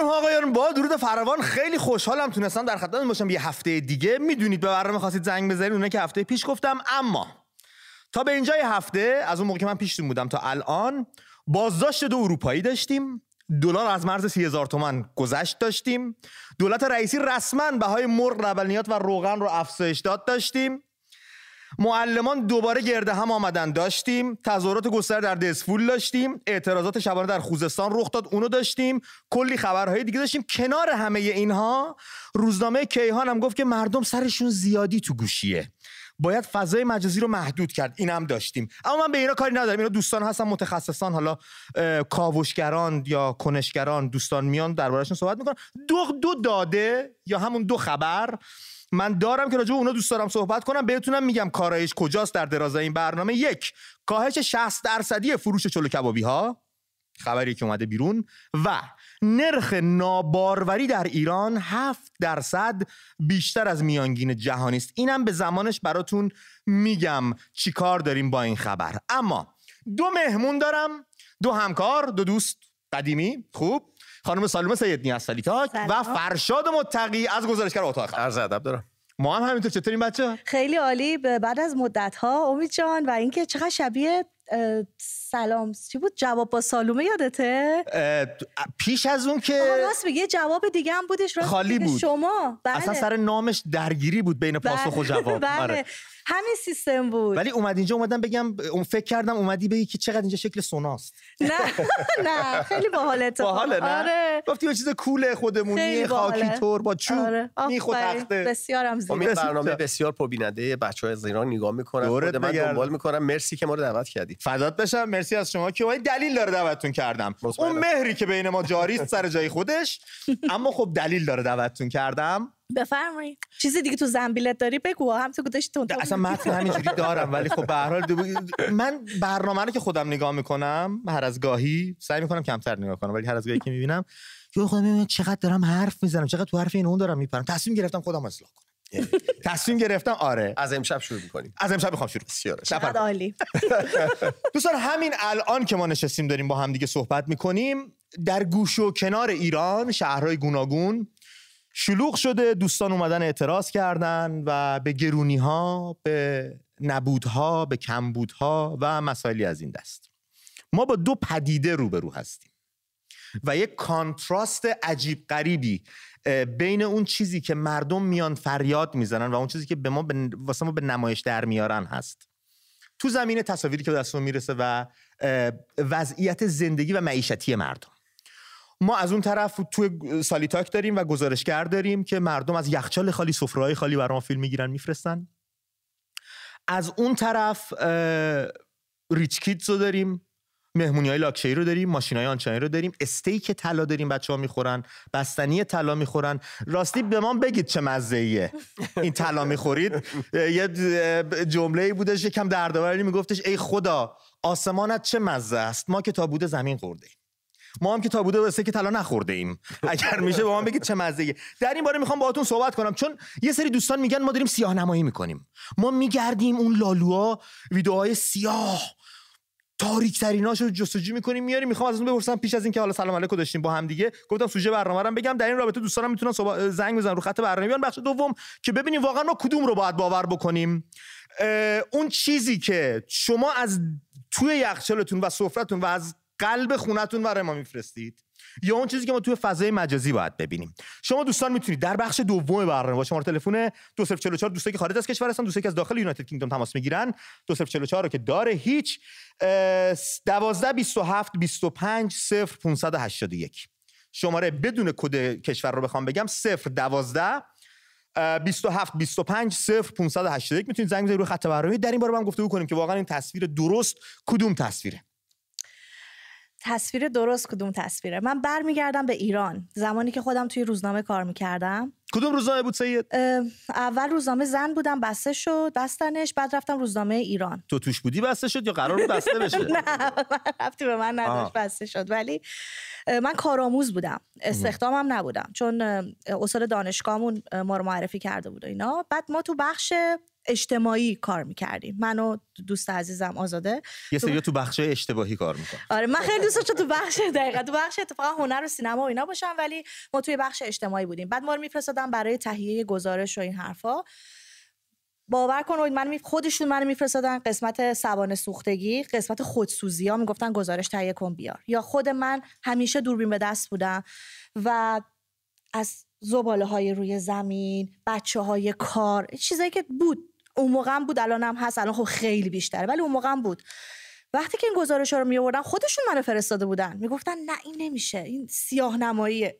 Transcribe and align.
خانم 0.00 0.12
آقایان 0.12 0.52
با 0.52 0.72
درود 0.72 0.96
فراوان 0.96 1.42
خیلی 1.42 1.78
خوشحالم 1.78 2.30
تونستم 2.30 2.64
در 2.64 2.76
خدمت 2.76 3.06
باشم 3.06 3.30
یه 3.30 3.48
هفته 3.48 3.80
دیگه. 3.80 4.18
می‌دونید 4.18 4.60
به 4.60 4.66
برنامه 4.66 4.98
خواستید 4.98 5.24
زنگ 5.24 5.50
بزنید 5.50 5.72
اونه 5.72 5.88
که 5.88 6.00
هفته 6.00 6.24
پیش 6.24 6.46
گفتم. 6.46 6.78
اما 6.86 7.26
تا 8.12 8.24
به 8.24 8.32
اینجای 8.32 8.60
هفته 8.60 9.24
از 9.26 9.38
اون 9.38 9.46
موقع 9.46 9.58
که 9.58 9.66
من 9.66 9.74
پیشتون 9.74 10.08
بودم 10.08 10.28
تا 10.28 10.38
الان 10.38 11.06
بازداشت 11.46 12.04
دو 12.04 12.18
اروپایی 12.18 12.62
داشتیم. 12.62 13.22
دلار 13.62 13.86
از 13.86 14.06
مرز 14.06 14.26
سی 14.26 14.44
هزار 14.44 14.66
تومن 14.66 15.04
گذشت 15.16 15.58
داشتیم. 15.58 16.16
دولت 16.58 16.84
رئیسی 16.84 17.18
رسما 17.18 17.70
بهای 17.70 18.06
مرغ 18.06 18.40
لبنیات 18.40 18.88
و 18.88 18.92
روغن 18.92 19.40
رو 19.40 19.48
افزایش 19.50 20.00
داد 20.00 20.24
داشتیم. 20.24 20.82
معلمان 21.80 22.46
دوباره 22.46 22.82
گرده 22.82 23.14
هم 23.14 23.30
آمدن 23.30 23.72
داشتیم. 23.72 24.38
تظاهرات 24.44 24.88
گستر 24.88 25.20
در 25.20 25.34
دسفول 25.34 25.86
داشتیم. 25.86 26.40
اعتراضات 26.46 26.98
شبانه 26.98 27.26
در 27.26 27.38
خوزستان 27.38 27.90
رخ 27.94 28.10
داد 28.10 28.28
اونو 28.32 28.48
داشتیم. 28.48 29.00
کلی 29.30 29.56
خبرهای 29.56 30.04
دیگه 30.04 30.18
داشتیم. 30.18 30.44
کنار 30.50 30.90
همه 30.90 31.20
اینها 31.20 31.96
روزنامه 32.34 32.84
کیهان 32.84 33.28
هم 33.28 33.38
گفت 33.38 33.56
که 33.56 33.64
مردم 33.64 34.02
سرشون 34.02 34.50
زیادی 34.50 35.00
تو 35.00 35.14
گوشیه. 35.14 35.72
باید 36.18 36.44
فضای 36.44 36.84
مجازی 36.84 37.20
رو 37.20 37.28
محدود 37.28 37.72
کرد. 37.72 37.94
این 37.96 38.10
هم 38.10 38.26
داشتیم. 38.26 38.68
اما 38.84 38.96
من 38.96 39.12
به 39.12 39.18
اینا 39.18 39.34
کاری 39.34 39.54
ندارم. 39.54 39.78
اینا 39.78 39.88
دوستان 39.88 40.22
هستن 40.22 40.44
متخصصان 40.44 41.12
حالا 41.12 41.36
کاوشگران 42.10 43.04
یا 43.06 43.32
کنشگران 43.32 44.08
دوستان 44.08 44.44
میان 44.44 44.74
دربارهشون 44.74 45.16
صحبت 45.16 45.38
می‌کنن. 45.38 45.54
دو 45.88 46.06
دو 46.22 46.34
داده 46.34 47.14
یا 47.26 47.38
همون 47.38 47.62
دو 47.62 47.76
خبر 47.76 48.34
من 48.92 49.18
دارم 49.18 49.50
که 49.50 49.56
راجع 49.56 49.74
اونا 49.74 49.92
دوست 49.92 50.10
دارم 50.10 50.28
صحبت 50.28 50.64
کنم 50.64 50.86
بهتونم 50.86 51.24
میگم 51.24 51.50
کارایش 51.50 51.94
کجاست 51.94 52.34
در 52.34 52.46
درازای 52.46 52.82
این 52.82 52.92
برنامه. 52.92 53.34
یک 53.34 53.72
کاهش 54.06 54.38
60 54.38 54.84
درصدی 54.84 55.36
فروش 55.36 55.66
چلو 55.66 55.88
کبابی 55.88 56.22
ها 56.22 56.62
خبری 57.20 57.54
که 57.54 57.64
اومده 57.64 57.86
بیرون. 57.86 58.24
و 58.64 58.80
نرخ 59.22 59.72
ناباروری 59.72 60.86
در 60.86 61.04
ایران 61.04 61.56
7 61.56 62.12
درصد 62.20 62.82
بیشتر 63.18 63.68
از 63.68 63.84
میانگین 63.84 64.36
جهانی 64.36 64.76
است. 64.76 64.92
اینم 64.94 65.24
به 65.24 65.32
زمانش 65.32 65.80
براتون 65.80 66.30
میگم 66.66 67.34
چی 67.52 67.72
کار 67.72 68.00
داریم 68.00 68.30
با 68.30 68.42
این 68.42 68.56
خبر. 68.56 68.96
اما 69.08 69.54
دو 69.96 70.04
مهمون 70.14 70.58
دارم 70.58 70.90
دو 71.42 71.52
همکار 71.52 72.06
دو 72.06 72.24
دوست 72.24 72.58
قدیمی. 72.92 73.44
خوب. 73.54 73.89
خانم 74.24 74.46
سالومه 74.46 74.74
سیدنیا 74.74 75.12
از 75.12 75.22
سلیتاک 75.22 75.70
و 75.88 76.02
فرشاد 76.02 76.68
متقی 76.68 77.26
از 77.26 77.46
گزارشگر 77.46 77.82
اتاق 77.82 78.18
عرض 78.18 78.38
ادب 78.38 78.62
دارم. 78.62 78.84
ما 79.18 79.36
هم 79.36 79.42
همینطور 79.42 79.70
چطوریم 79.70 80.00
بچه؟ 80.00 80.38
خیلی 80.44 80.76
عالی. 80.76 81.18
بعد 81.18 81.60
از 81.60 81.76
مدت 81.76 82.16
ها 82.16 82.46
امید 82.48 82.70
جان 82.70 83.06
و 83.06 83.10
اینکه 83.10 83.46
چقدر 83.46 83.68
شبیه 83.68 84.24
سلام 84.98 85.72
چی 85.72 85.98
بود؟ 85.98 86.12
جواب 86.16 86.50
با 86.50 86.60
سالومه 86.60 87.04
یادته؟ 87.04 87.84
پیش 88.78 89.06
از 89.06 89.26
اون 89.26 89.40
که 89.40 89.62
راست 89.86 90.04
میگه 90.04 90.26
جواب 90.26 90.68
دیگه 90.72 90.92
هم 90.92 91.06
بودش 91.06 91.36
راست 91.36 91.48
خالی 91.48 91.78
بود. 91.78 91.98
شما؟ 91.98 92.60
بله. 92.64 92.76
اصلا 92.76 92.94
سر 92.94 93.16
نامش 93.16 93.62
درگیری 93.72 94.22
بود 94.22 94.40
بین 94.40 94.58
پاسخ 94.58 94.96
و 94.96 95.04
جواب. 95.04 95.38
بله. 95.58 95.84
همین 96.30 96.54
سیستم 96.64 97.10
بود. 97.10 97.36
ولی 97.36 97.50
اومد 97.50 97.76
اینجا 97.76 97.96
اومدم 97.96 98.20
بگم 98.20 98.56
اون 98.72 98.82
فکر 98.82 99.04
کردم 99.04 99.36
اومدی 99.36 99.68
بگی 99.68 99.86
که 99.86 99.98
چقدر 99.98 100.20
اینجا 100.20 100.36
شکل 100.36 100.60
سوناست. 100.60 101.14
نه 101.40 101.48
نه 102.26 102.62
خیلی 102.62 102.88
باحال 102.88 103.30
باحاله 103.30 103.80
نه؟ 103.80 103.98
آره. 103.98 104.42
گفتی 104.48 104.66
یه 104.66 104.74
چیز 104.74 104.88
کوله 104.88 105.34
خودمونی 105.34 106.06
خاکی 106.06 106.48
طور 106.48 106.82
با 106.82 106.94
چوب 106.94 107.18
آره. 107.18 107.50
میخ 107.68 107.88
و 107.88 107.94
تخته. 107.94 108.44
بسیارم 108.44 109.00
زیبا. 109.00 109.16
برنامه 109.16 109.74
بسیار 109.74 110.12
پربیننده. 110.12 110.76
بچه‌ها 110.76 111.12
از 111.12 111.24
ایران 111.24 111.46
نگاه 111.46 111.72
می‌کنن 111.72 112.08
خود 112.08 112.36
من 112.36 112.52
دنبال 112.52 112.88
می‌کنم. 112.88 113.18
مرسی 113.18 113.56
که 113.56 113.66
ما 113.66 113.74
رو 113.74 113.80
دعوت 113.80 114.08
کردید 114.08 114.38
فدات 114.40 114.76
بشم. 114.76 115.04
مرسی 115.04 115.36
از 115.36 115.50
شما 115.50 115.70
که 115.70 115.84
دلیل 116.04 116.34
داره 116.34 116.52
دعوتتون 116.52 116.92
کردم. 116.92 117.34
اون 117.58 117.78
مهری 117.78 118.14
که 118.14 118.26
بین 118.26 118.48
ما 118.48 118.62
جاری 118.62 118.98
است 118.98 119.10
سر 119.10 119.28
جای 119.28 119.48
خودش. 119.48 120.00
اما 120.50 120.70
خب 120.70 120.92
دلیل 120.96 121.24
داره 121.24 121.42
دعوتتون 121.42 121.88
کردم. 121.88 122.52
بفرمایید. 122.76 123.38
چیزی 123.60 123.82
دیگه 123.82 123.96
تو 123.96 124.06
زنبیلت 124.06 124.58
داری 124.58 124.78
بگو 124.78 125.12
هم 125.12 125.32
تو 125.32 125.42
گذاشتی 125.42 125.70
تو 125.72 125.86
اصلا 126.00 126.18
متن 126.18 126.50
همینجوری 126.50 126.90
دارم 126.96 127.32
ولی 127.32 127.48
خب 127.48 127.66
به 127.66 127.74
هر 127.74 127.88
حال 127.88 128.02
من 128.70 129.04
برنامه 129.20 129.64
رو 129.64 129.70
که 129.70 129.80
خودم 129.80 130.06
نگاه 130.06 130.32
می‌کنم 130.32 131.02
هر 131.08 131.24
از 131.24 131.40
گاهی 131.40 131.96
سعی 131.98 132.20
می‌کنم 132.20 132.42
کمتر 132.42 132.78
نگاه 132.78 132.96
کنم 132.96 133.14
ولی 133.14 133.26
هر 133.26 133.36
از 133.36 133.46
گاهی 133.46 133.58
که 133.58 133.70
می‌بینم 133.70 134.04
یه 134.56 134.64
خودم 134.64 134.82
می‌بینم 134.82 135.06
چقدر 135.06 135.38
دارم 135.40 135.64
حرف 135.64 136.02
می‌زنم 136.02 136.26
چقدر 136.26 136.44
تو 136.44 136.58
حرف 136.58 136.74
این 136.74 136.86
اون 136.86 136.98
دارم 136.98 137.18
میپرم. 137.18 137.44
تصمیم 137.44 137.76
گرفتم 137.76 138.00
خودم 138.00 138.24
اصلاح 138.24 138.50
کنم. 138.50 138.70
تصمیم 139.44 139.78
گرفتم 139.78 140.12
آره. 140.12 140.54
از 140.56 140.72
امشب 140.72 140.98
شروع 140.98 141.22
می‌کنیم. 141.22 141.54
از 141.58 141.72
امشب 141.72 141.90
می‌خوام 141.90 142.08
شروع 142.08 142.24
بسیار 142.24 142.60
عالی. 142.96 143.34
دوستان 144.54 144.74
همین 144.74 145.12
الان 145.20 145.64
که 145.64 145.76
ما 145.76 145.86
نشستیم 145.86 146.26
داریم 146.26 146.48
با 146.48 146.56
هم 146.56 146.72
دیگه 146.72 146.86
صحبت 146.86 147.24
می‌کنیم 147.28 147.92
در 148.26 148.44
گوش 148.44 148.78
و 148.78 148.90
کنار 148.90 149.30
ایران 149.30 149.92
شهرهای 149.92 150.36
گوناگون 150.36 151.08
شلوغ 151.72 152.16
شده 152.16 152.54
دوستان 152.54 152.92
اومدن 152.92 153.22
اعتراض 153.22 153.70
کردن 153.70 154.42
و 154.46 154.80
به 154.80 154.92
گرونی 154.92 155.36
ها 155.36 155.96
به 156.02 156.60
نبودها 156.80 157.64
به 157.64 157.76
کمبودها 157.76 158.78
و 158.80 159.00
مسائلی 159.00 159.44
از 159.44 159.60
این 159.60 159.70
دست. 159.70 160.10
ما 160.72 160.84
با 160.84 160.96
دو 160.96 161.14
پدیده 161.14 161.76
روبرو 161.76 162.12
هستیم 162.12 162.50
و 163.44 163.56
یک 163.56 163.74
کانتراست 163.74 164.62
عجیب 164.82 165.24
غریبی 165.28 165.82
بین 166.58 166.82
اون 166.82 167.04
چیزی 167.04 167.40
که 167.40 167.54
مردم 167.54 168.02
میان 168.02 168.34
فریاد 168.34 168.94
می‌زنن 168.94 169.26
و 169.26 169.34
اون 169.34 169.46
چیزی 169.46 169.66
که 169.66 169.76
به 169.76 169.88
ما 169.88 170.02
به 170.02 170.30
واسه 170.36 170.66
ما 170.66 170.72
به 170.72 170.80
نمایش 170.80 171.20
در 171.20 171.44
میارن 171.44 171.84
هست. 171.84 172.28
تو 172.98 173.08
زمین 173.08 173.42
تصاویری 173.42 173.84
که 173.84 173.90
به 173.90 173.96
دستمون 173.96 174.24
می‌رسه 174.24 174.54
و 174.58 174.84
وضعیت 175.78 176.46
زندگی 176.46 176.92
و 176.92 177.00
معیشتی 177.00 177.54
مردم. 177.54 177.92
ما 178.80 178.96
از 178.96 179.12
اون 179.12 179.20
طرف 179.20 179.60
توی 179.72 180.22
سالیتاک 180.22 180.72
داریم 180.72 180.96
و 180.96 181.04
گزارشگر 181.04 181.64
داریم 181.64 182.04
که 182.04 182.18
مردم 182.18 182.54
از 182.54 182.68
یخچال 182.68 183.10
خالی 183.10 183.32
سفره‌های 183.32 183.74
خالی 183.74 183.96
برای 183.96 184.14
ما 184.14 184.20
فیلم 184.20 184.40
می‌گیرن 184.40 184.70
میفرستن. 184.70 185.28
از 186.68 186.92
اون 186.96 187.14
طرف 187.14 187.72
ریچ 189.12 189.40
کیدز 189.40 189.70
رو 189.70 189.78
داریم 189.78 190.26
مهمونی 190.74 191.08
های 191.08 191.18
لاکشری 191.18 191.54
رو 191.54 191.64
داریم 191.64 191.88
ماشین 191.88 192.18
های 192.18 192.26
آنچانی 192.26 192.58
رو 192.58 192.68
داریم. 192.68 192.92
استیک 193.00 193.52
طلا 193.52 193.84
داریم 193.84 194.08
بچه 194.08 194.32
ها 194.32 194.36
می‌خورن 194.36 194.82
بستنی 195.12 195.64
طلا 195.64 195.94
می‌خورن. 195.94 196.40
راستی 196.66 197.02
به 197.02 197.20
ما 197.20 197.34
بگید 197.34 197.66
چه 197.66 197.80
مزه 197.80 198.16
ایه 198.16 198.52
این 198.96 199.12
طلا 199.12 199.44
می‌خورید؟ 199.44 200.06
یه 200.32 200.68
جمله 201.48 201.92
بودش 201.92 202.24
یکم 202.24 202.48
دردآوری 202.48 203.02
میگفتش 203.02 203.42
ای 203.44 203.56
خدا 203.56 204.16
آسمانت 204.42 205.02
چه 205.02 205.18
مزه 205.18 205.58
است؟ 205.58 205.90
ما 205.90 206.02
که 206.02 206.12
تا 206.12 206.26
بوده 206.26 206.46
زمین 206.46 206.76
خورده 206.76 207.06
ما 207.80 207.94
هم 207.94 208.00
که 208.00 208.08
تا 208.08 208.22
بوده 208.22 208.62
که 208.62 208.72
طلا 208.72 208.90
نخورده 208.90 209.32
ایم. 209.32 209.60
اگر 209.88 210.20
میشه 210.20 210.44
با 210.44 210.50
ما 210.50 210.62
بگید 210.62 210.82
چه 210.82 210.94
مزه 210.94 211.34
در 211.60 211.74
این 211.74 211.84
باره 211.84 211.98
می‌خوام 211.98 212.18
باهاتون 212.18 212.44
صحبت 212.44 212.74
کنم 212.74 212.94
چون 212.94 213.18
یه 213.42 213.52
سری 213.52 213.70
دوستان 213.70 214.00
میگن 214.00 214.18
ما 214.18 214.32
داریم 214.32 214.46
سیاه 214.46 214.74
نمایی 214.74 215.02
می‌کنیم. 215.02 215.48
ما 215.78 215.90
میگردیم 215.90 216.56
اون 216.56 216.76
لالوها 216.76 217.40
ویدیوهای 217.70 218.14
سیاه 218.14 218.82
تاریک 219.78 220.20
تریناشو 220.20 220.70
جستجو 220.70 221.14
می‌کنیم 221.14 221.44
میاریم 221.44 221.68
می‌خوام 221.68 221.88
از 221.88 222.00
اون 222.00 222.06
بپرسم 222.06 222.36
پیش 222.36 222.54
از 222.54 222.64
اینکه 222.64 222.80
حالا 222.80 222.92
سلام 222.92 223.16
علیکم 223.16 223.36
داشتیم 223.36 223.62
با 223.62 223.72
هم 223.72 223.86
دیگه 223.86 224.12
گفتم 224.28 224.46
سوژه 224.46 224.70
برنامه 224.70 225.02
رو 225.02 225.14
بگم. 225.14 225.36
در 225.36 225.46
این 225.46 225.56
رابطه 225.56 225.80
دوستانم 225.80 226.10
می‌تونن 226.10 226.70
زنگ 226.70 226.98
بزنن 226.98 227.14
رو 227.14 227.20
خط 227.20 227.40
برنامه. 227.40 227.66
بیان 227.66 227.80
بخش 227.80 227.98
دوم 227.98 228.34
که 228.62 228.72
ببینیم 228.72 229.02
واقعا 229.02 229.22
ما 229.22 229.34
کدوم 229.40 229.66
رو 229.66 229.74
باید 229.74 229.96
باور 229.96 230.26
بکنیم. 230.26 230.90
اون 231.90 232.08
چیزی 232.08 232.58
که 232.58 233.04
شما 233.08 233.52
از 233.52 233.80
توی 234.30 234.56
یخچالتون 234.56 235.20
و 235.20 235.30
سفرتون 235.30 235.80
و 235.80 235.84
از 235.84 236.14
قلب 236.40 236.76
خونتون 236.76 237.22
برای 237.22 237.42
ما 237.42 237.54
میفرستید. 237.54 238.24
یا 238.62 238.76
اون 238.76 238.86
چیزی 238.86 239.06
که 239.06 239.12
ما 239.12 239.20
توی 239.20 239.34
فضای 239.34 239.70
مجازی 239.70 240.12
باید 240.12 240.36
ببینیم. 240.36 240.74
شما 241.02 241.24
دوستان 241.24 241.52
می‌تونید 241.52 241.80
در 241.80 241.96
بخش 241.96 242.20
دوم 242.20 242.66
برنامه 242.66 242.96
با 242.96 243.04
شماره 243.04 243.24
تلفن 243.24 243.70
2044 243.96 244.50
دوستایی 244.50 244.72
که 244.72 244.78
خارج 244.78 244.98
از 244.98 245.06
کشور 245.06 245.30
هستن 245.30 245.44
دوستایی 245.44 245.62
که 245.62 245.68
از 245.68 245.74
داخل 245.74 245.98
یونایتد 245.98 246.24
کینگدم 246.24 246.48
تماس 246.48 246.74
می‌گیرن 246.74 247.14
2044 247.46 248.02
رو 248.02 248.08
که 248.08 248.18
داره 248.18 248.52
هیچ 248.52 249.00
12 249.40 250.72
27 250.72 251.32
25 251.38 252.12
0 252.14 252.44
581 252.44 253.68
شماره 254.12 254.50
بدون 254.50 254.92
کد 254.96 255.42
کشور 255.42 255.72
رو 255.72 255.82
بخوام 255.82 256.04
بگم 256.04 256.26
0 256.26 256.70
12 256.70 257.42
27 258.44 258.92
25 258.96 259.54
0 259.54 259.82
581 259.82 260.68
می‌تونید 260.68 260.90
زنگ 260.90 261.04
بزنید 261.04 261.18
روی 261.18 261.26
خط 261.26 261.46
برنامه 261.46 261.78
در 261.78 261.90
این 261.90 262.00
باره 262.00 262.16
هم 262.16 262.24
گفتگو 262.24 262.48
کنیم 262.48 262.66
که 262.66 262.74
واقعا 262.74 262.96
این 262.96 263.04
تصویر 263.04 263.46
درست 263.46 263.96
کدوم 264.26 264.54
تصویره. 264.54 265.04
تصویر 266.62 267.08
درست 267.08 267.48
کدوم 267.48 267.70
تصویره؟ 267.70 268.20
من 268.20 268.40
برمیگردم 268.40 269.06
به 269.06 269.12
ایران. 269.12 269.68
زمانی 269.74 270.10
که 270.10 270.22
خودم 270.22 270.48
توی 270.48 270.64
روزنامه 270.64 271.02
کار 271.02 271.24
می‌کردم. 271.24 271.92
کدوم 272.12 272.32
روزنامه 272.32 272.62
بود 272.62 272.74
سید؟ 272.74 273.06
اول 273.68 274.10
روزنامه 274.10 274.44
زن 274.44 274.74
بودم 274.74 275.00
بسته 275.00 275.32
شد 275.32 275.72
بستنش 275.76 276.34
بعد 276.34 276.56
رفتم 276.56 276.78
روزنامه 276.78 277.14
ایران. 277.14 277.62
تو 277.68 277.78
توش 277.78 278.00
بودی 278.00 278.20
بسته 278.20 278.48
شد 278.48 278.66
یا 278.66 278.72
قرار 278.72 278.96
بود 278.96 279.10
بسته 279.10 279.38
بشه؟ 279.38 279.58
نه 279.72 279.82
رفتی 280.60 280.84
به 280.84 280.96
من 280.96 281.18
نداشت 281.18 281.52
بسته 281.52 281.86
شد. 281.86 282.10
ولی 282.10 282.40
من 283.06 283.32
کارآموز 283.32 283.94
بودم. 283.94 284.20
استخدامم 284.40 285.12
نبودم. 285.12 285.50
چون 285.54 285.82
استاد 286.26 286.70
دانشگاهمون 286.70 287.42
ما 287.64 287.76
رو 287.76 287.84
معرفی 287.84 288.18
کرده 288.18 288.50
بود 288.50 288.64
اینا. 288.64 289.06
بعد 289.10 289.24
ما 289.28 289.42
تو 289.42 289.54
بخش 289.58 289.92
اجتماعی 290.46 291.14
کار 291.14 291.44
می‌کردیم. 291.44 291.96
من 291.98 292.18
و 292.18 292.36
دوست 292.66 292.90
عزیزم 292.90 293.38
آزاده. 293.38 293.82
یه 294.12 294.18
سری 294.18 294.40
تو 294.40 294.52
بخش 294.52 294.80
اشتباهی 294.80 295.36
کار 295.36 295.56
می‌کنم 295.56 295.80
آره 295.90 296.06
من 296.06 296.20
خیلی 296.20 296.44
دوست 296.44 296.56
داشتم 296.56 296.74
تو 296.74 296.86
بخش 296.86 297.20
دقیقا 297.34 297.62
تو 297.62 297.72
بخش 297.72 297.98
اتفاقا 297.98 298.42
هنر 298.42 298.60
و 298.64 298.68
سینما 298.68 299.02
و 299.02 299.04
اینا 299.04 299.24
باشم 299.26 299.54
ولی 299.58 299.84
ما 300.14 300.20
توی 300.20 300.36
بخش 300.36 300.62
اجتماعی 300.66 301.06
بودیم. 301.06 301.28
بعد 301.28 301.42
ما 301.42 301.54
رو 301.54 301.60
میفرستادن 301.60 302.10
برای 302.10 302.38
تهیه 302.38 302.84
گزارش 302.84 303.38
و 303.38 303.40
این 303.40 303.54
حرفا. 303.54 304.02
باور 305.30 305.62
کن 305.62 305.88
من 305.88 306.18
خودشون 306.22 306.68
منو 306.68 306.86
میفرستادن 306.86 307.38
قسمت 307.38 307.92
سوانه 307.92 308.34
سوختگی 308.34 309.02
قسمت 309.02 309.42
خودسوزی 309.42 310.08
ها 310.08 310.16
می‌گفتن 310.16 310.52
گزارش 310.52 310.88
تهیه 310.88 311.12
کن 311.12 311.34
بیار. 311.34 311.58
یا 311.66 311.82
خود 311.82 312.08
من 312.08 312.42
همیشه 312.62 313.00
دوربین 313.00 313.30
به 313.30 313.38
دست 313.38 313.70
بودم 313.70 314.04
و 314.64 315.00
از 315.74 316.04
زباله 316.20 316.64
های 316.64 316.94
روی 316.94 317.18
زمین 317.18 317.92
بچه 318.06 318.40
های 318.40 318.72
کار 318.72 319.26
چیزایی 319.26 319.70
که 319.70 319.84
بود. 320.00 320.18
اون 320.56 320.70
موقع 320.70 320.98
بود 320.98 321.18
هم 321.18 321.56
هست. 321.56 321.78
الان 321.78 321.94
خب 321.94 322.04
خیلی 322.04 322.50
بیشتره 322.50 322.86
ولی 322.86 323.00
اون 323.00 323.10
موقع 323.10 323.36
بود. 323.36 323.62
وقتی 324.34 324.58
که 324.58 324.66
این 324.66 324.76
گزارش 324.76 325.12
ها 325.12 325.18
رو 325.18 325.24
می 325.24 325.38
آوردن 325.38 325.62
خودشون 325.62 326.04
منو 326.08 326.22
فرستاده 326.22 326.66
بودن. 326.66 326.96
می‌گفتن 326.96 327.38
نه 327.46 327.52
این 327.64 327.74
نمیشه. 327.78 328.18
این 328.18 328.46
سیاه 328.46 328.96
نماییه 328.96 329.58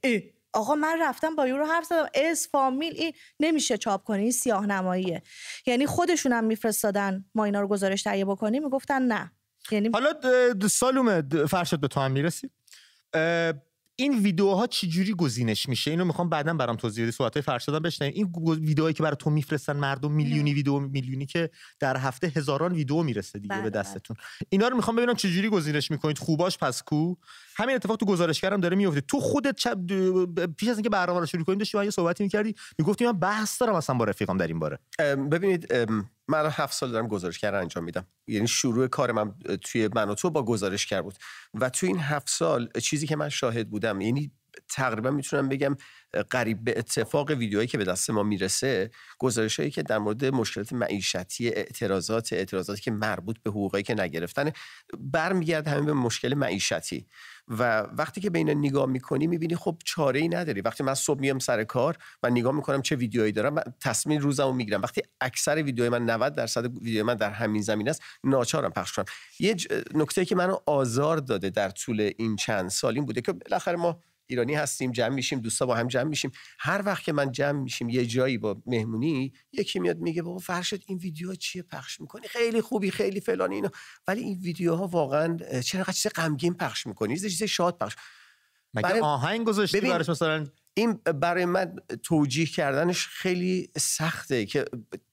آقا 0.52 0.74
من 0.74 0.98
رفتم 1.00 1.36
با 1.36 1.46
یورو 1.46 1.66
حرف 1.66 1.84
زدم. 1.84 2.08
اس 2.14 2.48
فامیل 2.48 2.92
این 2.96 3.12
نمیشه 3.40 3.76
چاپ 3.76 4.04
کنی 4.04 4.22
این 4.22 4.30
سیاه 4.32 4.66
نماییه 4.66 5.22
یعنی 5.66 5.86
خودشون 5.86 6.32
هم 6.32 6.44
میفرستادن 6.44 7.24
ما 7.34 7.44
اینا 7.44 7.60
رو 7.60 7.68
گزارش 7.68 8.02
تهیه 8.02 8.24
بکنیم 8.24 8.64
می‌گفتن 8.64 9.02
نه. 9.02 9.32
یعنی 9.70 9.90
حالا 9.94 10.14
سالومه 10.68 11.22
فرشاد 11.46 11.80
به 11.80 11.88
تو 11.88 12.00
هم 12.00 12.10
می‌رسی؟ 12.12 12.50
این 13.96 14.22
ویدیوها 14.22 14.66
چجوری 14.66 15.14
گزینش 15.14 15.68
میشه؟ 15.68 15.90
اینو 15.90 16.04
می‌خوام 16.04 16.28
بعدا 16.28 16.54
برام 16.54 16.76
توضیح 16.76 17.04
بدی 17.04 17.12
صحبت 17.12 17.40
فرشادم 17.40 17.78
بشنویم. 17.78 18.14
این 18.16 18.32
ویدیوهایی 18.60 18.94
که 18.94 19.02
برای 19.02 19.16
تو 19.18 19.30
میفرستن 19.30 19.76
مردم 19.76 20.12
میلیونی 20.12 20.54
ویدیو 20.54 20.78
میلیونی 20.78 21.26
که 21.26 21.50
در 21.80 21.96
هفته 21.96 22.32
هزاران 22.36 22.72
ویدیو 22.72 23.02
می‌رسه 23.02 23.38
دیگه 23.38 23.54
به 23.54 23.60
بله، 23.60 23.70
بله. 23.70 23.82
دستتون. 23.82 24.16
اینا 24.48 24.68
رو 24.68 24.76
می‌خوام 24.76 24.96
ببینم 24.96 25.14
چجوری 25.14 25.48
گزینش 25.48 25.90
می‌کنید. 25.90 26.18
خوباش 26.18 26.58
پس 26.58 26.82
کو. 26.82 27.14
همین 27.56 27.76
اتفاق 27.76 27.96
تو 27.96 28.06
گزارشگرم 28.06 28.60
داره 28.60 28.76
میفته 28.76 29.00
تو 29.00 29.20
خودت 29.20 29.56
چب 29.56 29.86
پیش 30.56 30.68
از 30.68 30.76
اینکه 30.76 30.90
برنامه 30.90 31.20
رو 31.20 31.26
شروع 31.26 31.44
کنیم 31.44 31.58
داشتی 31.58 31.84
یه 31.84 31.90
صحبتی 31.90 32.22
می‌کردی. 32.24 32.54
می‌گفتی 32.78 33.04
من 33.04 33.12
بحث 33.12 33.60
دارم 33.60 33.74
اصلا 33.74 33.96
با 33.96 34.04
رفیقام 34.04 34.36
در 34.36 34.46
این 34.46 34.58
باره. 34.58 34.78
ببینید 35.30 35.74
من 36.30 36.46
هفت 36.46 36.72
سال 36.72 36.90
دارم 36.90 37.08
گزارشگر 37.08 37.54
انجام 37.54 37.84
میدم. 37.84 38.06
یعنی 38.26 38.46
شروع 38.48 38.86
کار 38.86 39.12
من 39.12 39.34
توی 39.64 39.88
من 39.94 40.08
و 40.08 40.14
تو 40.14 40.30
با 40.30 40.44
گزارشگر 40.44 41.02
بود. 41.02 41.14
و 41.54 41.70
توی 41.70 41.88
این 41.88 41.98
هفت 42.00 42.30
سال 42.30 42.70
چیزی 42.82 43.06
که 43.06 43.16
من 43.16 43.28
شاهد 43.28 43.70
بودم 43.70 44.00
یعنی 44.00 44.32
تقریبا 44.68 45.10
می‌تونم 45.10 45.48
بگم 45.48 45.76
قریب 46.30 46.64
به 46.64 46.78
اتفاق 46.78 47.30
ویدیوهایی 47.30 47.68
که 47.68 47.78
به 47.78 47.84
دست 47.84 48.10
ما 48.10 48.22
می‌رسه 48.22 48.90
گزارش 49.18 49.60
هایی 49.60 49.70
که 49.70 49.82
در 49.82 49.98
مورد 49.98 50.24
مشکلات 50.24 50.72
معیشتی 50.72 51.48
اعتراضات 51.48 52.32
اعتراضاتی 52.32 52.82
که 52.82 52.90
مربوط 52.90 53.36
به 53.42 53.50
حقوقی 53.50 53.82
که 53.82 53.94
نگرفتن 53.94 54.50
برمیگرد 54.98 55.68
همین 55.68 55.86
به 55.86 55.92
مشکل 55.92 56.34
معیشتی. 56.34 57.06
و 57.48 57.80
وقتی 57.80 58.20
که 58.20 58.30
به 58.30 58.38
اینا 58.38 58.52
نگاه 58.52 58.86
می‌کنی 58.86 59.26
می‌بینی 59.26 59.56
خب 59.56 59.76
چاره 59.84 60.20
ای 60.20 60.28
نداری. 60.28 60.60
وقتی 60.60 60.84
من 60.84 60.94
صبح 60.94 61.20
میام 61.20 61.38
سر 61.38 61.64
کار 61.64 61.96
و 62.22 62.30
نگاه 62.30 62.54
می‌کنم 62.54 62.82
چه 62.82 62.96
ویدیوهایی 62.96 63.32
دارم 63.32 63.54
من 63.54 63.62
تصمیم 63.80 64.20
روزمو 64.20 64.52
می‌گیرم. 64.52 64.82
وقتی 64.82 65.02
اکثر 65.20 65.62
ویدیوهای 65.62 65.88
من 65.88 66.10
90 66.10 66.34
درصد 66.34 66.64
ویدیو 66.64 67.04
من 67.04 67.14
در 67.14 67.30
همین 67.30 67.62
زمین 67.62 67.88
است 67.88 68.02
ناچارم 68.24 68.70
پخش 68.70 68.92
کنم. 68.92 69.04
یه 69.38 69.56
نکته 69.94 70.24
که 70.24 70.34
منو 70.34 70.56
آزار 70.66 71.16
داده 71.16 71.50
در 71.50 71.70
طول 71.70 72.10
این 72.18 72.36
چند 72.36 72.68
سال 72.68 72.94
این 72.94 73.04
بوده 73.04 73.20
که 73.20 73.32
بالاخره 73.32 73.76
ما 73.76 74.02
ایرانی 74.30 74.54
هستیم 74.54 74.92
جمع 74.92 75.14
میشیم 75.14 75.40
دوستا 75.40 75.66
با 75.66 75.74
هم 75.74 75.88
جمع 75.88 76.08
میشیم. 76.08 76.30
هر 76.58 76.82
وقت 76.86 77.04
که 77.04 77.12
من 77.12 77.32
جمع 77.32 77.60
میشیم 77.60 77.88
یه 77.88 78.06
جایی 78.06 78.38
با 78.38 78.62
مهمونی 78.66 79.32
یکی 79.52 79.78
میاد 79.78 79.98
میگه 79.98 80.22
بابا 80.22 80.38
فرشت 80.38 80.82
این 80.86 80.98
ویدیو 80.98 81.34
چیه؟ 81.34 81.62
پخش 81.62 82.00
می‌کنی؟ 82.00 82.28
خیلی 82.28 82.60
خوبی 82.60 82.90
خیلی 82.90 83.20
فلانی 83.20 83.54
اینا. 83.54 83.70
ولی 84.08 84.20
این 84.20 84.38
ویدیوها 84.38 84.86
واقعا 84.86 85.36
چرا 85.60 85.84
چیز 85.84 86.12
غمگین 86.12 86.54
پخش 86.54 86.86
می‌کنی؟ 86.86 87.18
چیز 87.18 87.42
شاد 87.42 87.78
پخش. 87.78 87.96
مگه 88.74 89.00
آهنگ 89.00 89.46
گذاشتی 89.46 89.80
براش 89.80 90.08
مثلا؟ 90.08 90.46
این 90.74 90.94
برای 90.94 91.44
من 91.44 91.76
توجیه 92.02 92.46
کردنش 92.46 93.06
خیلی 93.06 93.70
سخته 93.78 94.46
که 94.46 94.64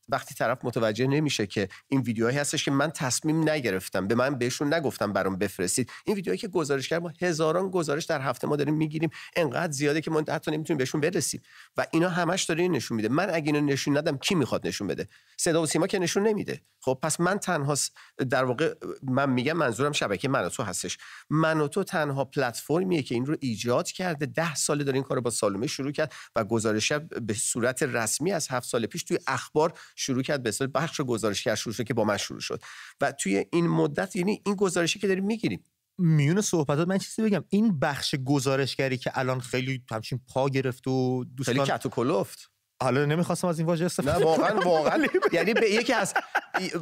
وقتی 0.10 0.36
طرف 0.36 0.58
متوجه 0.64 1.08
نمیشه 1.08 1.48
که 1.48 1.70
این 1.88 2.02
ویدیوهایی 2.02 2.38
هستش 2.38 2.66
که 2.66 2.72
من 2.72 2.92
تصمیم 2.92 3.50
نگرفتم 3.50 4.08
به 4.08 4.16
من 4.16 4.38
بهشون 4.38 4.74
نگفتم 4.74 5.14
برام 5.14 5.38
بفرستید. 5.38 5.92
این 6.06 6.16
ویدیوهایی 6.16 6.38
که 6.38 6.48
گزارش 6.48 6.90
کردم 6.90 7.14
هزاران 7.22 7.70
گزارش 7.70 8.06
در 8.06 8.22
هفته 8.22 8.48
ما 8.48 8.56
داریم 8.56 8.74
می‌گیریم. 8.74 9.10
انقدر 9.36 9.72
زیاده 9.72 10.02
که 10.02 10.12
ما 10.12 10.24
حتی 10.30 10.52
نمی‌تونیم 10.52 10.78
بهشون 10.78 11.02
برسیم. 11.02 11.42
و 11.78 11.88
اینا 11.92 12.10
همش 12.10 12.44
داره 12.44 12.68
نشون 12.68 12.96
میده. 12.96 13.10
من 13.10 13.30
اگه 13.30 13.46
اینو 13.46 13.62
نشون 13.62 13.98
ندم 13.98 14.18
کی 14.18 14.36
می‌خواد 14.36 14.68
نشون 14.68 14.88
بده؟ 14.88 15.08
صدا 15.38 15.62
و 15.62 15.66
سیما 15.66 15.88
که 15.88 16.00
نشون 16.00 16.28
نمیده. 16.28 16.62
خب 16.82 17.00
پس 17.02 17.20
من 17.20 17.38
تنها 17.38 17.76
در 18.30 18.44
واقع 18.44 18.74
من 19.04 19.30
میگم 19.30 19.54
منظورم 19.54 19.92
شبکه 19.92 20.30
من 20.30 20.50
تو 20.50 20.64
هستش. 20.64 20.98
من 21.30 21.68
تو 21.68 21.84
تنها 21.84 22.26
پلتفرمیه 22.26 23.04
که 23.04 23.16
این 23.16 23.26
رو 23.26 23.36
ایجاد 23.40 23.88
کرده. 23.88 24.26
ده 24.26 24.56
ساله 24.56 24.84
داره 24.84 24.96
این 24.96 25.04
کارو 25.04 25.22
با 25.22 25.30
سالومه 25.30 25.68
شروع 25.68 25.92
کرد 25.92 26.14
و 26.36 26.44
گزارش 26.44 26.92
به 26.92 27.34
صورت 27.34 27.84
رسمی 27.84 28.32
از 28.32 28.48
هفت 28.48 28.70
سال 28.70 28.86
پیش 28.86 29.04
توی 29.04 29.20
اخبار 29.28 29.74
شروع 30.00 30.24
کرد 30.24 30.44
به 30.44 30.50
اصطلاح 30.50 30.72
بخش 30.72 31.02
گزارشگر 31.02 31.56
شروع 31.56 31.74
شد 31.74 31.84
که 31.84 31.94
با 31.94 32.04
من 32.04 32.18
شروع 32.18 32.40
شد. 32.40 32.62
و 33.02 33.12
توی 33.12 33.46
این 33.52 33.68
مدت 33.68 34.16
یعنی 34.16 34.42
این 34.46 34.56
گزارشی 34.56 35.00
که 35.00 35.08
داریم 35.08 35.26
می‌گیریم. 35.26 35.64
میون 35.98 36.42
صحبتات 36.42 36.88
من 36.88 36.98
چیزی 36.98 37.22
بگم. 37.22 37.44
این 37.50 37.80
بخش 37.80 38.16
گزارشگری 38.26 38.98
که 38.98 39.12
الان 39.20 39.40
خیلی 39.40 39.84
همچین 39.92 40.20
پا 40.34 40.50
گرفت 40.50 40.88
و 40.88 41.26
دوستان 41.38 41.56
خیلی 41.56 41.68
کت 41.68 41.86
و 41.86 41.90
کلفت 41.90 42.52
حالا 42.82 43.06
نمی‌خواستم 43.06 43.48
از 43.48 43.60
این 43.60 43.68
واژه 43.68 43.86
استفاده 43.86 44.18
نه 44.18 44.26
واقعا 44.26 44.60
واقعا. 44.60 45.08
یعنی 45.32 45.54
به 45.54 45.70
یکی 45.70 45.94
از 45.94 46.14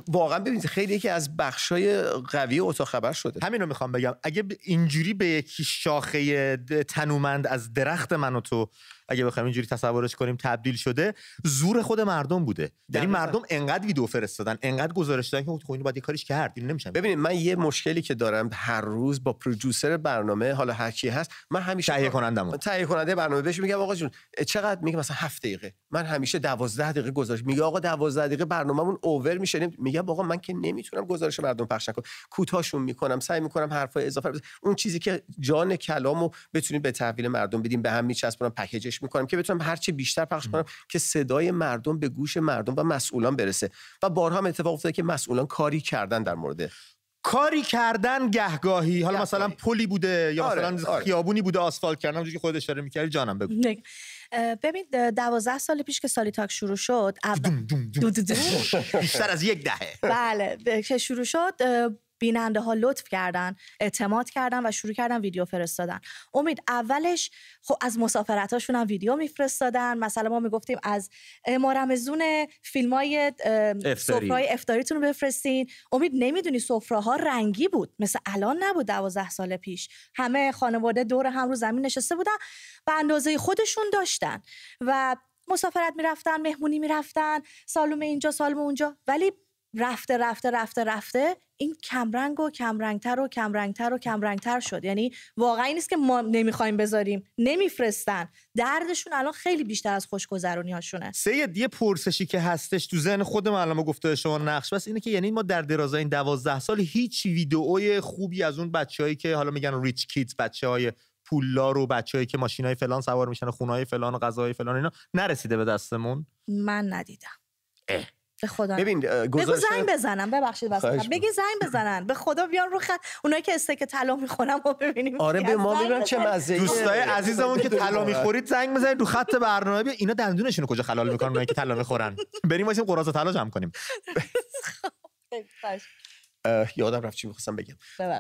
واقعا 0.08 0.40
ببینید 0.40 0.66
خیلی 0.66 0.94
یکی 0.94 1.10
از 1.10 1.38
بخشای 1.38 2.04
قوی 2.04 2.60
اتاق 2.60 2.88
خبر 2.88 3.12
شده. 3.12 3.46
همین 3.46 3.62
رو 3.62 3.68
می‌خوام 3.68 3.92
بگم. 3.92 4.16
اگه 4.24 4.44
اینجوری 4.64 5.14
به 5.14 5.26
یکی 5.26 5.64
شاخه 5.64 6.58
تنومند 6.88 7.48
از 7.48 7.74
درخت 7.74 8.14
من 8.14 8.36
و 8.36 8.42
تو 8.42 8.70
اگه 9.10 9.26
بخوایم 9.26 9.46
اینجوری 9.46 9.68
تصورش 9.68 10.16
کنیم 10.16 10.36
تبدیل 10.36 10.76
شده 10.76 11.14
زور 11.44 11.82
خود 11.82 12.02
مردم 12.02 12.46
بوده. 12.46 12.72
یعنی 12.90 13.08
مردم 13.08 13.42
انقدر 13.50 13.86
ویدیو 13.86 14.06
فرستادن 14.06 14.58
انقدر 14.62 14.94
گزارش 14.94 15.30
دادن 15.30 15.46
که 15.46 15.66
خب 15.66 15.72
اینو 15.72 15.84
باید 15.84 16.00
کاریش 16.00 16.26
کرد 16.26 16.54
این 16.56 16.68
نمیشه 16.68 16.92
ببینید 16.92 17.18
من 17.18 17.36
یه 17.36 17.56
مشکلی 17.56 18.02
که 18.02 18.14
دارم 18.14 18.50
هر 18.54 18.82
روز 18.82 19.24
با 19.24 19.34
پرودوسر 19.34 19.98
برنامه 19.98 20.54
حالا 20.54 20.74
هر 20.74 20.92
کی 20.92 21.10
هست 21.10 21.32
من 21.52 21.62
همیشه 21.62 21.94
تهیه 21.94 22.10
کنندم 22.10 22.58
تهیه 22.58 22.86
کننده 22.86 23.16
برنامه 23.16 23.42
بهش 23.42 23.60
میگم 23.60 23.80
آقا 23.80 23.96
جون 23.96 24.10
چقدر 24.48 24.82
میگه؟ 24.82 24.98
مثلا 24.98 25.18
7 25.20 25.42
دقیقه. 25.42 25.74
من 25.92 26.06
همیشه 26.06 26.40
12 26.40 26.92
دقیقه 26.92 27.12
گزارش 27.12 27.44
میگه 27.44 27.64
آقا 27.64 27.80
12 27.80 28.28
دقیقه 28.28 28.46
برنامه‌مون 28.46 28.98
اوور 29.02 29.38
میشه. 29.38 29.70
میگم 29.78 30.10
آقا 30.10 30.24
من 30.24 30.38
که 30.38 30.54
نمی‌تونم 30.54 31.06
گزارش 31.06 31.40
مردم 31.40 31.66
پخش 31.66 31.90
کنم 31.90 32.06
کوتاهشون 32.30 32.82
می‌کنم 32.82 33.20
سعی 33.20 33.40
می‌کنم 33.40 33.74
حرفای 33.74 34.06
اضافه 34.06 34.32
اون 34.64 34.76
چیزی 34.76 35.00
که 35.00 35.24
جان 35.40 35.76
کلامو 35.76 36.30
بتونیم 36.54 36.82
به 36.82 36.92
تحویل 36.92 37.28
مردم 37.28 37.62
بدیم 37.62 37.82
به 37.82 37.92
هم 37.92 38.06
میچسبونم 38.06 38.52
پکیجش 38.52 38.95
می‌کنم 39.04 39.28
که 39.28 39.38
بتونم 39.38 39.62
هرچی 39.62 39.92
بیشتر 39.92 40.26
پخش 40.26 40.48
کنم 40.48 40.66
که 40.90 41.00
صدای 41.00 41.52
مردم 41.52 42.00
به 42.00 42.10
گوش 42.10 42.38
مردم 42.38 42.76
و 42.78 42.84
مسئولان 42.84 43.36
برسه. 43.36 43.70
و 44.04 44.10
بارها 44.10 44.38
هم 44.38 44.46
اتفاق 44.46 44.74
افتاده 44.74 44.94
که 44.94 45.04
مسئولان 45.04 45.48
کاری 45.48 45.82
کردن 45.82 46.24
در 46.24 46.36
مورد 46.36 46.72
کاری 47.24 47.62
کردن 47.62 48.32
گهگاهی. 48.32 49.02
حالا 49.02 49.22
مثلا 49.22 49.50
پلی 49.50 49.88
بوده 49.88 50.34
یا 50.36 50.46
آره، 50.46 50.72
مثلا 50.72 50.94
آره. 50.94 51.04
خیابونی 51.04 51.42
بوده 51.42 51.60
آسفالت 51.60 52.00
کردن 52.00 52.32
که 52.32 52.40
خود 52.40 52.56
اشاره 52.56 52.82
می‌کردی 52.82 53.10
جانم 53.10 53.38
بگو. 53.38 53.54
ببین 54.64 54.86
دوازده 55.16 55.58
سال 55.58 55.82
پیش 55.82 56.00
که 56.00 56.08
سالی 56.08 56.32
تاک 56.32 56.52
شروع 56.52 56.76
شد 56.76 57.18
بیشتر 59.02 59.30
از 59.30 59.44
یک 59.44 59.64
دهه. 59.64 60.00
بله 60.02 60.82
که 60.82 60.98
شروع 60.98 61.24
شد 61.24 61.54
بیننده 62.26 62.60
ها 62.60 62.74
لطف 62.74 63.04
کردن 63.10 63.56
اعتماد 63.80 64.30
کردن 64.30 64.66
و 64.66 64.72
شروع 64.72 64.94
کردن 64.94 65.22
ویدیو 65.22 65.46
فرستادن. 65.46 66.00
امید 66.34 66.60
اولش 66.68 67.32
خب 67.62 67.76
از 67.82 68.00
مسافرتاشون 68.00 68.76
هم 68.76 68.88
ویدیو 68.88 69.16
میفرستادن. 69.16 69.98
مثلا 69.98 70.30
ما 70.30 70.40
می‌گفتیم 70.40 70.78
از 70.84 71.10
مارمزون 71.60 72.48
فیلم 72.62 72.94
های 72.94 73.32
سفرهای 73.98 74.50
افتاریتون 74.50 75.02
رو 75.02 75.08
بفرستین. 75.08 75.70
امید 75.92 76.12
نمی‌دونی 76.16 76.60
ها 76.92 77.16
رنگی 77.16 77.68
بود. 77.68 77.94
مثل 78.00 78.20
الان 78.26 78.64
نبود 78.64 78.86
دوازده 78.86 79.30
سال 79.30 79.58
پیش. 79.58 79.90
همه 80.16 80.52
خانواده 80.52 81.04
دور 81.04 81.28
هم 81.28 81.50
رو 81.50 81.56
زمین 81.56 81.86
نشسته 81.86 82.16
بودن 82.16 82.38
و 82.88 82.92
اندازه 83.00 83.38
خودشون 83.38 83.86
داشتن. 83.94 84.42
و 84.82 85.16
مسافرت 85.48 85.94
می‌رفتن 85.96 86.42
مهمونی 86.42 86.80
می‌رفتن 86.80 87.40
سالوم 87.66 88.00
اینجا 88.00 88.32
سالوم 88.32 88.60
اونجا. 88.60 88.98
ولی 89.08 89.32
رفته 89.78 90.18
رفته 90.18 90.52
رفته 90.52 90.84
رفته 90.84 91.36
این 91.58 91.76
کمرنگ 91.84 92.40
و 92.40 92.50
کمرنگتر 92.50 93.20
و 93.20 93.28
کمرنگتر 93.28 93.94
و 93.94 93.98
کمرنگتر 93.98 94.60
شد. 94.60 94.86
یعنی 94.86 95.12
واقعا 95.38 95.72
نیست 95.74 95.90
که 95.90 95.96
ما 95.98 96.22
نمی‌خوایم 96.22 96.78
بذاریم. 96.78 97.24
نمیفرستن. 97.38 98.30
دردشون 98.56 99.14
الان 99.14 99.32
خیلی 99.32 99.64
بیشتر 99.64 99.94
از 99.94 100.06
خوشگذرونی 100.06 100.72
هاشونه 100.72 101.12
سید 101.12 101.58
یه 101.58 101.68
پرسشی 101.68 102.26
که 102.26 102.40
هستش 102.40 102.88
تو 102.88 102.98
ذهن 102.98 103.24
خود 103.24 103.48
الان 103.48 103.84
گفته 103.84 104.16
شما 104.16 104.38
نقش 104.38 104.74
بس 104.74 104.88
اینه 104.88 105.00
که 105.00 105.10
یعنی 105.10 105.32
ما 105.32 105.42
در 105.42 105.62
درازای 105.62 106.00
این 106.00 106.10
دوازده 106.10 106.60
سال 106.60 106.80
هیچ 106.80 107.26
ویدئوی 107.26 108.00
خوبی 108.00 108.44
از 108.44 108.60
اون 108.60 108.72
بچههایی 108.72 109.16
که 109.16 109.36
حالا 109.36 109.52
میگن 109.52 109.82
ریچ 109.82 110.08
کیدز 110.08 110.36
بچه 110.36 110.68
های 110.68 110.92
پولدار 111.26 111.78
و 111.78 111.88
بچههایی 111.88 112.26
که 112.26 112.38
ماشینای 112.38 112.76
فلان 112.76 113.02
سوار 113.02 113.30
میشن 113.30 113.48
و 113.48 113.52
خونهای 113.52 113.86
فلان 113.86 114.16
و 114.16 114.20
غذاهای 114.20 114.54
فلان 114.54 114.76
اینا 114.76 114.92
نرسیده 115.14 115.58
به 115.58 115.66
دستمون؟ 115.66 116.26
من 116.48 116.94
ندیدم. 116.94 117.30
به 118.42 118.48
خدا 118.48 118.76
ببین 118.76 119.00
بگو 119.00 119.56
زنگ 119.56 119.86
بزنم 119.90 120.32
ببخشید 120.32 120.72
واسه 120.72 121.02
بگی 121.12 121.32
زنگ 121.32 121.68
بزنن. 121.70 122.08
به 122.08 122.14
خدا 122.14 122.48
بیان 122.48 122.70
رو 122.72 122.80
خط. 122.80 123.00
اونایی 123.24 123.42
که 123.42 123.54
استیک 123.54 123.84
طلا 123.84 124.16
می‌خونم 124.16 124.60
و 124.66 124.74
ببینیم 124.74 125.22
آره 125.22 125.42
به 125.42 125.56
ما 125.56 125.76
ببینم 125.76 126.04
چه 126.04 126.18
مزه 126.18 126.58
دوستای 126.58 127.00
عزیزمون 127.00 127.60
که 127.60 127.70
طلا 127.70 128.06
می‌خورید 128.06 128.46
زنگ 128.46 128.76
بزنید 128.76 129.00
رو 129.00 129.06
خط 129.06 129.36
برنامه. 129.36 129.84
بیا. 129.84 129.94
اینا 129.98 130.14
دندونشون 130.14 130.66
کجا 130.66 130.84
خلال 130.84 131.10
می‌کنن؟ 131.10 131.30
اونایی 131.30 131.46
که 131.46 131.54
طلا 131.54 131.76
می‌خورن. 131.76 132.16
بریم 132.50 132.68
واسه 132.68 132.84
قراض 132.84 133.10
طلا 133.10 133.32
جمع 133.32 133.50
کنیم. 133.50 133.72
یادم 136.76 137.02
رفت 137.02 137.18
چی 137.18 137.28
می‌خواستم 137.28 137.56
بگم. 137.56 137.76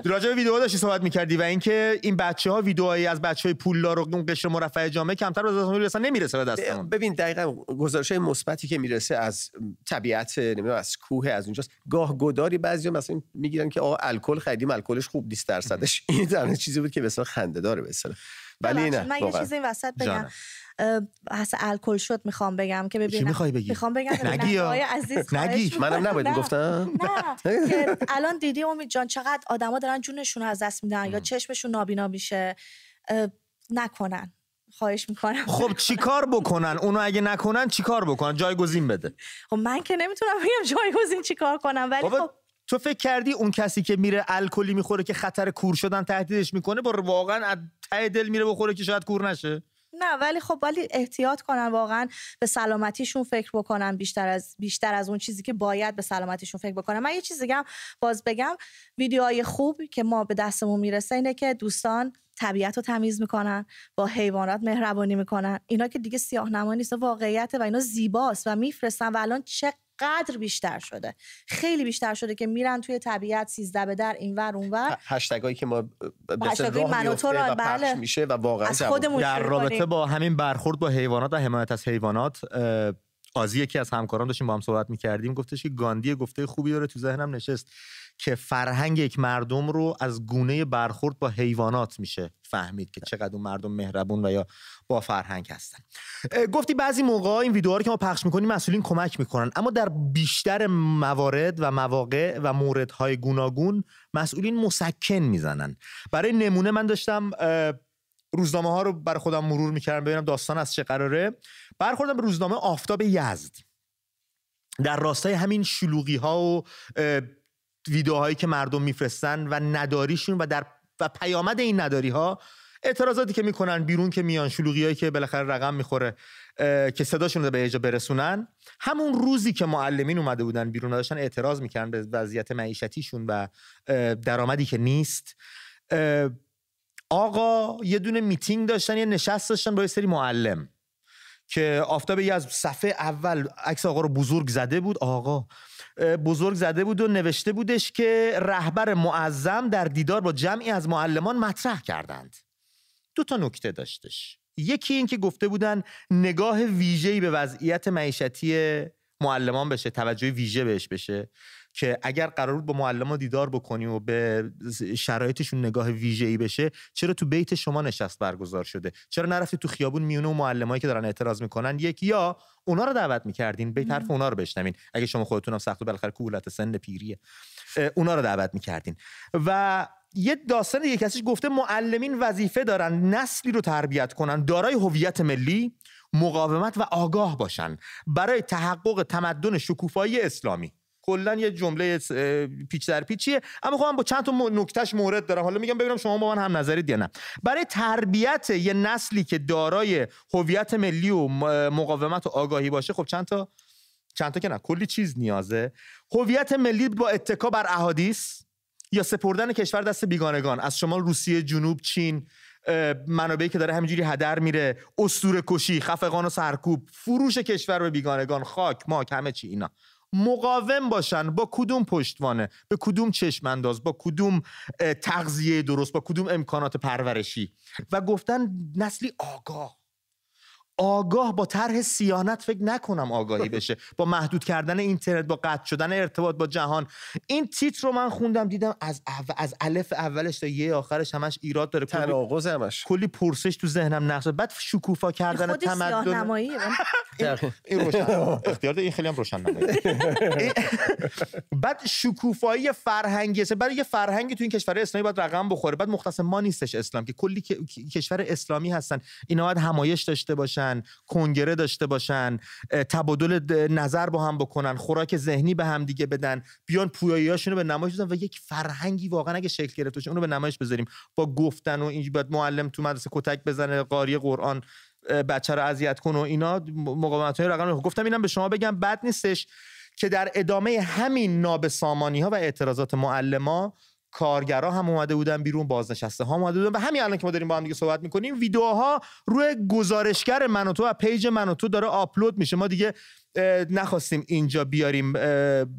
راجع 0.05 0.29
به 0.29 0.35
ویدیو 0.35 0.59
داشتی 0.59 0.77
صحبت 0.77 1.03
می‌کردی 1.03 1.37
و 1.37 1.41
اینکه 1.41 1.99
این 2.01 2.15
بچه 2.15 2.51
ها 2.51 2.61
ویدیوهایی 2.61 3.07
از 3.07 3.21
بچه 3.21 3.49
های 3.49 3.53
پولدار 3.53 3.99
و 3.99 4.01
اون 4.01 4.25
قشر 4.27 4.47
مرفع 4.47 4.89
جامعه 4.89 5.15
کمتر 5.15 5.43
به 5.43 5.51
دستمون 5.51 5.77
می‌رسن 5.77 6.01
نمی‌رسه 6.01 6.37
به 6.37 6.45
دستمون. 6.45 6.89
ببین 6.89 7.13
دقیقا 7.13 7.51
گزارش 7.53 8.11
های 8.11 8.19
مثبتی 8.19 8.67
که 8.67 8.77
می‌رسه 8.77 9.15
از 9.15 9.51
طبیعت 9.89 10.39
نمی‌دونم 10.39 10.75
از 10.75 10.97
کوه 10.97 11.29
از 11.29 11.45
اونجاست. 11.45 11.69
گاه 11.89 12.17
گداری 12.17 12.57
بعضیا 12.57 12.91
مثلا 12.91 13.21
می‌گیرن 13.33 13.69
که 13.69 13.79
آقا 13.81 13.95
الکل 13.95 14.39
خریدیم 14.39 14.71
الکلش 14.71 15.07
خوب 15.07 15.29
20 15.29 15.47
درصدش. 15.47 16.03
این 16.09 16.25
در 16.25 16.55
چیزی 16.55 16.81
بود 16.81 16.91
که 16.91 17.01
مثلا 17.01 17.23
خنده 17.25 17.61
داره 17.61 17.81
مثلا 17.81 18.13
ولی 18.65 18.89
نه 18.89 19.03
من 19.03 19.19
یه 19.21 19.31
چیزی 19.31 19.59
وسط 19.59 19.93
بگم. 19.99 20.27
بحث 21.31 21.55
الکل 21.59 21.97
شد 21.97 22.21
می‌خوام 22.25 22.55
بگم 22.55 22.87
که 22.91 22.99
ببینم. 22.99 23.27
می‌خوای 23.27 23.51
بگی؟ 23.51 23.69
می‌خوام 23.69 23.93
بگم 23.93 24.27
نگی 24.27 24.57
عزیز 24.57 25.33
نگی. 25.35 25.77
منم 25.79 26.07
نباید 26.07 26.27
می‌گفتم 26.27 26.91
نه 27.43 27.67
که 27.69 27.97
الان 28.07 28.37
دیدی 28.37 28.63
امید 28.63 28.89
جان 28.89 29.07
چقدر 29.07 29.43
آدما 29.47 29.79
دارن 29.79 30.01
جونشون 30.01 30.43
رو 30.43 30.49
از 30.49 30.63
دست 30.63 30.83
میدن 30.83 31.11
یا 31.11 31.19
چشمشون 31.19 31.71
نابینا 31.71 32.07
میشه. 32.07 32.55
نکنن. 33.69 34.33
خواهش 34.77 35.09
می‌کنم. 35.09 35.45
خب 35.45 35.73
چیکار 35.87 36.25
بکنن؟ 36.25 36.77
اونو 36.77 36.99
اگه 36.99 37.21
نکنن 37.21 37.67
چیکار 37.67 38.05
بکنن؟ 38.05 38.35
جایگزین 38.35 38.87
بده. 38.87 39.13
خب 39.49 39.55
من 39.55 39.81
که 39.81 39.95
نمی‌تونم 39.95 40.31
بگم 40.37 40.75
جایگزین 40.75 41.21
چیکار 41.21 41.57
کنم 41.57 41.87
ولی 41.91 42.09
خب 42.09 42.31
تو 42.67 42.77
فکر 42.77 42.97
کردی 42.97 43.31
اون 43.31 43.51
کسی 43.51 43.81
که 43.81 43.95
میره 43.95 44.25
الکلی 44.27 44.73
می‌خوره 44.73 45.03
که 45.03 45.13
خطر 45.13 45.51
کور 45.51 45.75
شدن 45.75 46.03
تهدیدش 46.03 46.53
می‌کنه؟ 46.53 46.81
با 46.81 47.01
واقعا 47.01 47.45
از 47.45 47.57
ته 47.91 48.09
دل 48.09 48.27
میره 48.27 48.45
بخوره 48.45 48.73
که 48.73 48.83
شاید 48.83 49.05
کور 49.05 49.29
نشه. 49.29 49.63
نه 49.99 50.15
ولی 50.21 50.39
خب 50.39 50.59
ولی 50.61 50.87
احتیاط 50.91 51.41
کنن 51.41 51.67
واقعا 51.67 52.07
به 52.39 52.47
سلامتیشون 52.47 53.23
فکر 53.23 53.49
بکنن 53.53 53.97
بیشتر 53.97 54.27
از 54.27 54.55
بیشتر 54.59 54.93
از 54.93 55.09
اون 55.09 55.17
چیزی 55.17 55.43
که 55.43 55.53
باید 55.53 55.95
به 55.95 56.01
سلامتیشون 56.01 56.59
فکر 56.59 56.73
بکنن. 56.73 56.99
من 56.99 57.11
یه 57.11 57.21
چیز 57.21 57.41
دیگه 57.41 57.63
باز 57.99 58.23
بگم. 58.25 58.55
ویدیوهای 58.97 59.43
خوب 59.43 59.81
که 59.91 60.03
ما 60.03 60.23
به 60.23 60.33
دستمون 60.33 60.79
می‌رسه 60.79 61.15
اینه 61.15 61.33
که 61.33 61.53
دوستان 61.53 62.13
طبیعت 62.37 62.77
رو 62.77 62.83
تمیز 62.83 63.21
می‌کنن 63.21 63.65
با 63.95 64.05
حیوانات 64.05 64.61
مهربانی 64.63 65.15
می‌کنن. 65.15 65.59
اینا 65.67 65.87
که 65.87 65.99
دیگه 65.99 66.17
سیاه 66.17 66.49
نما 66.49 66.73
نیست 66.73 66.93
واقعیت 66.93 67.55
و 67.59 67.63
اینا 67.63 67.79
زیباست 67.79 68.47
و 68.47 68.55
میفرستن 68.55 69.07
و 69.07 69.17
الان 69.17 69.41
چه 69.41 69.73
قدر 69.99 70.37
بیشتر 70.37 70.79
شده. 70.79 71.15
خیلی 71.47 71.83
بیشتر 71.83 72.13
شده 72.13 72.35
که 72.35 72.47
میرن 72.47 72.81
توی 72.81 72.99
طبیعت 72.99 73.47
سیزده 73.47 73.85
به 73.85 73.95
در 73.95 74.15
اینور 74.19 74.55
اونور. 74.55 74.97
هشتگایی 75.05 75.55
که 75.55 75.65
ما 75.65 75.83
هشتگای 76.41 76.85
من 76.85 77.07
و 77.07 77.15
تو 77.15 77.33
بله. 77.57 77.93
میشه 77.93 78.25
و 78.25 78.33
واقعا 78.33 78.67
از 78.67 78.81
خودمون 78.81 79.21
در 79.21 79.39
رابطه 79.39 79.85
با 79.85 80.05
همین 80.05 80.35
برخورد 80.35 80.79
با 80.79 80.87
حیوانات 80.87 81.33
و 81.33 81.37
حمایت 81.37 81.71
از 81.71 81.87
حیوانات 81.87 82.41
قاضی 83.33 83.61
یکی 83.61 83.79
از 83.79 83.89
همکاران 83.89 84.27
داشتیم 84.27 84.47
با 84.47 84.53
هم 84.53 84.61
صحبت 84.61 84.89
می‌کردیم 84.89 85.33
گفتش 85.33 85.63
که 85.63 85.69
گاندی 85.69 86.15
گفته 86.15 86.45
خوبی 86.45 86.71
داره 86.71 86.87
تو 86.87 86.99
ذهنم 86.99 87.35
نشست. 87.35 87.71
که 88.17 88.35
فرهنگ 88.35 88.97
یک 88.99 89.19
مردم 89.19 89.69
رو 89.69 89.95
از 89.99 90.25
گونه 90.25 90.65
برخورد 90.65 91.19
با 91.19 91.29
حیوانات 91.29 91.99
میشه 91.99 92.33
فهمید 92.43 92.91
که 92.91 93.01
چقدر 93.07 93.33
اون 93.33 93.41
مردم 93.41 93.71
مهربون 93.71 94.25
و 94.25 94.31
یا 94.31 94.45
با 94.87 94.99
فرهنگ 94.99 95.47
هستن. 95.51 95.79
گفتی 96.53 96.73
بعضی 96.73 97.03
موقع 97.03 97.29
این 97.29 97.51
ویدیوها 97.51 97.77
رو 97.77 97.83
که 97.83 97.89
ما 97.89 97.97
پخش 97.97 98.25
می‌کنیم 98.25 98.49
مسئولین 98.49 98.81
کمک 98.81 99.19
می‌کنن 99.19 99.51
اما 99.55 99.69
در 99.69 99.89
بیشتر 99.89 100.67
موارد 100.67 101.55
و 101.59 101.71
مواقع 101.71 102.39
و 102.43 102.53
موردهای 102.53 103.17
گوناگون 103.17 103.83
مسئولین 104.13 104.65
مسکن 104.65 105.15
می‌زنن. 105.15 105.77
برای 106.11 106.33
نمونه 106.33 106.71
من 106.71 106.85
داشتم 106.85 107.31
روزنامه 108.33 108.69
ها 108.69 108.81
رو 108.81 108.93
برای 108.93 109.19
خودم 109.19 109.45
مرور 109.45 109.71
می‌کردم 109.71 110.05
ببینم 110.05 110.25
داستان 110.25 110.57
از 110.57 110.73
چه 110.73 110.83
قراره. 110.83 111.31
برخوردم 111.79 112.17
به 112.17 112.21
روزنامه 112.21 112.55
آفتاب 112.55 113.01
یزد. 113.01 113.55
در 114.83 114.95
راستای 114.95 115.33
همین 115.33 115.63
شلوغی 115.63 116.15
ها 116.15 116.41
و 116.41 116.63
ویدیوهایی 117.87 118.35
که 118.35 118.47
مردم 118.47 118.81
میفرستن 118.81 119.47
و 119.47 119.53
نداریشون 119.53 120.37
و 120.37 120.45
در 120.45 120.65
و 120.99 121.09
پیامد 121.09 121.59
این 121.59 121.79
نداری 121.79 122.09
ها 122.09 122.39
اعتراضاتی 122.83 123.33
که 123.33 123.43
می‌کنن 123.43 123.83
بیرون 123.83 124.09
که 124.09 124.21
میان 124.21 124.49
شلوغیایی 124.49 124.95
که 124.95 125.11
بالاخره 125.11 125.47
رقم 125.47 125.73
می‌خوره 125.73 126.15
که 126.95 127.03
صداشون 127.03 127.43
رو 127.43 127.51
به 127.51 127.57
ایجا 127.57 127.79
برسونن. 127.79 128.47
همون 128.79 129.13
روزی 129.13 129.53
که 129.53 129.65
معلمین 129.65 130.17
اومده 130.17 130.43
بودن 130.43 130.71
بیرون 130.71 130.91
داشتن 130.91 131.17
اعتراض 131.17 131.61
می‌کردن 131.61 131.91
به 131.91 132.07
وضعیت 132.11 132.51
معیشتیشون 132.51 133.25
و 133.25 133.47
درآمدی 134.15 134.65
که 134.65 134.77
نیست 134.77 135.35
آقا 137.09 137.77
یه 137.83 137.99
دونه 137.99 138.21
میتینگ 138.21 138.69
داشتن 138.69 138.97
یه 138.97 139.05
نشست 139.05 139.49
داشتن 139.49 139.75
با 139.75 139.81
یه 139.81 139.87
سری 139.87 140.07
معلم. 140.07 140.69
که 141.47 141.83
آفتاب 141.87 142.19
از 142.31 142.47
صفحه 142.49 142.89
اول 142.89 143.47
عکس 143.65 143.85
آقا 143.85 144.01
رو 144.01 144.09
بزرگ 144.09 144.49
زده 144.49 144.79
بود. 144.79 144.97
آقا 144.97 145.47
بزرگ 146.25 146.55
زده 146.55 146.83
بود 146.83 147.01
و 147.01 147.07
نوشته 147.07 147.53
بودش 147.53 147.91
که 147.91 148.33
رهبر 148.41 148.93
معظم 148.93 149.69
در 149.69 149.85
دیدار 149.85 150.21
با 150.21 150.31
جمعی 150.31 150.71
از 150.71 150.89
معلمان 150.89 151.37
مطرح 151.37 151.81
کردند. 151.81 152.35
دو 153.15 153.23
تا 153.23 153.37
نکته 153.37 153.71
داشتش. 153.71 154.39
یکی 154.57 154.93
این 154.93 155.07
که 155.07 155.17
گفته 155.17 155.47
بودن 155.47 155.83
نگاه 156.11 156.63
ویژه‌ای 156.63 157.19
به 157.19 157.31
وضعیت 157.31 157.87
معیشتی 157.87 158.83
معلمان 159.21 159.69
بشه 159.69 159.89
توجه 159.89 160.31
ویژه 160.31 160.63
بهش 160.63 160.87
بشه. 160.87 161.29
که 161.75 161.97
اگر 162.01 162.27
قرار 162.27 162.55
بود 162.55 162.65
با 162.65 162.73
معلم 162.73 163.17
دیدار 163.17 163.49
بکنیم 163.49 163.91
و 163.91 163.99
به 163.99 164.51
شرایطشون 164.97 165.65
نگاه 165.65 165.89
ویژه‌ای 165.89 166.37
بشه 166.37 166.71
چرا 166.93 167.13
تو 167.13 167.25
بیت 167.25 167.55
شما 167.55 167.81
نشست 167.81 168.19
برگزار 168.19 168.63
شده؟ 168.63 168.91
چرا 169.09 169.25
نرفتی 169.25 169.57
تو 169.57 169.67
خیابون 169.67 170.01
میونه 170.01 170.27
و 170.27 170.33
معلمایی 170.33 170.79
که 170.79 170.87
دارن 170.87 171.05
اعتراض 171.05 171.41
می‌کنن 171.41 171.79
یک 171.79 172.03
یا 172.03 172.37
اونا 172.63 172.85
رو 172.85 172.93
دعوت 172.93 173.25
می‌کردین؟ 173.25 173.73
به 173.73 173.83
طرف 173.83 174.11
اونا 174.11 174.29
رو 174.29 174.35
بشنوین. 174.35 174.73
اگه 174.93 175.05
شما 175.05 175.25
خودتونم 175.25 175.57
سخت 175.57 175.81
و 175.81 175.85
بالاخره 175.85 176.11
کولت 176.11 176.49
سن 176.49 176.77
پیریه. 176.77 177.19
اونا 177.95 178.15
رو 178.15 178.21
دعوت 178.21 178.49
می‌کردین. 178.53 178.95
و 179.33 179.87
یه 180.13 180.35
داستان 180.49 180.83
یه 180.83 180.97
کسیش 180.97 181.21
گفته 181.25 181.49
معلمین 181.49 182.19
وظیفه 182.19 182.63
دارن 182.63 183.13
نسلی 183.13 183.51
رو 183.51 183.61
تربیت 183.61 184.13
کنن 184.13 184.45
دارای 184.45 184.73
هویت 184.73 185.21
ملی 185.21 185.75
مقاومت 186.13 186.77
و 186.77 186.81
آگاه 186.81 187.37
باشن 187.37 187.77
برای 188.07 188.41
تحقق 188.41 189.05
تمدن 189.09 189.57
شکوفایی 189.57 190.21
اسلامی. 190.21 190.73
کلا 191.05 191.35
یه 191.35 191.51
جمله 191.51 191.97
پیچ 192.69 192.87
در 192.87 193.03
پیچیه. 193.03 193.41
اما 193.63 193.77
خب 193.77 193.91
با 193.97 194.03
چند 194.03 194.25
تا 194.25 194.49
نکتهش 194.51 194.93
مورد 194.93 195.25
دارم. 195.25 195.43
حالا 195.43 195.59
میگم 195.59 195.77
ببینم 195.77 195.97
شما 195.97 196.17
با 196.17 196.35
من 196.35 196.43
هم 196.43 196.57
نظرید 196.57 196.89
یا 196.89 196.95
نه. 196.95 197.09
برای 197.43 197.65
تربیت 197.65 198.49
یه 198.49 198.73
نسلی 198.73 199.23
که 199.23 199.37
دارای 199.37 200.07
هویت 200.33 200.73
ملی 200.73 201.09
و 201.09 201.27
مقاومت 201.69 202.27
و 202.27 202.29
آگاهی 202.29 202.69
باشه 202.69 202.93
خب 202.93 203.05
چند 203.05 203.25
تا؟ 203.25 203.51
چند 204.15 204.31
تا 204.31 204.39
که 204.39 204.49
نه 204.49 204.57
کلی 204.57 204.85
چیز 204.85 205.13
نیازه. 205.17 205.71
هویت 206.11 206.53
ملی 206.53 206.89
با 206.89 207.09
اتکا 207.09 207.49
بر 207.49 207.65
احادیث 207.69 208.41
یا 208.91 209.03
سپردن 209.03 209.53
کشور 209.53 209.81
دست 209.81 210.05
بیگانگان. 210.05 210.59
از 210.59 210.77
شمال 210.79 210.99
روسیه 210.99 211.43
جنوب 211.43 211.81
چین 211.81 212.27
منابعی 213.07 213.49
که 213.49 213.57
داره 213.57 213.73
همینجوری 213.73 214.01
هدر 214.01 214.39
میره. 214.39 214.77
اسطوره 214.97 215.43
کشی 215.47 215.79
خفقان 215.79 216.25
و 216.25 216.29
سرکوب 216.29 216.89
فروش 216.93 217.37
کشور 217.37 217.79
به 217.79 217.89
بیگانگان 217.89 218.43
خاک 218.43 218.81
ماک 218.87 219.11
همه 219.11 219.31
چی 219.31 219.47
اینا. 219.47 219.69
مقاوم 220.15 220.89
باشن 220.89 221.29
با 221.29 221.49
کدوم 221.51 221.83
پشتوانه؟ 221.85 222.49
به 222.67 222.77
کدوم 222.79 223.11
چشم 223.11 223.47
انداز 223.47 223.83
با 223.83 223.95
کدوم 223.99 224.41
تغذیه 225.01 225.61
درست؟ 225.61 225.93
با 225.93 225.99
کدوم 225.99 226.27
امکانات 226.27 226.77
پرورشی؟ 226.77 227.53
و 227.91 228.01
گفتن 228.01 228.51
نسلی 228.75 229.11
آگاه. 229.19 229.84
آگاه 230.77 231.35
با 231.35 231.45
طرح 231.45 231.81
سیانت 231.81 232.41
فکر 232.41 232.63
نکنم 232.63 233.11
آگاهی 233.11 233.49
بشه. 233.49 233.77
با 233.97 234.05
محدود 234.05 234.43
کردن 234.43 234.79
اینترنت 234.79 235.25
با 235.25 235.35
قطع 235.43 235.65
شدن 235.65 235.93
ارتباط 235.93 236.35
با 236.35 236.47
جهان. 236.47 236.87
این 237.27 237.47
تیتر 237.47 237.87
رو 237.87 237.93
من 237.93 238.09
خوندم 238.09 238.47
دیدم 238.47 238.75
از 238.81 239.01
اول 239.07 239.33
از 239.37 239.55
الف 239.61 239.93
اولش 239.93 240.39
تا 240.39 240.47
یه 240.47 240.73
آخرش 240.75 241.15
همش 241.15 241.39
ایراد 241.41 241.69
داره. 241.69 241.85
کلی, 241.85 242.01
تناقض 242.01 242.47
همش. 242.47 242.83
کلی 242.87 243.07
پرسش 243.07 243.57
تو 243.57 243.67
ذهنم 243.67 244.11
نقش 244.11 244.27
بعد 244.27 244.51
شکوفا 244.59 245.11
کردن 245.11 245.45
سیاه 245.45 245.57
تمدن 245.57 246.29
این 247.65 247.79
روشن. 247.79 248.05
اختیار 248.45 248.79
این 248.79 248.91
خیلی 248.91 249.07
هم 249.07 249.15
روشن 249.15 249.43
بعد 251.63 251.79
شکوفایی 251.87 252.71
فرهنگی 252.71 253.41
است. 253.41 253.53
برای 253.53 253.75
یه 253.75 253.83
فرهنگی 253.83 254.35
تو 254.35 254.43
این 254.43 254.51
کشور 254.51 254.79
اسلامی 254.79 255.03
باید 255.03 255.19
رقم 255.21 255.49
بخوره. 255.49 255.75
بعد 255.75 255.89
مختص 255.89 256.19
ما 256.19 256.41
نیستش 256.41 256.75
اسلام 256.75 257.05
که 257.05 257.13
کلی 257.13 257.41
ک- 257.41 257.89
کشور 257.93 258.25
اسلامی 258.27 258.71
هستن. 258.71 258.99
اینا 259.27 259.43
باید 259.45 259.57
همایش 259.57 260.03
داشته 260.03 260.35
باشن. 260.35 260.64
کنگره 261.07 261.55
داشته 261.55 261.87
باشن 261.87 262.39
تبادل 262.89 263.67
نظر 263.71 264.09
با 264.09 264.27
هم 264.27 264.37
بکنن 264.37 264.75
خوراک 264.75 265.17
ذهنی 265.17 265.53
به 265.53 265.65
هم 265.65 265.85
دیگه 265.85 266.05
بدن 266.05 266.43
بیان 266.65 266.89
پویایی‌هاشون 266.89 267.51
رو 267.51 267.57
به 267.57 267.63
نمایش 267.63 267.93
بذارن 267.93 268.11
و 268.11 268.15
یک 268.15 268.39
فرهنگی 268.39 269.09
واقعا 269.09 269.35
اگه 269.35 269.49
شکل 269.49 269.73
گرفته 269.75 269.97
باشه 269.97 270.09
اون 270.09 270.15
رو 270.15 270.21
به 270.21 270.27
نمایش 270.27 270.57
بذاریم. 270.57 270.85
با 271.15 271.33
گفتن 271.33 271.81
و 271.81 271.85
اینجوری 271.85 272.09
باید 272.09 272.31
معلم 272.31 272.69
تو 272.69 272.83
مدرسه 272.83 273.09
کتک 273.13 273.43
بزنه 273.43 273.83
قاری 273.83 274.17
قرآن 274.17 274.61
بچه 275.29 275.55
رو 275.55 275.61
اذیت 275.61 275.99
کنه 275.99 276.17
و 276.17 276.21
اینا 276.21 276.61
مقاومت 276.75 277.39
های 277.39 277.49
رقم 277.49 277.81
گفتم 277.81 278.03
اینم 278.03 278.21
به 278.21 278.27
شما 278.27 278.49
بگم 278.49 278.79
بد 278.79 278.99
نیستش 279.03 279.47
که 279.97 280.09
در 280.09 280.31
ادامه 280.35 280.79
همین 280.81 281.41
نابسامانی 281.41 282.21
ها 282.21 282.29
و 282.29 282.35
اعتراضات 282.35 282.93
معلما 282.93 283.73
کارگرا 284.15 284.71
هم 284.71 284.89
اومده 284.89 285.15
بودن 285.15 285.43
بیرون 285.43 285.67
بازنشسته 285.67 286.23
ها 286.23 286.35
اومده 286.35 286.59
بودن 286.59 286.71
و 286.71 286.79
همین 286.79 287.01
الان 287.01 287.17
که 287.17 287.27
ما 287.27 287.31
داریم 287.31 287.47
با 287.47 287.57
هم 287.57 287.63
دیگه 287.63 287.75
صحبت 287.75 288.03
می‌کنیم 288.03 288.39
ویدیوها 288.39 288.99
روی 289.27 289.55
گزارشگر 289.69 290.47
من 290.47 290.67
و 290.67 290.73
تو 290.73 290.85
و 290.85 290.93
page 290.93 291.27
من 291.27 291.49
و 291.49 291.53
تو 291.53 291.67
داره 291.67 291.87
آپلود 291.87 292.37
میشه. 292.37 292.57
ما 292.57 292.67
دیگه 292.67 292.93
نخواستیم 293.69 294.23
اینجا 294.27 294.63
بیاریم 294.63 295.13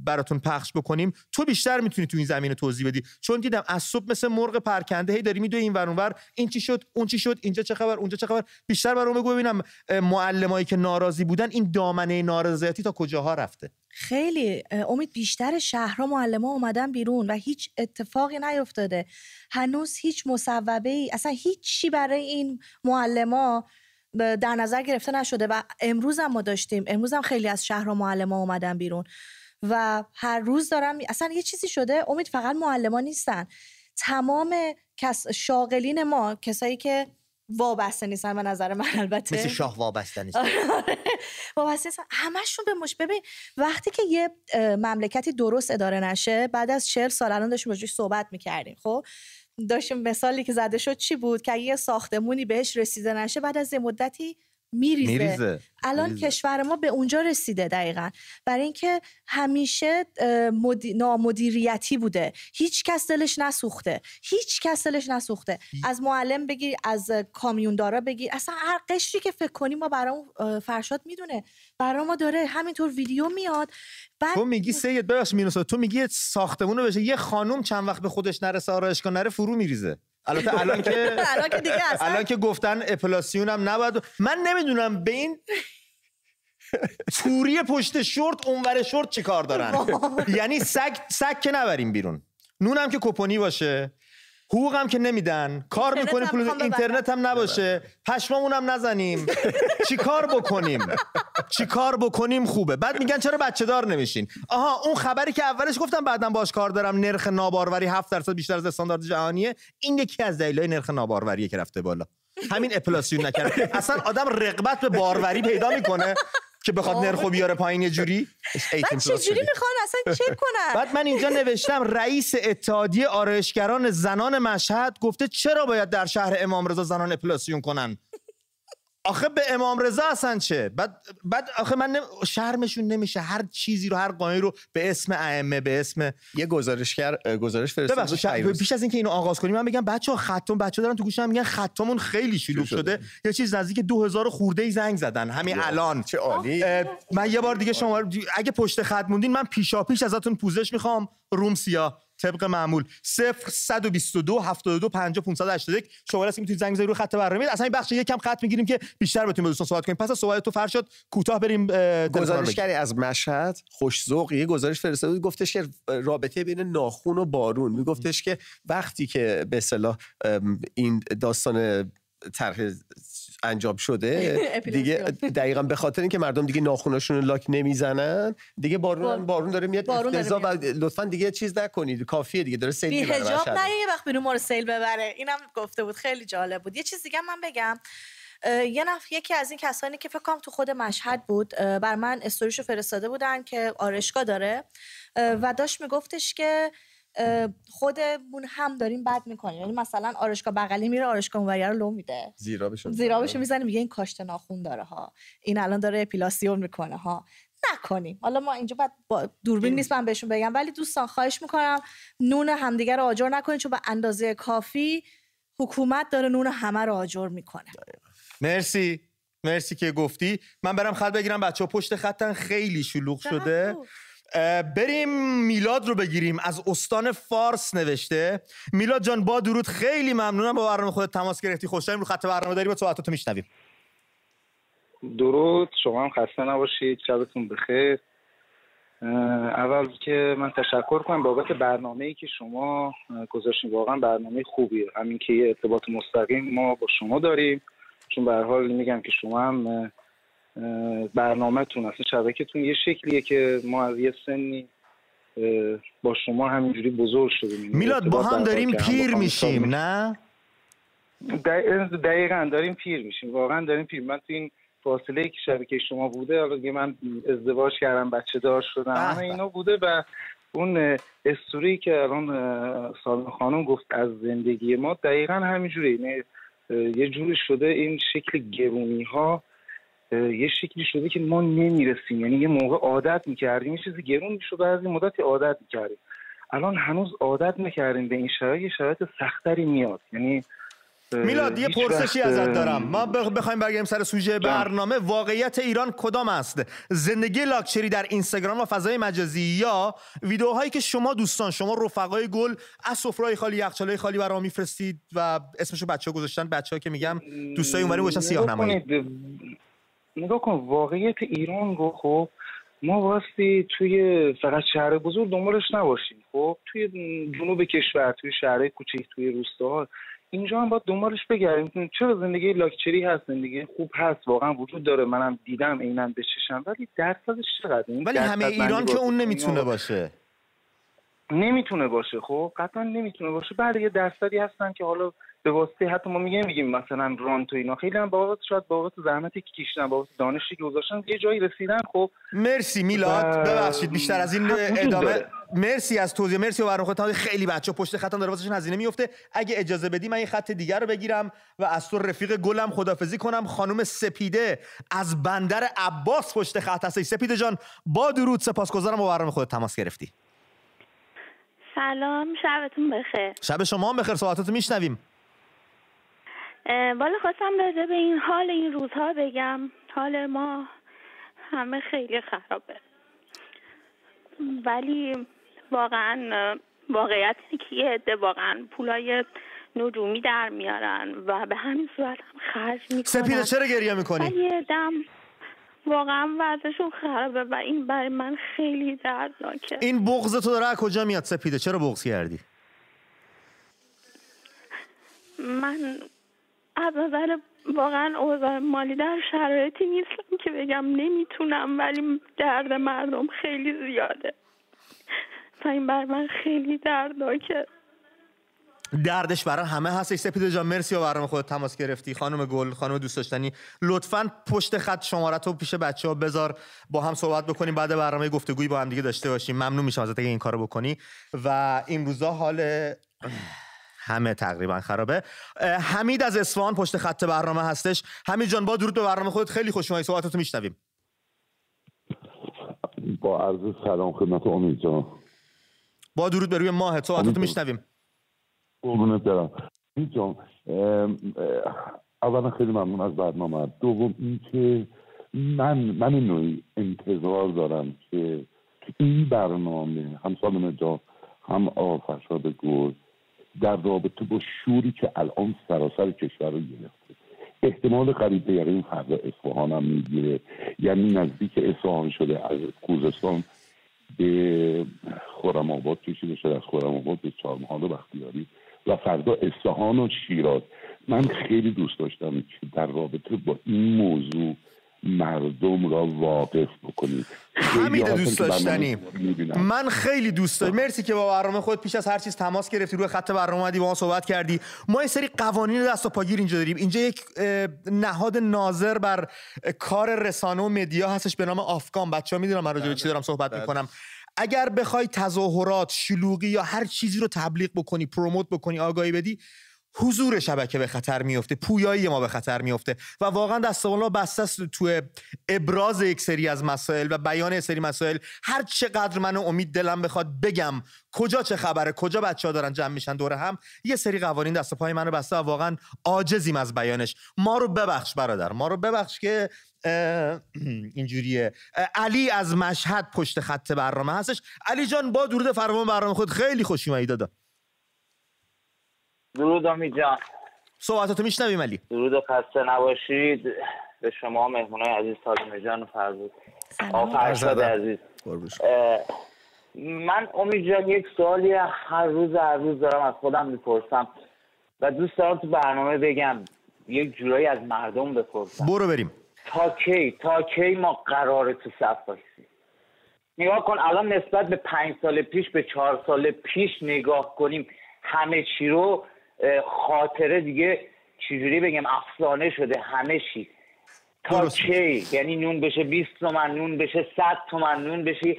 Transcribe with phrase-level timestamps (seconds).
[0.04, 1.12] براتون پخش بکنیم.
[1.32, 3.02] تو بیشتر می‌تونی تو این زمینه توضیح بدی.
[3.20, 6.48] چون دیدم از صبح مثل مرغ پرکنده هی داری میدوی این ور اون ور این
[6.48, 8.42] چی شد اون چی شد اینجا چه خبر اونجا چه خبر.
[8.66, 14.62] بیشتر برام بگو ببینم معلمایی که ناراضی بودن این دامنه نارضایتی تا کجاها رفته؟ خیلی
[14.70, 19.06] امید بیشتر شهرها معلما اومدن بیرون و هیچ اتفاقی نیفتاده.
[19.50, 23.64] هنوز هیچ مصوبه ای اصلا هیچی برای این معلما
[24.18, 25.46] در نظر گرفته نشده.
[25.46, 29.04] و امروز هم ما داشتیم امروز هم خیلی از شهرها معلما اومدن بیرون.
[29.62, 33.46] و هر روز دارن می- اصلا یه چیزی شده امید فقط معلما نیستن.
[33.96, 34.54] تمام
[34.96, 37.06] کس شاغلین ما کسایی که
[37.48, 39.48] وابسته نیستن به نظر من البته.
[39.48, 40.38] شاه وابسته نیست
[41.56, 42.02] وابسته نیستن.
[42.10, 43.22] همشون به مش ببین
[43.56, 44.30] وقتی که یه
[44.76, 49.04] مملکتی درست اداره نشه بعد از چهل سال الان داشتیم راجعش صحبت می‌کردیم خب؟
[49.68, 53.72] داشتیم مثالی که زده شد چی بود؟ که یه ساختمونی بهش رسیده نشه بعد از
[53.72, 54.36] یه مدتی
[54.78, 55.60] میریزه, میریزه.
[55.82, 56.26] الان میریزه.
[56.26, 58.10] کشور ما به اونجا رسیده دقیقا.
[58.44, 60.04] برای اینکه همیشه
[60.52, 60.94] مدی...
[60.94, 62.32] نامدیریتی بوده.
[62.54, 64.00] هیچ کس دلش نسوخته.
[64.22, 65.58] هیچ کس دلش نسوخته.
[65.84, 68.30] از معلم بگیر از کامیوندارا بگیر.
[68.32, 70.24] اصلا هر قشری که فکر کنیم ما برام
[70.60, 71.44] فرشاد می‌دونه.
[71.78, 73.70] برا ما داره همینطور ویدیو میاد.
[74.20, 77.00] بعد تو میگی سید ببخش مینوسا تو میگی ساختمون رو بشه.
[77.00, 79.96] یه خانوم چند وقت به خودش نرسه آرایشگاه نره فرو میریزه.
[80.26, 85.04] البته الان که الان که دیگه اصلا الان که گفتن اپلاسیون هم نباید من نمی‌دونم
[85.04, 85.38] به این
[87.12, 89.86] توری پشت شورت اونور شورت چی کار دارن؟
[90.38, 92.22] یعنی سگ سگ که نبریم بیرون.
[92.60, 93.92] نونم که کپونی باشه.
[94.52, 95.64] حقوق هم که نمیدن.
[95.70, 97.82] کار اینترنت می‌کنی هم پول اینترنت هم نباشه.
[98.06, 99.26] پشمامون هم نزنیم.
[99.88, 100.86] چی کار بکنیم؟
[101.48, 102.76] چی کار بکنیم خوبه.
[102.76, 106.70] بعد میگن چرا بچه دار نمیشین؟ آها اون خبری که اولش گفتم بعدم باش کار
[106.70, 106.96] دارم.
[106.96, 109.54] نرخ ناباروری 7 درصد بیشتر از استاندارد جهانیه.
[109.78, 112.04] این یکی از دلایل نرخ ناباروریه که رفته بالا.
[112.50, 113.70] همین اپلاسیون نکرد.
[113.74, 116.14] اصلا آدم رقبت به باروری پیدا می‌کنه.
[116.66, 119.40] که بخواد نرخو بیاره پایین یه جوری؟ 18 بعد چجوری شدی.
[119.40, 125.66] می‌خوان اصلا چک کنن؟ بعد من اینجا نوشتم رئیس اتحادیه آرایشگران زنان مشهد گفته چرا
[125.66, 127.98] باید در شهر امام رضا زنان اپلاسیون کنن؟
[129.06, 132.02] آخه به امام رضا اصلا چه؟ بعد بعد آخه من نم...
[132.26, 133.20] شرمشون نمیشه.
[133.20, 138.52] هر چیزی رو هر قانونی رو به اسم ائمه به اسم یه گزارشگر گزارش فرستاد.
[138.58, 141.42] پیش از اینکه اینو آغاز کنیم من بگم بچه خطم بچه دارن تو گوشم میگن
[141.42, 142.78] خطمون خیلی شلوغ شده.
[142.78, 143.00] شده.
[143.24, 145.30] یه چیز نزدیک 2000 خورده ای زنگ زدن.
[145.30, 146.02] همین الان.
[146.02, 146.64] چه عالی.
[147.12, 148.02] من یه بار دیگه شما
[148.36, 151.08] اگه پشت خط موندین من پیشا پیش ازتون پوزش می‌خوام.
[151.32, 152.05] روم سیاه.
[152.18, 152.84] طبق معمول.
[153.02, 157.64] 0 122 72 50 581 شماره است که می‌تونید زنگ بزنید روی خط برنامه اصلا
[157.64, 159.96] این بخش یکم خط می‌گیریم که بیشتر بتونیم با دوستان صحبت کنیم.
[159.96, 162.08] پس از صحبت تو فرشاد کوتاه بریم رو.
[162.08, 163.58] گزارشگری از مشهد.
[163.70, 167.72] خوشذوق یه گزارش فرستاده بود گفتش که رابطه بین ناخون و بارون.
[167.72, 169.96] میگفتش که وقتی که به اصطلاح
[170.74, 171.92] این داستان
[172.34, 172.56] طرح
[173.42, 174.60] انجام شده.
[174.64, 174.96] دیگه.
[175.36, 179.66] دقیقا به خاطر اینکه مردم دیگه ناخوناشون رو لاک نمی‌زنن دیگه بارون بار- بارون داره
[179.66, 179.86] میاد.
[179.86, 182.04] بارون افتضاح و لطفا دیگه چیز نکنید.
[182.04, 183.48] کافیه دیگه داره سیل می‌بره مشهد.
[183.48, 185.14] نه یه وقت بیرون ما رو سیل ببره.
[185.16, 185.96] اینم گفته بود.
[185.96, 186.76] خیلی جالب بود.
[186.76, 187.80] یه چیز دیگه من بگم.
[188.72, 192.20] یه نفر یکی از این کسانی که فکر کنم تو خود مشهد بود بر من
[192.22, 194.64] استوریشو فرستاده بودن که آرشگاه داره.
[195.16, 196.70] و داشت میگفتش که
[197.70, 199.60] خودمون هم داریم بد می‌کنیم.
[199.60, 202.34] یعنی مثلا آرشگاه بغلی میره آرشگاه اونوری رو لو میده.
[202.36, 205.12] زیرا بشه زیرابشو می‌زنه میگه این کاشت ناخون داره ها.
[205.42, 207.24] این الان داره اپیلاسیون می‌کنه ها.
[207.72, 208.18] نکنیم.
[208.22, 210.54] حالا ما اینجا بعد با دوربین نیست من بهشون بگم.
[210.54, 211.80] ولی دوستان خواهش می‌کنم
[212.20, 215.04] نون همدیگه رو آجر نکنید چون به اندازه کافی
[215.58, 217.70] حکومت داره نون همه رو آجر می‌کنه.
[218.40, 219.00] مرسی.
[219.44, 220.40] مرسی که گفتی.
[220.62, 221.40] من برم خط بگیرم.
[221.40, 223.76] بچه پشت خطن خیلی شلوغ شده.
[224.76, 225.08] بریم
[225.46, 226.36] میلاد رو بگیریم.
[226.44, 228.40] از استان فارس نوشته.
[228.72, 230.54] میلاد جان با درود خیلی ممنونم.
[230.54, 233.44] با برنامه خودت تماس گرفتی خوشحالیم رو خط برنامه داری با صحبتاتو میشنویم.
[235.18, 235.68] درود.
[235.82, 236.98] شما هم خسته نباشید.
[237.06, 237.98] شبتون بخیر.
[239.02, 242.94] اول که من تشکر کنم بابت برنامه ای که شما
[243.30, 243.70] گذاشتین.
[243.70, 244.86] واقعا برنامه خوبیه.
[244.96, 247.62] همین که یه ارتباط مستقیم ما با شما داریم.
[248.08, 249.92] چون به حال میگم که شما هم
[251.14, 254.68] برنامهتون اصلا شبکتون یه شکلیه که ما از یه سنی
[256.02, 257.70] با شما همینجوری بزرگ شدیم.
[257.76, 260.18] میلاد با هم داریم پیر میشیم نه؟
[262.04, 263.32] دقیقا داریم پیر میشیم.
[263.32, 264.02] واقعا داریم پیر.
[264.02, 264.50] من تو این
[264.82, 266.94] فاصله که شبکه شما بوده حالا من
[267.28, 270.02] ازدواج کردم بچه دار شدم همه اینا بوده و
[270.52, 272.26] اون استوری که الان
[273.04, 276.22] سالم خانم گفت از زندگی ما دقیقا همینجوری یعنی
[276.98, 279.42] یه جوری شده این شکل گرونی ها
[280.12, 282.20] یه شکلی شده که ما نمی‌رسیم.
[282.20, 285.96] یعنی یه موقع عادت می‌کردیم یه چیزی گرون می‌شد از این مدتی عادت می‌کردیم.
[286.52, 290.00] الان هنوز عادت نکردیم به این شرایط شرایط سختری میاد.
[290.12, 290.44] یعنی
[291.12, 292.82] میلاد یه پرسشی ازت دارم.
[292.82, 294.98] ما بخوایم برگردیم سر سوژه برنامه.
[294.98, 301.14] واقعیت ایران کدام است؟ زندگی لاکچری در اینستاگرام و فضای مجازی یا ویدیوهایی که شما
[301.14, 306.48] دوستان شما رفقای گل از سفرهای خالی یخچالای خالی برام میفرستید و اسمشو بچه‌ها گذاشتن.
[306.48, 307.20] بچه‌ها که میگم
[307.56, 308.84] دوستای اونوری گذاشتن سیاه نمایی.
[310.16, 312.28] نگاه کن واقعیت ایران رو خب
[312.82, 316.24] ما واسه توی فقط شهر بزرگ دنبالش نباشیم.
[316.32, 316.88] خب توی
[317.40, 319.88] جنوب کشور توی شهر کوچیک توی روستاها
[320.30, 321.90] اینجا هم باید دنبالش بگردیم.
[321.98, 325.04] چرا زندگی لاکچری هست زندگی خوب هست؟ واقعا وجود داره.
[325.04, 330.10] منم دیدم عینا بچشم ولی درصدش چقدر ولی همه ایران که اون نمی‌تونه باشه.
[331.30, 332.20] نمی‌تونه باشه.
[332.20, 333.54] خب قطعا نمی‌تونه باشه.
[333.54, 335.12] بعد یه درصدی هستن که حالا
[335.46, 337.74] به واسطه حتی ما میگیم میگیم مثلا رانت و اینا.
[337.74, 341.78] خیلی هم بابت شاید بابت زحمتی که کشیدن بابت دانشی که گذاشتن یه جایی رسیدن
[341.92, 342.10] خب.
[342.32, 343.24] مرسی میلاد.
[343.24, 345.24] ببخشید بیشتر از این ادامه.
[345.54, 346.38] مرسی از توضیح.
[346.38, 349.10] مرسی و برنامه خیلی بچه پشت خطم داره واسهشون هزینه میفته.
[349.32, 353.18] اگه اجازه بدی من یه خط دیگر رو بگیرم و از تو رفیق گلم خدافزی
[353.18, 353.46] کنم.
[353.46, 354.58] خانم سپیده
[354.90, 357.56] از بندر عباس پشت خط هستی سپیده جان
[357.86, 360.12] با درود سپاسگزارم و برنامه خودت تماس گرفتی.
[361.74, 363.32] سلام شبتون بخیر.
[363.42, 364.14] شب شما هم بخیر.
[364.14, 364.98] صحبتاتو میشنویم.
[366.68, 369.70] والا خواستم راجع به این حال این روزها بگم.
[369.94, 370.68] حال ما
[371.50, 372.76] همه خیلی خرابه.
[374.64, 375.26] ولی
[375.70, 376.58] واقعا
[376.90, 379.24] واقعیت که یه عده واقعا پولای
[379.76, 383.02] نجومی در میارن و به همین صورت هم خرج می‌کنن.
[383.02, 384.92] سپیده چرا گریه می‌کنی؟ یه دم
[385.86, 389.78] واقعا وضعشون خرابه و این برای من خیلی دردناکه.
[389.80, 392.38] این بغض تو داره کجا میاد سپیده؟ چرا بغض کردی؟
[395.38, 395.76] من
[396.76, 397.36] از نظر
[397.76, 404.34] واقعا اوضاع مالی در شرایطی نیستم که بگم نمی‌تونم ولی درد مردم خیلی زیاده.
[405.64, 407.66] و این بر من خیلی دردناکه.
[409.04, 412.14] دردش برای همه هست سپید جان مرسی و برنامه خود تماس گرفتی.
[412.14, 416.54] خانم گل خانم دوست داشتنی لطفا پشت خط شماره تو پیش بچه ها بذار.
[416.90, 419.56] با هم صحبت بکنیم بعد برنامه گفتگویی با هم دیگه داشته باشیم.
[419.56, 420.98] ممنون میشم ازت اگه این کارو بکنی.
[421.44, 422.60] و این روزا حال
[424.06, 425.22] همه تقریبا خرابه.
[425.80, 428.02] حمید از اصفهان پشت خط برنامه هستش.
[428.26, 429.50] حمید جان با درود به برنامه خودت.
[429.50, 430.38] خیلی خوش اومدی.
[430.38, 430.76] میشنویم.
[433.20, 435.06] با عرض سلام خدمت امید جان.
[436.16, 437.84] با درود به روی ماه صحبتاتو میشنویم.
[438.82, 439.50] قربونت برم.
[439.96, 440.36] امید جان
[442.22, 443.72] اولا خیلی ممنون از برنامه.
[443.80, 444.88] دوم اینکه
[445.34, 448.46] من من این نوعی انتظار دارم که
[449.00, 451.00] این برنامه هم سالم جان
[451.48, 452.92] هم آفرشاد گل
[453.60, 457.14] در رابطه با شوری که الان سراسر کشور رو گرفته.
[457.62, 460.40] احتمال قریب این فردا اصفهان هم می‌گیره.
[460.78, 463.44] یعنی نزدیک اصفهان شده از خوزستان
[464.18, 464.86] به
[465.34, 468.46] خورم آباد کشیده شده از خورم آباد به چهارمحال و بختیاری.
[468.86, 470.62] و فردا اصفهان و شیراز.
[471.08, 474.56] من خیلی دوست داشتم که در رابطه با این موضوع
[475.02, 477.26] مردم را واقف بکنید.
[477.54, 478.96] حمید دوست داشتنی.
[479.56, 480.74] من خیلی دوست دارم.
[480.74, 483.78] مرسی که با برنامه خود پیش از هر چیز تماس گرفتی روی خط برنامه اومدی
[483.78, 484.60] با ما صحبت کردی.
[484.88, 486.76] ما یه سری قوانین دست و پاگیر اینجا داریم.
[486.76, 487.20] اینجا یک
[487.86, 489.28] نهاد ناظر بر
[489.78, 493.22] کار رسانه و مدیا هستش به نام آفکام بچه ها می‌دونم من راجع چی دارم
[493.22, 493.60] صحبت بله.
[493.60, 493.88] می‌کنم.
[494.36, 499.38] اگر بخوای تظاهرات شلوغی یا هر چیزی رو تبلیغ بکنی پروموت بکنی آگاهی بدی
[499.96, 504.42] حضور شبکه به خطر میفته پویایی ما به خطر میفته و واقعا دست الله بسته
[504.42, 505.00] است تو
[505.48, 508.18] ابراز یک سری از مسائل و بیان یک سری مسائل.
[508.42, 510.82] هر چقدر من امید دلم بخواد بگم
[511.12, 514.74] کجا چه خبره کجا بچه ها دارن جمع میشن دور هم یه سری قوانین دست
[514.74, 517.14] پای منو بسته و واقعا عاجزیم از بیانش.
[517.36, 519.50] ما رو ببخش برادر ما رو ببخش که
[520.94, 521.52] اینجوریه.
[521.94, 524.42] علی از مشهد پشت خط برنامه هستش.
[524.66, 527.28] علی جان با درود فرمان برنامه خود خیلی خوشی اومدی دادا.
[529.36, 530.18] درود آمی جان.
[530.78, 531.80] صحبتاتو میشنویم علی.
[531.90, 533.52] درود خسته نباشید.
[534.00, 536.32] به شما مهمونای عزیز سالم جان و فرزود
[537.14, 537.98] عرض عزیز.
[539.74, 544.08] من امید جان یک سوالی هر روز هر روز دارم از خودم می‌پرسم
[544.80, 546.44] و دوست دارم تو برنامه بگم
[546.88, 548.66] یک جورایی از مردم بپرسم.
[548.66, 549.10] برو بریم.
[549.46, 552.46] تا کی؟ تا کی ما قراره تو صف باشیم؟
[553.38, 557.66] نگاه کن الان نسبت به پنج سال پیش به چهار سال پیش نگاه کنیم
[558.02, 559.04] همه چی رو
[559.66, 560.80] خاطره دیگه
[561.18, 563.48] چجوری بگم افسانه شده همه چی.
[564.24, 564.48] تا.
[564.48, 568.36] کی؟ یعنی نون بشه 20 تومن نون بشه 100 تومن نون بشه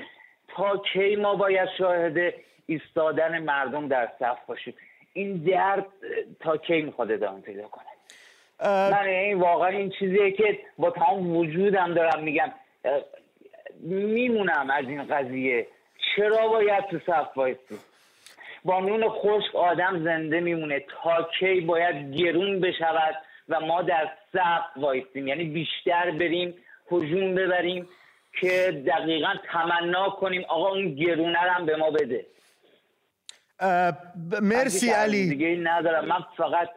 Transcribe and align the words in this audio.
تا 0.48 0.78
کی 0.94 1.16
ما 1.16 1.36
باید 1.36 1.70
شاهد 1.78 2.34
ایستادن 2.66 3.40
مردم 3.40 3.88
در 3.88 4.10
صف 4.20 4.46
باشیم؟ 4.48 4.74
این 5.14 5.38
درد 5.38 5.86
تا 6.40 6.58
کی 6.58 6.82
می‌خواد 6.82 7.12
ادامه 7.12 7.42
پیدا 7.42 7.68
کنه؟ 7.68 7.86
من 8.92 9.08
این 9.08 9.40
واقعا 9.40 9.68
این 9.68 9.90
چیزیه 10.00 10.32
که 10.32 10.60
با 10.78 10.92
تمام 10.92 11.38
وجودم 11.38 11.94
دارم 11.94 12.24
میگم 12.24 12.52
میمونم 13.84 14.70
از 14.70 14.86
این 14.88 15.04
قضیه. 15.04 15.68
چرا 16.16 16.48
باید 16.48 16.86
تو 16.86 17.00
صف 17.00 17.38
وایسی 17.38 17.80
با 18.64 18.80
نون 18.80 19.10
خشک 19.10 19.56
آدم 19.56 20.04
زنده 20.04 20.40
میمونه. 20.40 20.80
تا 20.80 21.28
کی 21.40 21.62
باید 21.62 22.16
گرون 22.16 22.60
بشود 22.60 23.16
و 23.50 23.60
ما 23.60 23.82
در 23.82 24.10
صف 24.34 24.66
وایسیم 24.76 25.28
یعنی 25.28 25.44
بیشتر 25.44 26.12
بریم 26.12 26.56
هجوم 26.92 27.36
ببریم 27.36 27.90
که 28.40 28.84
دقیقا 28.88 29.34
تمنا 29.52 30.10
کنیم. 30.10 30.46
آقا 30.48 30.70
اون 30.70 30.96
گرونه 30.96 31.44
رو 31.44 31.50
هم 31.50 31.66
به 31.66 31.76
ما 31.76 31.92
بده. 31.92 32.26
مرسی 34.42 34.90
علی. 34.90 35.30
دیگه 35.30 35.58
ندارم. 35.64 36.06
من 36.06 36.26
فقط 36.38 36.70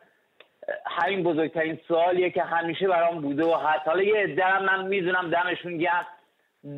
همین 0.87 1.23
بزرگترین 1.23 1.81
سوالیه 1.89 2.31
که 2.31 2.43
همیشه 2.43 2.89
برام 2.89 3.21
بوده 3.21 3.45
و 3.45 3.55
هست. 3.55 3.89
حالا 3.89 4.03
یه 4.03 4.17
عده 4.17 4.45
هم 4.45 4.65
من 4.65 4.87
می‌دونم 4.87 5.31
دمشون 5.31 5.79
گرم. 5.79 6.07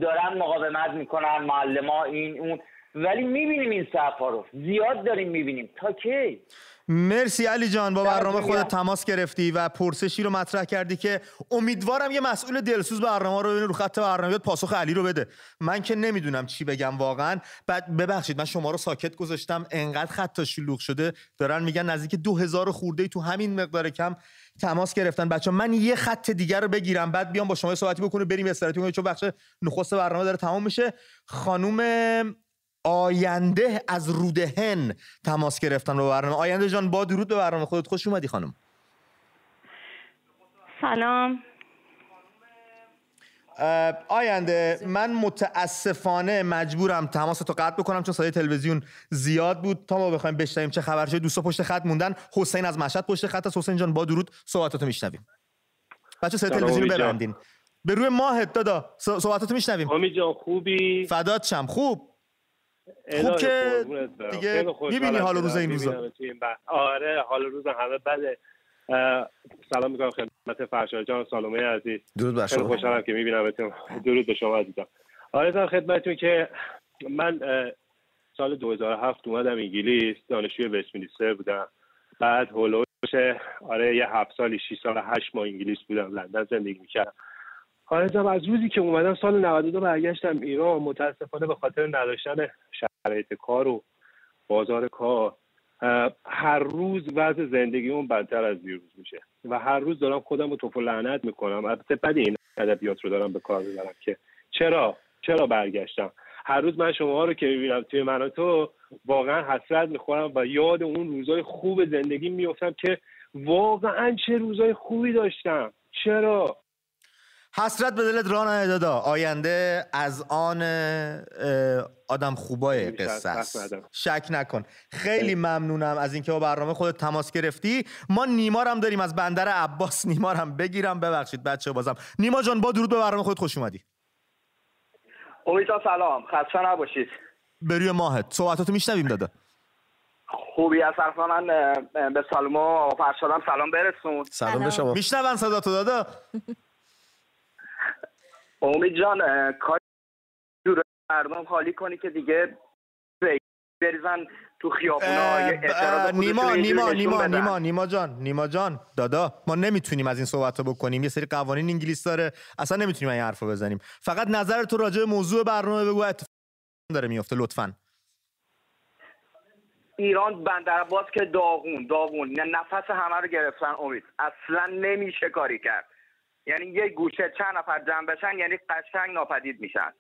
دارن 0.01 0.39
مقاومت 0.39 0.91
می‌کنن 0.91 1.39
معلم 1.39 1.91
این 1.91 2.41
اون. 2.41 2.61
ولی 2.95 3.23
می‌بینیم 3.23 3.71
این 3.71 3.87
صف 3.93 4.19
ها 4.19 4.29
رو. 4.29 4.47
زیاد 4.53 5.07
داریم 5.07 5.31
می‌بینیم. 5.31 5.71
تا 5.81 5.93
کی؟ 5.93 6.41
مرسی 6.89 7.47
علی 7.47 7.69
جان 7.69 7.95
با 7.95 8.05
برنامه. 8.05 8.41
خودت 8.41 8.69
تماس 8.69 9.05
گرفتی 9.05 9.51
و 9.51 9.69
پرسشی 9.69 10.23
رو 10.23 10.31
مطرح 10.31 10.65
کردی 10.65 10.97
که 10.97 11.21
امیدوارم 11.51 12.11
یه 12.11 12.21
مسئول 12.21 12.61
دلسوز 12.61 13.01
برنامه 13.01 13.43
رو 13.43 13.51
ببینه 13.51 13.67
رو 13.67 13.73
خط 13.73 13.99
برنامه 13.99 14.29
بیاد 14.29 14.41
پاسخ 14.41 14.73
علی 14.73 14.95
رو 14.95 15.03
بده. 15.03 15.27
من 15.61 15.83
که 15.83 15.95
نمی‌دونم 15.95 16.47
چی 16.47 16.65
بگم 16.65 16.99
واقعا. 16.99 17.41
بعد 17.67 17.97
ببخشید 17.97 18.39
من 18.39 18.45
شما 18.45 18.71
رو 18.71 18.79
ساکت 18.79 19.17
گذاشتم. 19.17 19.67
انقدر 19.71 20.13
خط 20.13 20.45
شلوغ 20.45 20.79
شده. 20.79 21.13
دارن 21.39 21.63
میگن 21.63 21.91
نزدیک 21.91 22.21
دو 22.21 22.37
هزار 22.37 22.71
خورده 22.71 23.09
تو 23.09 23.21
همین 23.21 23.61
مقدار 23.61 23.91
کم 23.91 24.17
تماس 24.61 24.95
گرفتن. 24.95 25.29
بچه 25.29 25.51
من 25.51 25.75
یه 25.75 25.95
خط 25.95 26.31
دیگر 26.31 26.61
رو 26.61 26.69
بگیرم. 26.69 27.13
بعد 27.13 27.33
بیام 27.33 27.49
با 27.49 27.55
شما 27.55 27.75
صحبتی 27.75 28.03
بکنه 28.03 28.25
بریم 28.25 28.47
استراحتی 28.47 28.81
کنیم 28.81 28.93
چون 28.93 29.05
بخش 29.05 29.25
نخست 29.63 29.95
برنامه 29.95 30.25
داره 30.25 30.37
تمام 30.37 30.63
میشه. 30.63 30.93
خانوم 31.27 31.81
آینده 32.85 33.83
از 33.89 34.09
رودهن 34.09 34.95
تماس 35.25 35.61
گرفتن 35.61 35.97
به 35.97 36.09
برنامه. 36.09 36.37
آینده 36.37 36.69
جان 36.69 36.91
با 36.91 37.05
درود 37.05 37.29
به 37.29 37.37
برنامه 37.37 37.67
خودت. 37.67 37.89
خوش 37.89 38.07
اومدی 38.07 38.29
خانم. 38.29 38.55
سلام. 40.81 41.43
آینده 44.09 44.81
من 44.87 45.13
متاسفانه 45.13 46.43
مجبورم 46.43 47.07
تماس 47.07 47.39
تو 47.39 47.53
قطع 47.59 47.77
بکنم 47.77 48.03
چون 48.03 48.15
صدای 48.15 48.31
تلویزیون 48.31 48.83
زیاد 49.11 49.63
بود. 49.63 49.85
تا 49.89 49.99
ما 49.99 50.11
بخوایم 50.11 50.37
بشنویم 50.37 50.71
چه 50.71 50.81
خبر 50.81 51.07
شده 51.07 51.19
دوستا 51.19 51.43
پشت 51.43 51.63
خط 51.63 51.87
موندن. 51.87 52.15
حسین 52.37 52.65
از 52.65 52.79
مشهد 52.79 53.07
پشت 53.07 53.27
خط 53.27 53.47
است. 53.47 53.59
حسین 53.59 53.77
جان 53.77 53.93
با 53.93 54.05
درود 54.05 54.31
صحبتاتو 54.45 54.87
میشنویم. 54.87 55.27
بچه 56.23 56.37
صدای 56.37 56.61
تلویزیون. 56.61 56.89
ببندین. 56.89 57.35
به 57.85 57.95
روی 57.95 58.09
ماهت 58.09 58.53
دادا 58.53 58.91
صحبتاتو 58.99 59.55
میشنویم. 59.55 59.91
امید 59.91 60.15
جان 60.15 60.33
خوبی؟ 60.33 61.07
فدات 61.07 61.47
شم. 61.47 61.67
خوب. 61.67 62.12
الهی 63.07 63.37
که. 63.37 63.85
دیگه 64.31 64.65
می‌بینی 64.91 65.17
حال 65.17 65.37
روز 65.37 65.57
این 65.57 65.71
روزا. 65.71 66.11
آره 66.67 67.21
حال 67.29 67.45
روز 67.45 67.67
همه 67.67 67.99
بده. 68.07 68.39
اه، 68.89 69.29
سلام 69.75 69.91
می‌کنم 69.91 70.11
خدمت 70.11 70.65
فرشاد 70.71 71.07
جان 71.07 71.25
سالومه 71.25 71.63
عزیز. 71.63 72.01
درود 72.19 72.35
بر 72.35 72.47
شما. 72.47 72.69
خوشحالم 72.69 73.03
که 73.03 73.13
میبینمتون 73.13 73.73
درود 74.05 74.27
به 74.27 74.35
شما 74.35 74.57
عزیزم 74.57 74.87
آره 75.33 75.67
خدمتتون 75.67 76.17
که 76.17 76.49
من 77.11 77.41
سال 78.37 78.57
2007 78.57 79.29
اومدم 79.29 79.53
انگلیس 79.53 80.17
دانشجوی 80.29 80.67
وستمینستر 80.67 81.35
بودم. 81.35 81.69
بعد 82.21 82.49
هولوش 82.49 82.87
آره 83.61 83.97
یه 83.97 84.07
هفت 84.09 84.37
سالی 84.37 84.59
6 84.59 84.79
سال 84.83 85.03
هشت 85.05 85.35
ماه 85.35 85.45
انگلیس 85.45 85.79
بودم 85.89 86.19
لندن 86.19 86.45
زندگی 86.51 86.79
می‌کردم. 86.79 87.13
جناب، 88.01 88.27
از 88.27 88.45
روزی 88.49 88.69
که 88.69 88.81
اومدم 88.81 89.15
سال 89.15 89.45
92 89.45 89.81
برگشتم 89.81 90.41
ایران. 90.41 90.83
متاسفانه 90.83 91.47
به 91.47 91.55
خاطر 91.55 91.87
نداشتن 91.87 92.49
شرایط 93.07 93.35
کار 93.35 93.69
و 93.69 93.83
بازار 94.49 94.89
کار 94.89 95.35
هر 96.27 96.59
روز 96.59 97.03
وضع 97.17 97.47
زندگی 97.47 97.91
اون 97.91 98.09
بدتر 98.09 98.45
از 98.45 98.63
دیروز 98.63 98.93
میشه. 98.99 99.21
و 99.45 99.59
هر 99.59 99.79
روز 99.79 99.99
دارم 99.99 100.21
خودم 100.21 100.51
رو 100.51 100.57
توف 100.57 100.77
و 100.77 100.81
لعنت 100.81 101.25
می‌کنم. 101.25 101.65
البته 101.65 101.97
بعد 101.97 102.19
این 102.19 102.37
ادبیات 102.57 103.01
رو 103.01 103.11
دارم 103.11 103.33
به 103.33 103.41
کار 103.41 103.63
می‌برم 103.63 103.95
که 104.05 104.17
چرا؟ 104.51 104.97
چرا 105.23 105.47
برگشتم؟ 105.47 106.13
هر 106.45 106.61
روز 106.61 106.79
من 106.79 106.93
شما 106.93 107.25
رو 107.25 107.35
که 107.35 107.47
می‌بینم 107.47 107.83
توی 107.83 108.03
من 108.03 108.29
تو 108.29 108.71
واقعا 109.05 109.43
حسرت 109.43 109.89
می‌خورم 109.89 110.33
و 110.35 110.47
یاد 110.47 110.83
اون 110.83 111.09
روزای 111.09 111.43
خوب 111.43 111.85
زندگی 111.85 112.29
میفتم 112.29 112.75
که 112.79 112.99
واقعا 113.35 114.17
چه 114.27 114.39
روزای 114.39 114.75
خوبی 114.75 115.13
داشتم. 115.13 115.73
چرا؟ 116.05 116.57
حسرت 117.57 117.95
به 117.95 118.03
دلت 118.03 118.31
راه 118.31 118.49
نده 118.49 118.67
دادا. 118.67 118.99
آینده 118.99 119.87
از 119.93 120.25
آن 120.29 120.63
آدم 122.09 122.35
خوبای 122.35 122.91
قصه 122.91 123.31
شک 123.33 123.37
است. 123.37 123.75
شک 123.93 124.27
نکن. 124.31 124.63
خیلی 124.93 125.35
ممنونم 125.35 125.99
از 125.99 126.15
اینکه 126.15 126.33
با 126.33 126.39
برنامه 126.41 126.75
خودت 126.75 126.97
تماس 126.97 127.33
گرفتی. 127.33 127.85
ما 128.09 128.25
نیما 128.25 128.63
رو 128.63 128.71
هم 128.71 128.81
داریم 128.81 129.01
از 129.01 129.15
بندر 129.15 129.49
عباس. 129.49 130.07
نیما 130.13 130.33
رو 130.33 130.39
هم 130.39 130.57
بگیرم. 130.57 131.01
ببخشید 131.01 131.43
بچه 131.43 131.73
بازم. 131.73 131.95
نیما 132.19 132.43
جان 132.43 132.61
با 132.61 132.73
درود 132.73 132.91
به 132.91 132.97
برنامه 132.97 133.23
خودت 133.23 133.39
خوش 133.39 133.59
اومدی. 133.59 133.85
امید 135.47 135.69
جان 135.69 135.81
سلام. 135.85 136.23
خسته 136.23 136.67
نباشید. 136.67 137.09
به 137.63 137.79
روی 137.79 137.91
ماهت. 137.91 138.27
صحبتاتو 138.29 138.73
میشنویم 138.73 139.07
دادا. 139.07 139.29
خوبی 140.55 140.83
از 140.83 140.95
طرف 140.97 141.19
من 141.19 141.47
به 142.13 142.25
سالما 142.35 142.89
و 142.89 142.91
فرشادم 142.91 143.43
سلام 143.47 143.71
برسون. 143.71 144.25
سلام 144.31 144.65
به. 144.65 144.71
شما. 144.71 144.93
میشنون 144.93 145.37
صداتو 145.37 145.71
دادا؟ 145.71 146.07
امید 148.63 148.97
جان 148.97 149.19
کار 149.53 149.79
جور 150.67 150.83
مردم 151.11 151.45
خالی 151.45 151.73
کنی 151.73 151.97
که 151.99 152.11
دیگه 152.11 152.59
بریزن 153.81 154.27
تو 154.61 154.71
خیابونا 154.71 156.11
نیما 156.11 156.55
نیما 156.55 156.93
نیما. 156.93 157.27
نیما 157.27 157.59
نیما 157.59 157.87
جان 157.87 158.17
نیما 158.19 158.49
جان 158.49 158.81
دادا 158.97 159.43
ما 159.47 159.55
نمی‌تونیم 159.55 160.07
از 160.07 160.17
این 160.17 160.27
صحبت 160.27 160.59
رو 160.59 160.65
بکنیم 160.65 161.03
یه 161.03 161.09
سری 161.09 161.27
قوانین 161.27 161.69
انگلیس 161.69 162.05
داره 162.05 162.33
اصلا 162.59 162.77
نمی‌تونیم 162.77 163.13
این 163.13 163.23
حرف 163.23 163.39
رو 163.39 163.49
بزنیم. 163.49 163.79
فقط 163.83 164.29
نظر 164.29 164.65
تو 164.65 164.77
راجع 164.77 165.01
به 165.01 165.07
موضوع 165.07 165.45
برنامه 165.45 165.85
بگو 165.91 166.03
اتفاق 166.03 166.29
داره 166.95 167.09
میفته 167.09 167.37
لطفا. 167.37 167.73
ایران 169.97 170.45
بندر 170.45 170.87
که 171.15 171.25
داغون 171.25 171.87
داغون 171.87 172.29
نه 172.29 172.45
نفس 172.45 172.91
همه 172.91 173.17
رو 173.17 173.29
گرفتن 173.29 173.75
امید. 173.79 174.05
اصلا 174.19 174.67
نمیشه 174.67 175.31
کاری 175.31 175.59
کرد. 175.59 175.85
یعنی 176.47 176.67
یه 176.67 176.89
گوشه 176.89 177.33
چند 177.39 177.59
نفر 177.59 177.85
جمع 177.87 178.07
بشن 178.07 178.39
یعنی 178.39 178.57
قشنگ 178.57 179.15
ناپدید 179.15 179.61
میشن. 179.61 179.93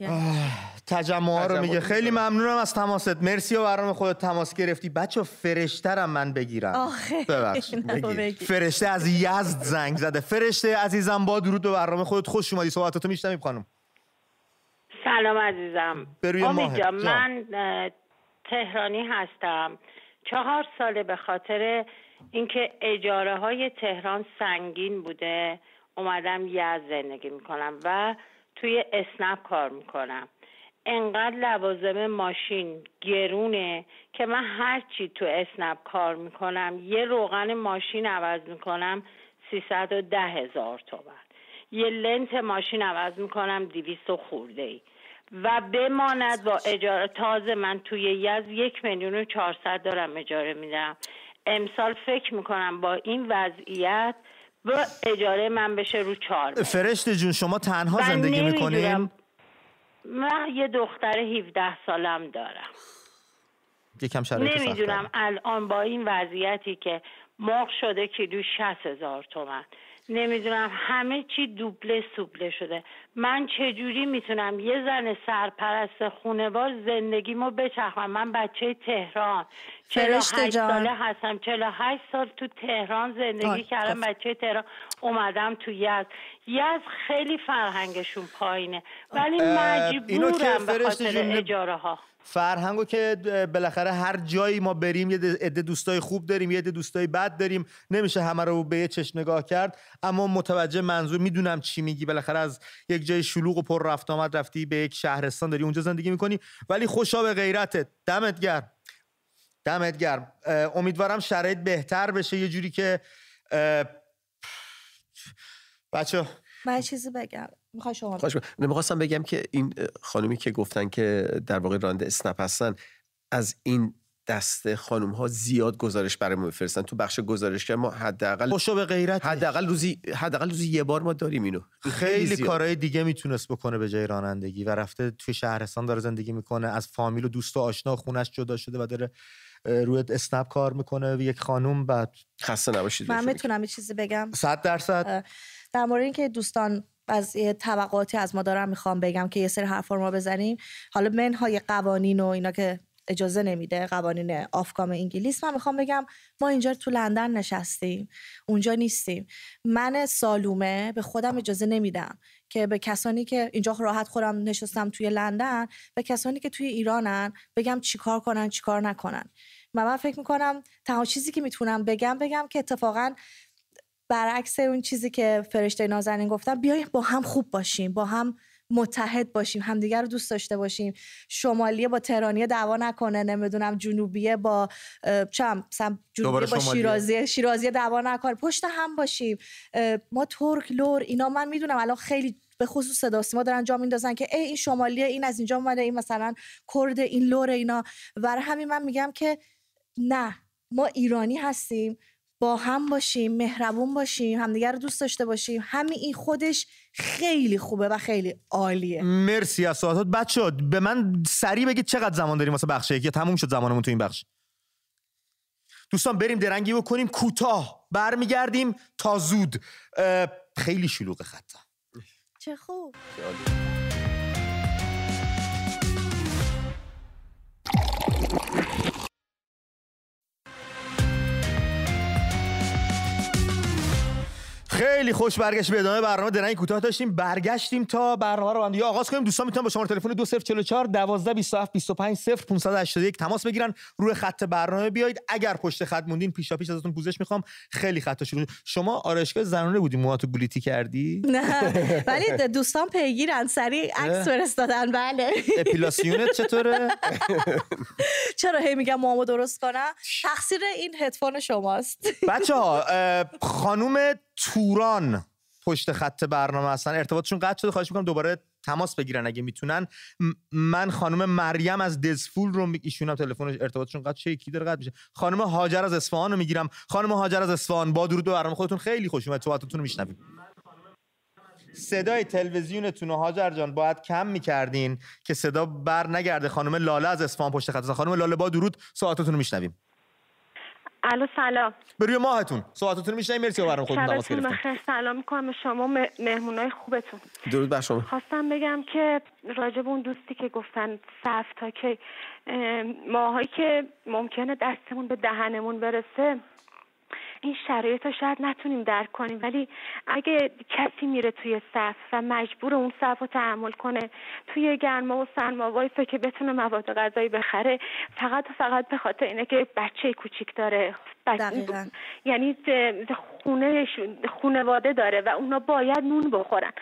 یعنی 0.00 0.40
تجمع 0.86 1.32
ها 1.32 1.46
رو 1.46 1.60
میگه 1.60 1.80
خیلی. 1.80 2.10
ممنونم 2.10 2.56
از 2.56 2.74
تماست 2.74 3.22
مرسی 3.22 3.56
و 3.56 3.64
برنامه 3.64 3.92
خودت 3.92 4.18
تماس 4.18 4.54
گرفتی 4.54 4.88
بچه 4.88 5.22
فرشترم 5.22 6.10
من 6.10 6.32
بگیرم 6.32 6.74
آخه. 6.74 7.24
ببخشید. 7.28 8.42
فرشته 8.42 8.88
از 8.88 9.08
یزد 9.08 9.62
زنگ 9.62 9.96
زده 9.96 10.20
فرشته 10.20 10.76
عزیزم 10.76 11.24
با 11.24 11.40
درود 11.40 11.62
به 11.62 11.72
برنامه 11.72 12.04
خودت 12.04 12.26
خوش 12.26 12.52
اومدی 12.52 12.70
صحبتاتو 12.70 13.08
میشنویم 13.08 13.38
خانم 13.38 13.66
سلام 15.04 15.38
عزیزم 15.38 16.06
به 16.20 16.32
روی 16.32 16.42
امید 16.42 16.60
ماهت. 16.60 16.78
جان 16.78 16.98
جان. 16.98 17.32
من 17.32 17.90
تهرانی 18.50 19.06
هستم 19.10 19.78
چهار 20.30 20.64
ساله 20.78 21.02
به 21.02 21.16
خاطر 21.16 21.84
اینکه 22.30 22.72
اجاره 22.80 23.36
های 23.36 23.70
تهران 23.70 24.24
سنگین 24.38 25.02
بوده. 25.02 25.58
اومدم 25.94 26.46
یزد 26.46 26.88
زندگی 26.88 27.30
می‌کنم 27.30 27.80
و 27.84 28.14
توی 28.56 28.84
اسنپ 28.92 29.42
کار 29.42 29.68
می‌کنم. 29.68 30.28
انقدر 30.86 31.36
لوازم 31.36 32.06
ماشین 32.06 32.84
گرونه 33.00 33.84
که 34.12 34.26
من 34.26 34.44
هرچی 34.44 35.08
تو 35.08 35.24
اسنپ 35.24 35.78
کار 35.84 36.14
می‌کنم 36.14 36.78
یه 36.82 37.04
روغن 37.04 37.54
ماشین 37.54 38.06
عوض 38.06 38.40
می‌کنم 38.48 39.02
سیصد 39.50 39.88
و 39.92 40.02
ده 40.02 40.20
هزار 40.20 40.82
تومن. 40.86 41.26
یه 41.72 41.90
لنت 41.90 42.34
ماشین 42.34 42.82
عوض 42.82 43.18
می‌کنم 43.18 43.64
دیویست 43.64 44.14
خورده 44.14 44.62
ای. 44.62 44.80
و 45.32 45.60
بماند 45.72 46.44
با 46.44 46.58
اجاره 46.66 47.08
تازه 47.08 47.54
من 47.54 47.78
توی 47.78 48.02
یز 48.02 48.44
یک 48.48 48.84
میلیون 48.84 49.14
و 49.14 49.24
چهارصد 49.24 49.82
دارم 49.82 50.16
اجاره 50.16 50.54
میدم. 50.54 50.96
امسال 51.46 51.94
فکر 52.06 52.34
می‌کنم 52.34 52.80
با 52.80 52.94
این 52.94 53.26
وضعیت 53.28 54.14
با 54.64 54.84
اجاره 55.02 55.48
من 55.48 55.76
بشه 55.76 55.98
رو 55.98 56.14
چهار 56.14 56.54
فرشته 56.54 57.16
جون 57.16 57.32
شما 57.32 57.58
تنها 57.58 58.02
زندگی. 58.02 58.42
می‌کنین 58.42 59.10
من 60.04 60.48
یه 60.54 60.68
دختر 60.68 61.18
17 61.18 61.76
سالم 61.86 62.30
دارم 62.30 62.70
یکم. 64.02 64.22
نمی‌دونم 64.32 65.10
الان 65.14 65.68
با 65.68 65.80
این 65.80 66.04
وضعیتی 66.06 66.76
که 66.76 67.02
مرغ 67.38 67.68
شده 67.80 68.06
کیلو 68.06 68.42
60 68.42 68.86
هزار 68.86 69.24
تومن 69.30 69.64
نمی‌دونم 70.08 70.70
همه 70.72 71.24
چی 71.36 71.46
دوبله 71.46 72.04
سوبله 72.16 72.50
شده. 72.50 72.84
من 73.16 73.46
چجوری 73.46 74.06
می‌تونم 74.06 74.60
یه 74.60 74.84
زن 74.84 75.16
سرپرست 75.26 76.08
خونوار 76.08 76.70
زندگیمو 76.86 77.50
بچرخونم؟ 77.50 78.10
من 78.10 78.32
بچه 78.32 78.74
تهران. 78.74 79.46
فرشته 79.88 80.36
48 80.36 80.50
جان. 80.56 80.70
ساله 80.70 80.90
هستم. 80.90 81.38
48 81.38 82.02
سال 82.12 82.30
تو 82.36 82.46
تهران 82.46 83.12
زندگی 83.12 83.46
آه، 83.46 83.62
کردم. 83.62 84.04
آه. 84.04 84.08
بچه 84.08 84.34
تهران. 84.34 84.64
اومدم 85.00 85.54
تو 85.54 85.70
یزد. 85.70 86.06
یزد 86.46 86.86
خیلی 87.06 87.38
فرهنگشون 87.38 88.24
پایینه. 88.38 88.82
ولی 89.12 89.36
مجبورم 89.40 90.66
به 90.66 90.84
خاطر 90.84 91.36
اجاره 91.36 91.76
ها 91.76 91.98
فرهنگو 92.28 92.84
که 92.84 93.16
بالاخره 93.54 93.92
هر 93.92 94.16
جایی 94.16 94.60
ما 94.60 94.74
بریم 94.74 95.10
یه 95.10 95.18
عده 95.40 95.62
دوستای 95.62 96.00
خوب 96.00 96.26
داریم 96.26 96.50
یه 96.50 96.58
عده 96.58 96.70
دوستای 96.70 97.06
بد 97.06 97.36
داریم 97.36 97.66
نمیشه 97.90 98.22
همه 98.22 98.44
رو 98.44 98.64
به 98.64 98.76
یه 98.76 98.88
چشم 98.88 99.18
نگاه 99.18 99.44
کرد. 99.44 99.78
اما 100.02 100.26
متوجه 100.26 100.80
منظور 100.80 101.20
می‌دونم 101.20 101.60
چی 101.60 101.82
میگی. 101.82 102.04
بالاخره 102.04 102.38
از 102.38 102.60
یک 102.88 103.06
جای 103.06 103.22
شلوغ 103.22 103.58
و 103.58 103.62
پر 103.62 103.86
رفت 103.86 104.10
آمد 104.10 104.36
رفتی 104.36 104.66
به 104.66 104.76
یک 104.76 104.94
شهرستان 104.94 105.50
داری 105.50 105.64
اونجا 105.64 105.82
زندگی 105.82 106.10
می‌کنی. 106.10 106.40
ولی 106.68 106.86
خوشا 106.86 107.22
به 107.22 107.34
غیرتت. 107.34 107.88
دمت 108.06 108.40
گرم. 108.40 108.72
دمت 109.64 109.96
گرم. 109.96 110.32
امیدوارم 110.74 111.20
شرایط 111.20 111.58
بهتر 111.58 112.10
بشه. 112.10 112.36
یه 112.36 112.48
جوری 112.48 112.70
که 112.70 113.00
بچه 115.92 116.28
من 116.64 116.80
چیزی 116.80 117.10
بگم. 117.10 117.48
می‌خوای 117.76 117.94
شما 117.94 118.18
خواهش. 118.18 118.36
می‌خواستم 118.58 118.98
بگم 118.98 119.22
که 119.22 119.42
این 119.50 119.74
خانومی 120.02 120.36
که 120.36 120.50
گفتن 120.50 120.88
که 120.88 121.28
در 121.46 121.58
واقع 121.58 121.78
راننده 121.78 122.06
اسنپ 122.06 122.40
هستن 122.40 122.74
از 123.32 123.54
این 123.62 123.94
دسته 124.28 124.76
خانم 124.76 125.10
ها 125.10 125.28
زیاد 125.28 125.76
گزارش 125.76 126.16
برای 126.16 126.36
ما 126.36 126.46
بفرستن 126.46 126.82
تو 126.82 126.96
بخش 126.96 127.20
گزارش 127.20 127.64
که 127.66 127.76
ما 127.76 127.90
حداقل 127.90 128.50
خوشا 128.50 128.74
به 128.74 128.84
غیرت 128.84 129.26
حداقل 129.26 129.66
روزی 129.66 130.00
حداقل 130.14 130.50
روزی 130.50 130.68
یه 130.68 130.84
بار 130.84 131.02
ما 131.02 131.12
داریم 131.12 131.42
اینو. 131.42 131.60
این 131.84 131.94
خیلی 131.94 132.26
زیاد. 132.36 132.48
کارهای 132.48 132.76
دیگه 132.76 133.04
می‌تونست 133.04 133.48
بکنه 133.48 133.78
به 133.78 133.88
جای 133.88 134.06
رانندگی 134.06 134.64
و 134.64 134.70
رفته 134.70 135.10
توی 135.10 135.34
شهرستان 135.34 135.86
داره 135.86 136.00
زندگی 136.00 136.32
می‌کنه 136.32 136.68
از 136.68 136.86
فامیل 136.86 137.24
و 137.24 137.28
دوست 137.28 137.56
و 137.56 137.60
آشنا 137.60 137.96
خونش 137.96 138.30
جدا 138.30 138.56
شده 138.56 138.78
و 138.78 138.86
داره 138.86 139.10
روی 139.64 140.04
اسنپ 140.08 140.48
کار 140.48 140.72
می‌کنه 140.72 141.24
یک 141.24 141.40
خانوم 141.40 141.86
بعد 141.86 142.14
خسته 142.42 142.72
نباشید. 142.72 143.08
من 143.08 143.24
می‌تونم 143.24 143.60
یه 143.60 143.66
چیزی 143.66 143.94
بگم؟ 143.94 144.30
صد 144.34 144.62
درصد. 144.62 145.04
اه، 145.08 145.22
در 145.72 145.84
مورد 145.84 146.02
اینکه 146.02 146.28
دوستان 146.28 146.84
از 147.08 147.36
یه 147.36 147.52
طبقاتی 147.52 148.16
از 148.16 148.34
ما 148.34 148.42
دارم 148.42 148.68
می‌خوام 148.68 149.00
بگم 149.00 149.28
که 149.28 149.40
یه 149.40 149.48
سری 149.48 149.64
حرفا 149.64 149.94
رو 149.94 150.00
ما 150.00 150.10
بزنیم. 150.10 150.56
حالا 150.92 151.10
منهای 151.10 151.58
قوانین 151.58 152.20
و 152.20 152.26
اینا 152.26 152.52
که 152.52 152.80
اجازه 153.08 153.42
نمیده 153.42 153.86
قوانین 153.86 154.46
آفکام 154.52 154.90
انگلیس 154.90 155.44
من 155.44 155.54
می‌خوام 155.54 155.76
بگم 155.76 156.06
ما 156.40 156.48
اینجا 156.48 156.74
تو 156.74 156.90
لندن 156.90 157.30
نشستیم 157.30 158.08
اونجا 158.48 158.74
نیستیم. 158.74 159.26
من 159.64 160.06
سالومه 160.06 160.92
به 160.92 161.02
خودم 161.02 161.38
اجازه 161.38 161.66
نمیدم 161.66 162.18
که 162.48 162.66
به 162.66 162.78
کسانی 162.78 163.24
که 163.24 163.50
اینجا 163.52 163.76
راحت 163.80 164.08
خودم 164.08 164.42
نشستم 164.42 164.90
توی 164.90 165.10
لندن 165.10 165.66
به 165.94 166.02
کسانی 166.02 166.40
که 166.40 166.50
توی 166.50 166.66
ایرانن 166.66 167.32
بگم 167.56 167.80
چیکار 167.80 168.20
کنن 168.20 168.48
چیکار 168.48 168.80
نکنن. 168.80 169.24
و 169.74 169.84
من 169.84 169.96
فکر 169.96 170.18
می‌کنم 170.18 170.62
تنها 170.84 171.04
چیزی 171.04 171.32
که 171.32 171.40
می‌تونم 171.40 171.84
بگم 171.84 172.18
بگم 172.18 172.46
که 172.50 172.58
اتفاقا 172.58 173.14
برعکس 174.08 174.58
اون 174.58 174.80
چیزی 174.80 175.10
که 175.10 175.46
فرشته 175.52 175.86
نازنین 175.86 176.28
گفتم 176.28 176.60
بیایم 176.60 176.88
با 176.92 177.00
هم 177.00 177.22
خوب 177.22 177.50
باشیم 177.50 177.92
با 177.92 178.04
هم 178.04 178.36
متحد 178.70 179.32
باشیم 179.32 179.62
همدیگر 179.62 180.02
رو 180.02 180.08
دوست 180.08 180.30
داشته 180.30 180.56
باشیم. 180.56 180.92
شمالیه 181.28 181.88
با 181.88 181.98
تهرانیه 181.98 182.46
دعوا 182.46 182.76
نکنه 182.76 183.22
نمی‌دونم 183.22 183.76
جنوبیه 183.76 184.36
با 184.36 184.68
چم 185.30 185.64
جنوبیه 186.14 186.46
با. 186.46 186.58
شیرازیه 186.60 187.26
شیرازیه 187.26 187.70
دعوا 187.70 188.00
نکنه. 188.00 188.34
پشت 188.34 188.64
هم 188.64 188.96
باشیم. 188.96 189.38
ما 190.12 190.24
ترک 190.24 190.72
لور 190.72 191.02
اینا 191.02 191.28
من 191.28 191.48
می‌دونم 191.48 191.76
الان 191.78 191.96
خیلی 191.96 192.40
به 192.58 192.66
خصوص 192.66 192.98
صدا 192.98 193.22
سیما 193.22 193.42
دارن 193.42 193.64
جا 193.64 193.76
میندازن 193.76 194.14
که 194.14 194.28
ای 194.32 194.40
این 194.40 194.56
شمالیه 194.56 195.06
این 195.06 195.24
از 195.24 195.38
اینجا 195.38 195.56
اومده 195.56 195.82
این 195.82 195.94
مثلا 195.94 196.34
کرد 196.74 197.00
این 197.00 197.22
لور 197.22 197.50
اینا. 197.50 197.82
برای 198.16 198.42
همین 198.42 198.68
من 198.68 198.82
میگم 198.82 199.12
که 199.14 199.38
نه 199.98 200.36
ما 200.70 200.86
ایرانی 200.86 201.36
هستیم. 201.36 201.98
با 202.38 202.56
هم 202.56 202.86
باشیم 202.86 203.36
مهربون 203.36 203.94
باشیم 203.94 204.40
همدیگر 204.40 204.72
رو 204.72 204.78
دوست 204.78 205.00
داشته 205.00 205.24
باشیم. 205.24 205.62
همین 205.64 205.98
این 206.00 206.14
خودش 206.14 206.66
خیلی 206.92 207.58
خوبه 207.58 207.88
و 207.88 207.98
خیلی 207.98 208.34
عالیه. 208.50 209.02
مرسی 209.02 209.66
از 209.66 209.78
سوالات. 209.78 210.06
بچه 210.06 210.50
به 210.50 210.80
من 210.80 211.22
سریع 211.28 211.66
بگید 211.66 211.84
چقدر 211.84 212.16
زمان 212.16 212.38
داریم 212.38 212.52
واسه 212.52 212.66
بخش 212.66 212.90
یک 212.90 213.04
یا 213.04 213.10
تموم 213.10 213.36
شد 213.36 213.50
زمانمون 213.50 213.82
تو 213.82 213.90
این 213.90 213.98
بخش؟ 213.98 214.24
دوستان 215.90 216.18
بریم 216.18 216.38
درنگی 216.38 216.74
بکنیم. 216.74 217.08
کوتاه 217.08 217.86
برمیگردیم 217.90 218.74
تا 218.98 219.18
زود. 219.18 219.64
خیلی 220.56 220.88
شلوغ 220.88 221.22
خطا 221.22 221.58
چه 222.38 222.56
خوب. 222.56 222.94
خیلی 234.76 235.12
خوش 235.12 235.38
برگشت 235.38 235.70
به 235.70 235.80
ادامه 235.80 236.00
برنامه 236.00 236.30
درنگ 236.30 236.56
کوتاه 236.56 236.80
داشتیم. 236.80 237.16
برگشتیم 237.16 237.84
تا 237.84 238.16
برنامه 238.16 238.52
رو 238.52 238.70
دیگه 238.70 238.84
آغاز 238.84 239.10
کنیم. 239.10 239.24
دوستان 239.24 239.46
می‌تونن 239.46 239.64
با 239.64 239.68
شماره 239.68 239.88
تلفن 239.88 240.08
2044 240.08 240.86
12 240.86 241.34
27 241.34 241.72
25 241.72 242.16
0 242.16 242.36
581 242.36 243.16
تماس 243.16 243.46
بگیرن. 243.46 243.74
روی 243.98 244.14
خط 244.14 244.44
برنامه 244.44 244.90
بیایید. 244.90 245.20
اگر 245.28 245.54
پشت 245.54 245.84
خط 245.84 246.04
موندین 246.06 246.32
پیشا 246.32 246.56
پیش 246.56 246.70
ازتون 246.70 246.92
پوزش 246.94 247.20
می‌خوام. 247.20 247.42
خیلی 247.70 248.00
خطا 248.00 248.24
شروع. 248.24 248.46
شما 248.64 248.98
آرایشگاه 248.98 249.44
زنانه 249.44 249.78
بودی. 249.78 249.96
موهاتو 249.96 250.26
گلیتی 250.26 250.60
کردی؟ 250.60 251.22
نه. 251.24 252.04
ولی 252.06 252.48
دوستان 252.48 252.88
پیگیرن. 252.88 253.46
سریع 253.46 253.92
عکس 253.96 254.28
فرستادن. 254.28 254.92
بله. 254.92 255.30
اپیلاسیونت 255.58 256.30
چطوره؟ 256.30 256.88
چرا 258.38 258.58
هی 258.58 258.74
میگم 258.74 258.94
موامو 258.94 259.24
درست 259.24 259.60
کنم؟ 259.60 259.92
تقصیر 260.22 260.60
این 260.76 260.94
هدفون 261.00 261.40
شماست. 261.40 262.08
بچه 262.28 262.54
ها 262.54 262.84
خانوم 263.42 263.96
توران 264.36 265.24
پشت 265.66 265.92
خط 265.92 266.24
برنامه 266.24 266.68
هستن. 266.68 266.90
ارتباطشون 266.90 267.38
قطع 267.38 267.60
شده 267.60 267.70
خواهش 267.70 267.90
می‌کنم 267.90 268.04
دوباره 268.04 268.38
تماس 268.62 268.94
بگیرن 268.94 269.26
اگه 269.26 269.42
می‌تونن. 269.42 269.86
من 270.52 270.90
خانم 270.90 271.24
مریم 271.24 271.80
از 271.80 272.00
دزفول 272.00 272.52
رو 272.52 272.66
می- 272.66 272.80
ایشون 272.82 273.08
هم 273.08 273.14
تلفن 273.14 273.44
ارتباطشون 273.44 274.02
قطع 274.02 274.12
چه 274.12 274.30
یکی 274.30 274.50
داره 274.50 274.66
قطع 274.66 274.78
میشه. 274.78 274.92
خانم 275.14 275.40
هاجر 275.40 275.84
از 275.84 275.92
اصفهان 275.92 276.30
رو 276.30 276.36
می‌گیرم. 276.36 276.68
خانم 276.88 277.12
هاجر 277.12 277.42
از 277.42 277.50
اصفهان 277.50 277.92
با 277.92 278.06
درود 278.06 278.24
به 278.24 278.54
خودتون 278.54 278.78
خیلی 278.78 279.08
خوش 279.08 279.28
اومد 279.28 279.42
صحبتتون 279.42 279.78
رو 279.78 279.82
میشنویم. 279.82 280.18
صدای 281.74 282.24
تلویزیونتون 282.24 283.08
رو 283.08 283.16
هاجر 283.16 283.50
جان 283.50 283.74
باید 283.74 284.00
کم 284.00 284.26
می‌کردین 284.26 284.98
که 285.24 285.34
صدا 285.34 285.66
بر 285.66 286.10
نگرده 286.10 286.48
خانم 286.48 286.74
لاله 286.74 287.08
از 287.08 287.22
اصفهان 287.22 287.52
پشت 287.52 287.70
خط. 287.70 287.84
خانم 287.84 288.12
لاله 288.12 288.36
با 288.36 288.48
درود 288.48 288.76
صحبتتون 288.94 289.26
رو 289.26 289.36
میشنویم. 289.36 289.78
الو 291.12 291.26
سلام. 291.36 291.74
به 291.98 292.06
روی 292.06 292.18
ماهتون. 292.18 292.62
صحبتتون 292.74 293.04
رو 293.06 293.14
میشنویم 293.16 293.42
مرسی 293.42 293.62
با 293.62 293.68
برنامه 293.68 293.86
خودتون 293.88 294.06
تماس 294.06 294.28
گرفتین. 294.28 294.50
بخیر. 294.50 294.80
سلام 294.86 295.16
می‌کنم 295.16 295.46
به 295.46 295.52
شما 295.62 295.86
م- 295.86 296.06
مهمونای 296.18 296.70
خوبتون. 296.70 297.20
درود 297.52 297.68
بر 297.68 297.80
شما. 297.80 298.00
خواستم 298.00 298.48
بگم 298.48 298.82
که 298.92 299.20
راجع 299.56 299.82
به 299.82 299.88
اون 299.88 300.00
دوستی 300.00 300.34
که 300.34 300.48
گفتن 300.48 300.98
صف 301.24 301.46
تا 301.56 301.70
که 301.70 301.98
اه، 302.46 302.82
ماهایی 303.12 303.46
که 303.56 303.84
ممکنه 304.06 304.54
دستمون 304.60 305.06
به 305.08 305.16
دهنمون 305.16 305.80
برسه 305.80 306.36
این 307.46 307.56
شرایط 307.66 308.06
رو 308.06 308.12
شاید 308.12 308.38
نتونیم 308.40 308.82
درک 308.82 309.12
کنیم 309.12 309.38
ولی 309.42 309.68
اگه 310.06 310.50
کسی 310.68 311.06
میره 311.06 311.30
توی 311.30 311.60
صف 311.74 311.96
و 312.12 312.22
مجبور 312.22 312.74
اون 312.74 312.92
صف 313.00 313.18
رو 313.18 313.26
تحمل 313.26 313.70
کنه 313.70 314.10
توی 314.46 314.76
گرما 314.76 315.16
و 315.16 315.26
سرما 315.36 315.72
وایسه 315.72 316.04
که 316.04 316.18
بتونه 316.18 316.52
مواد 316.52 316.92
غذایی 316.92 317.28
بخره 317.28 317.78
فقط 318.16 318.44
فقط 318.58 318.88
به 318.88 318.98
خاطر 318.98 319.26
اینه 319.26 319.46
که 319.46 319.66
بچه 319.76 320.12
کوچیک 320.12 320.54
داره. 320.54 320.94
دقیقاً. 321.26 321.86
یعنی 322.24 322.56
خونه 323.44 323.86
خونواده 324.40 324.92
داره 324.92 325.20
و 325.20 325.28
اونا 325.28 325.58
باید 325.58 325.98
نون 325.98 326.30
بخورن. 326.30 326.72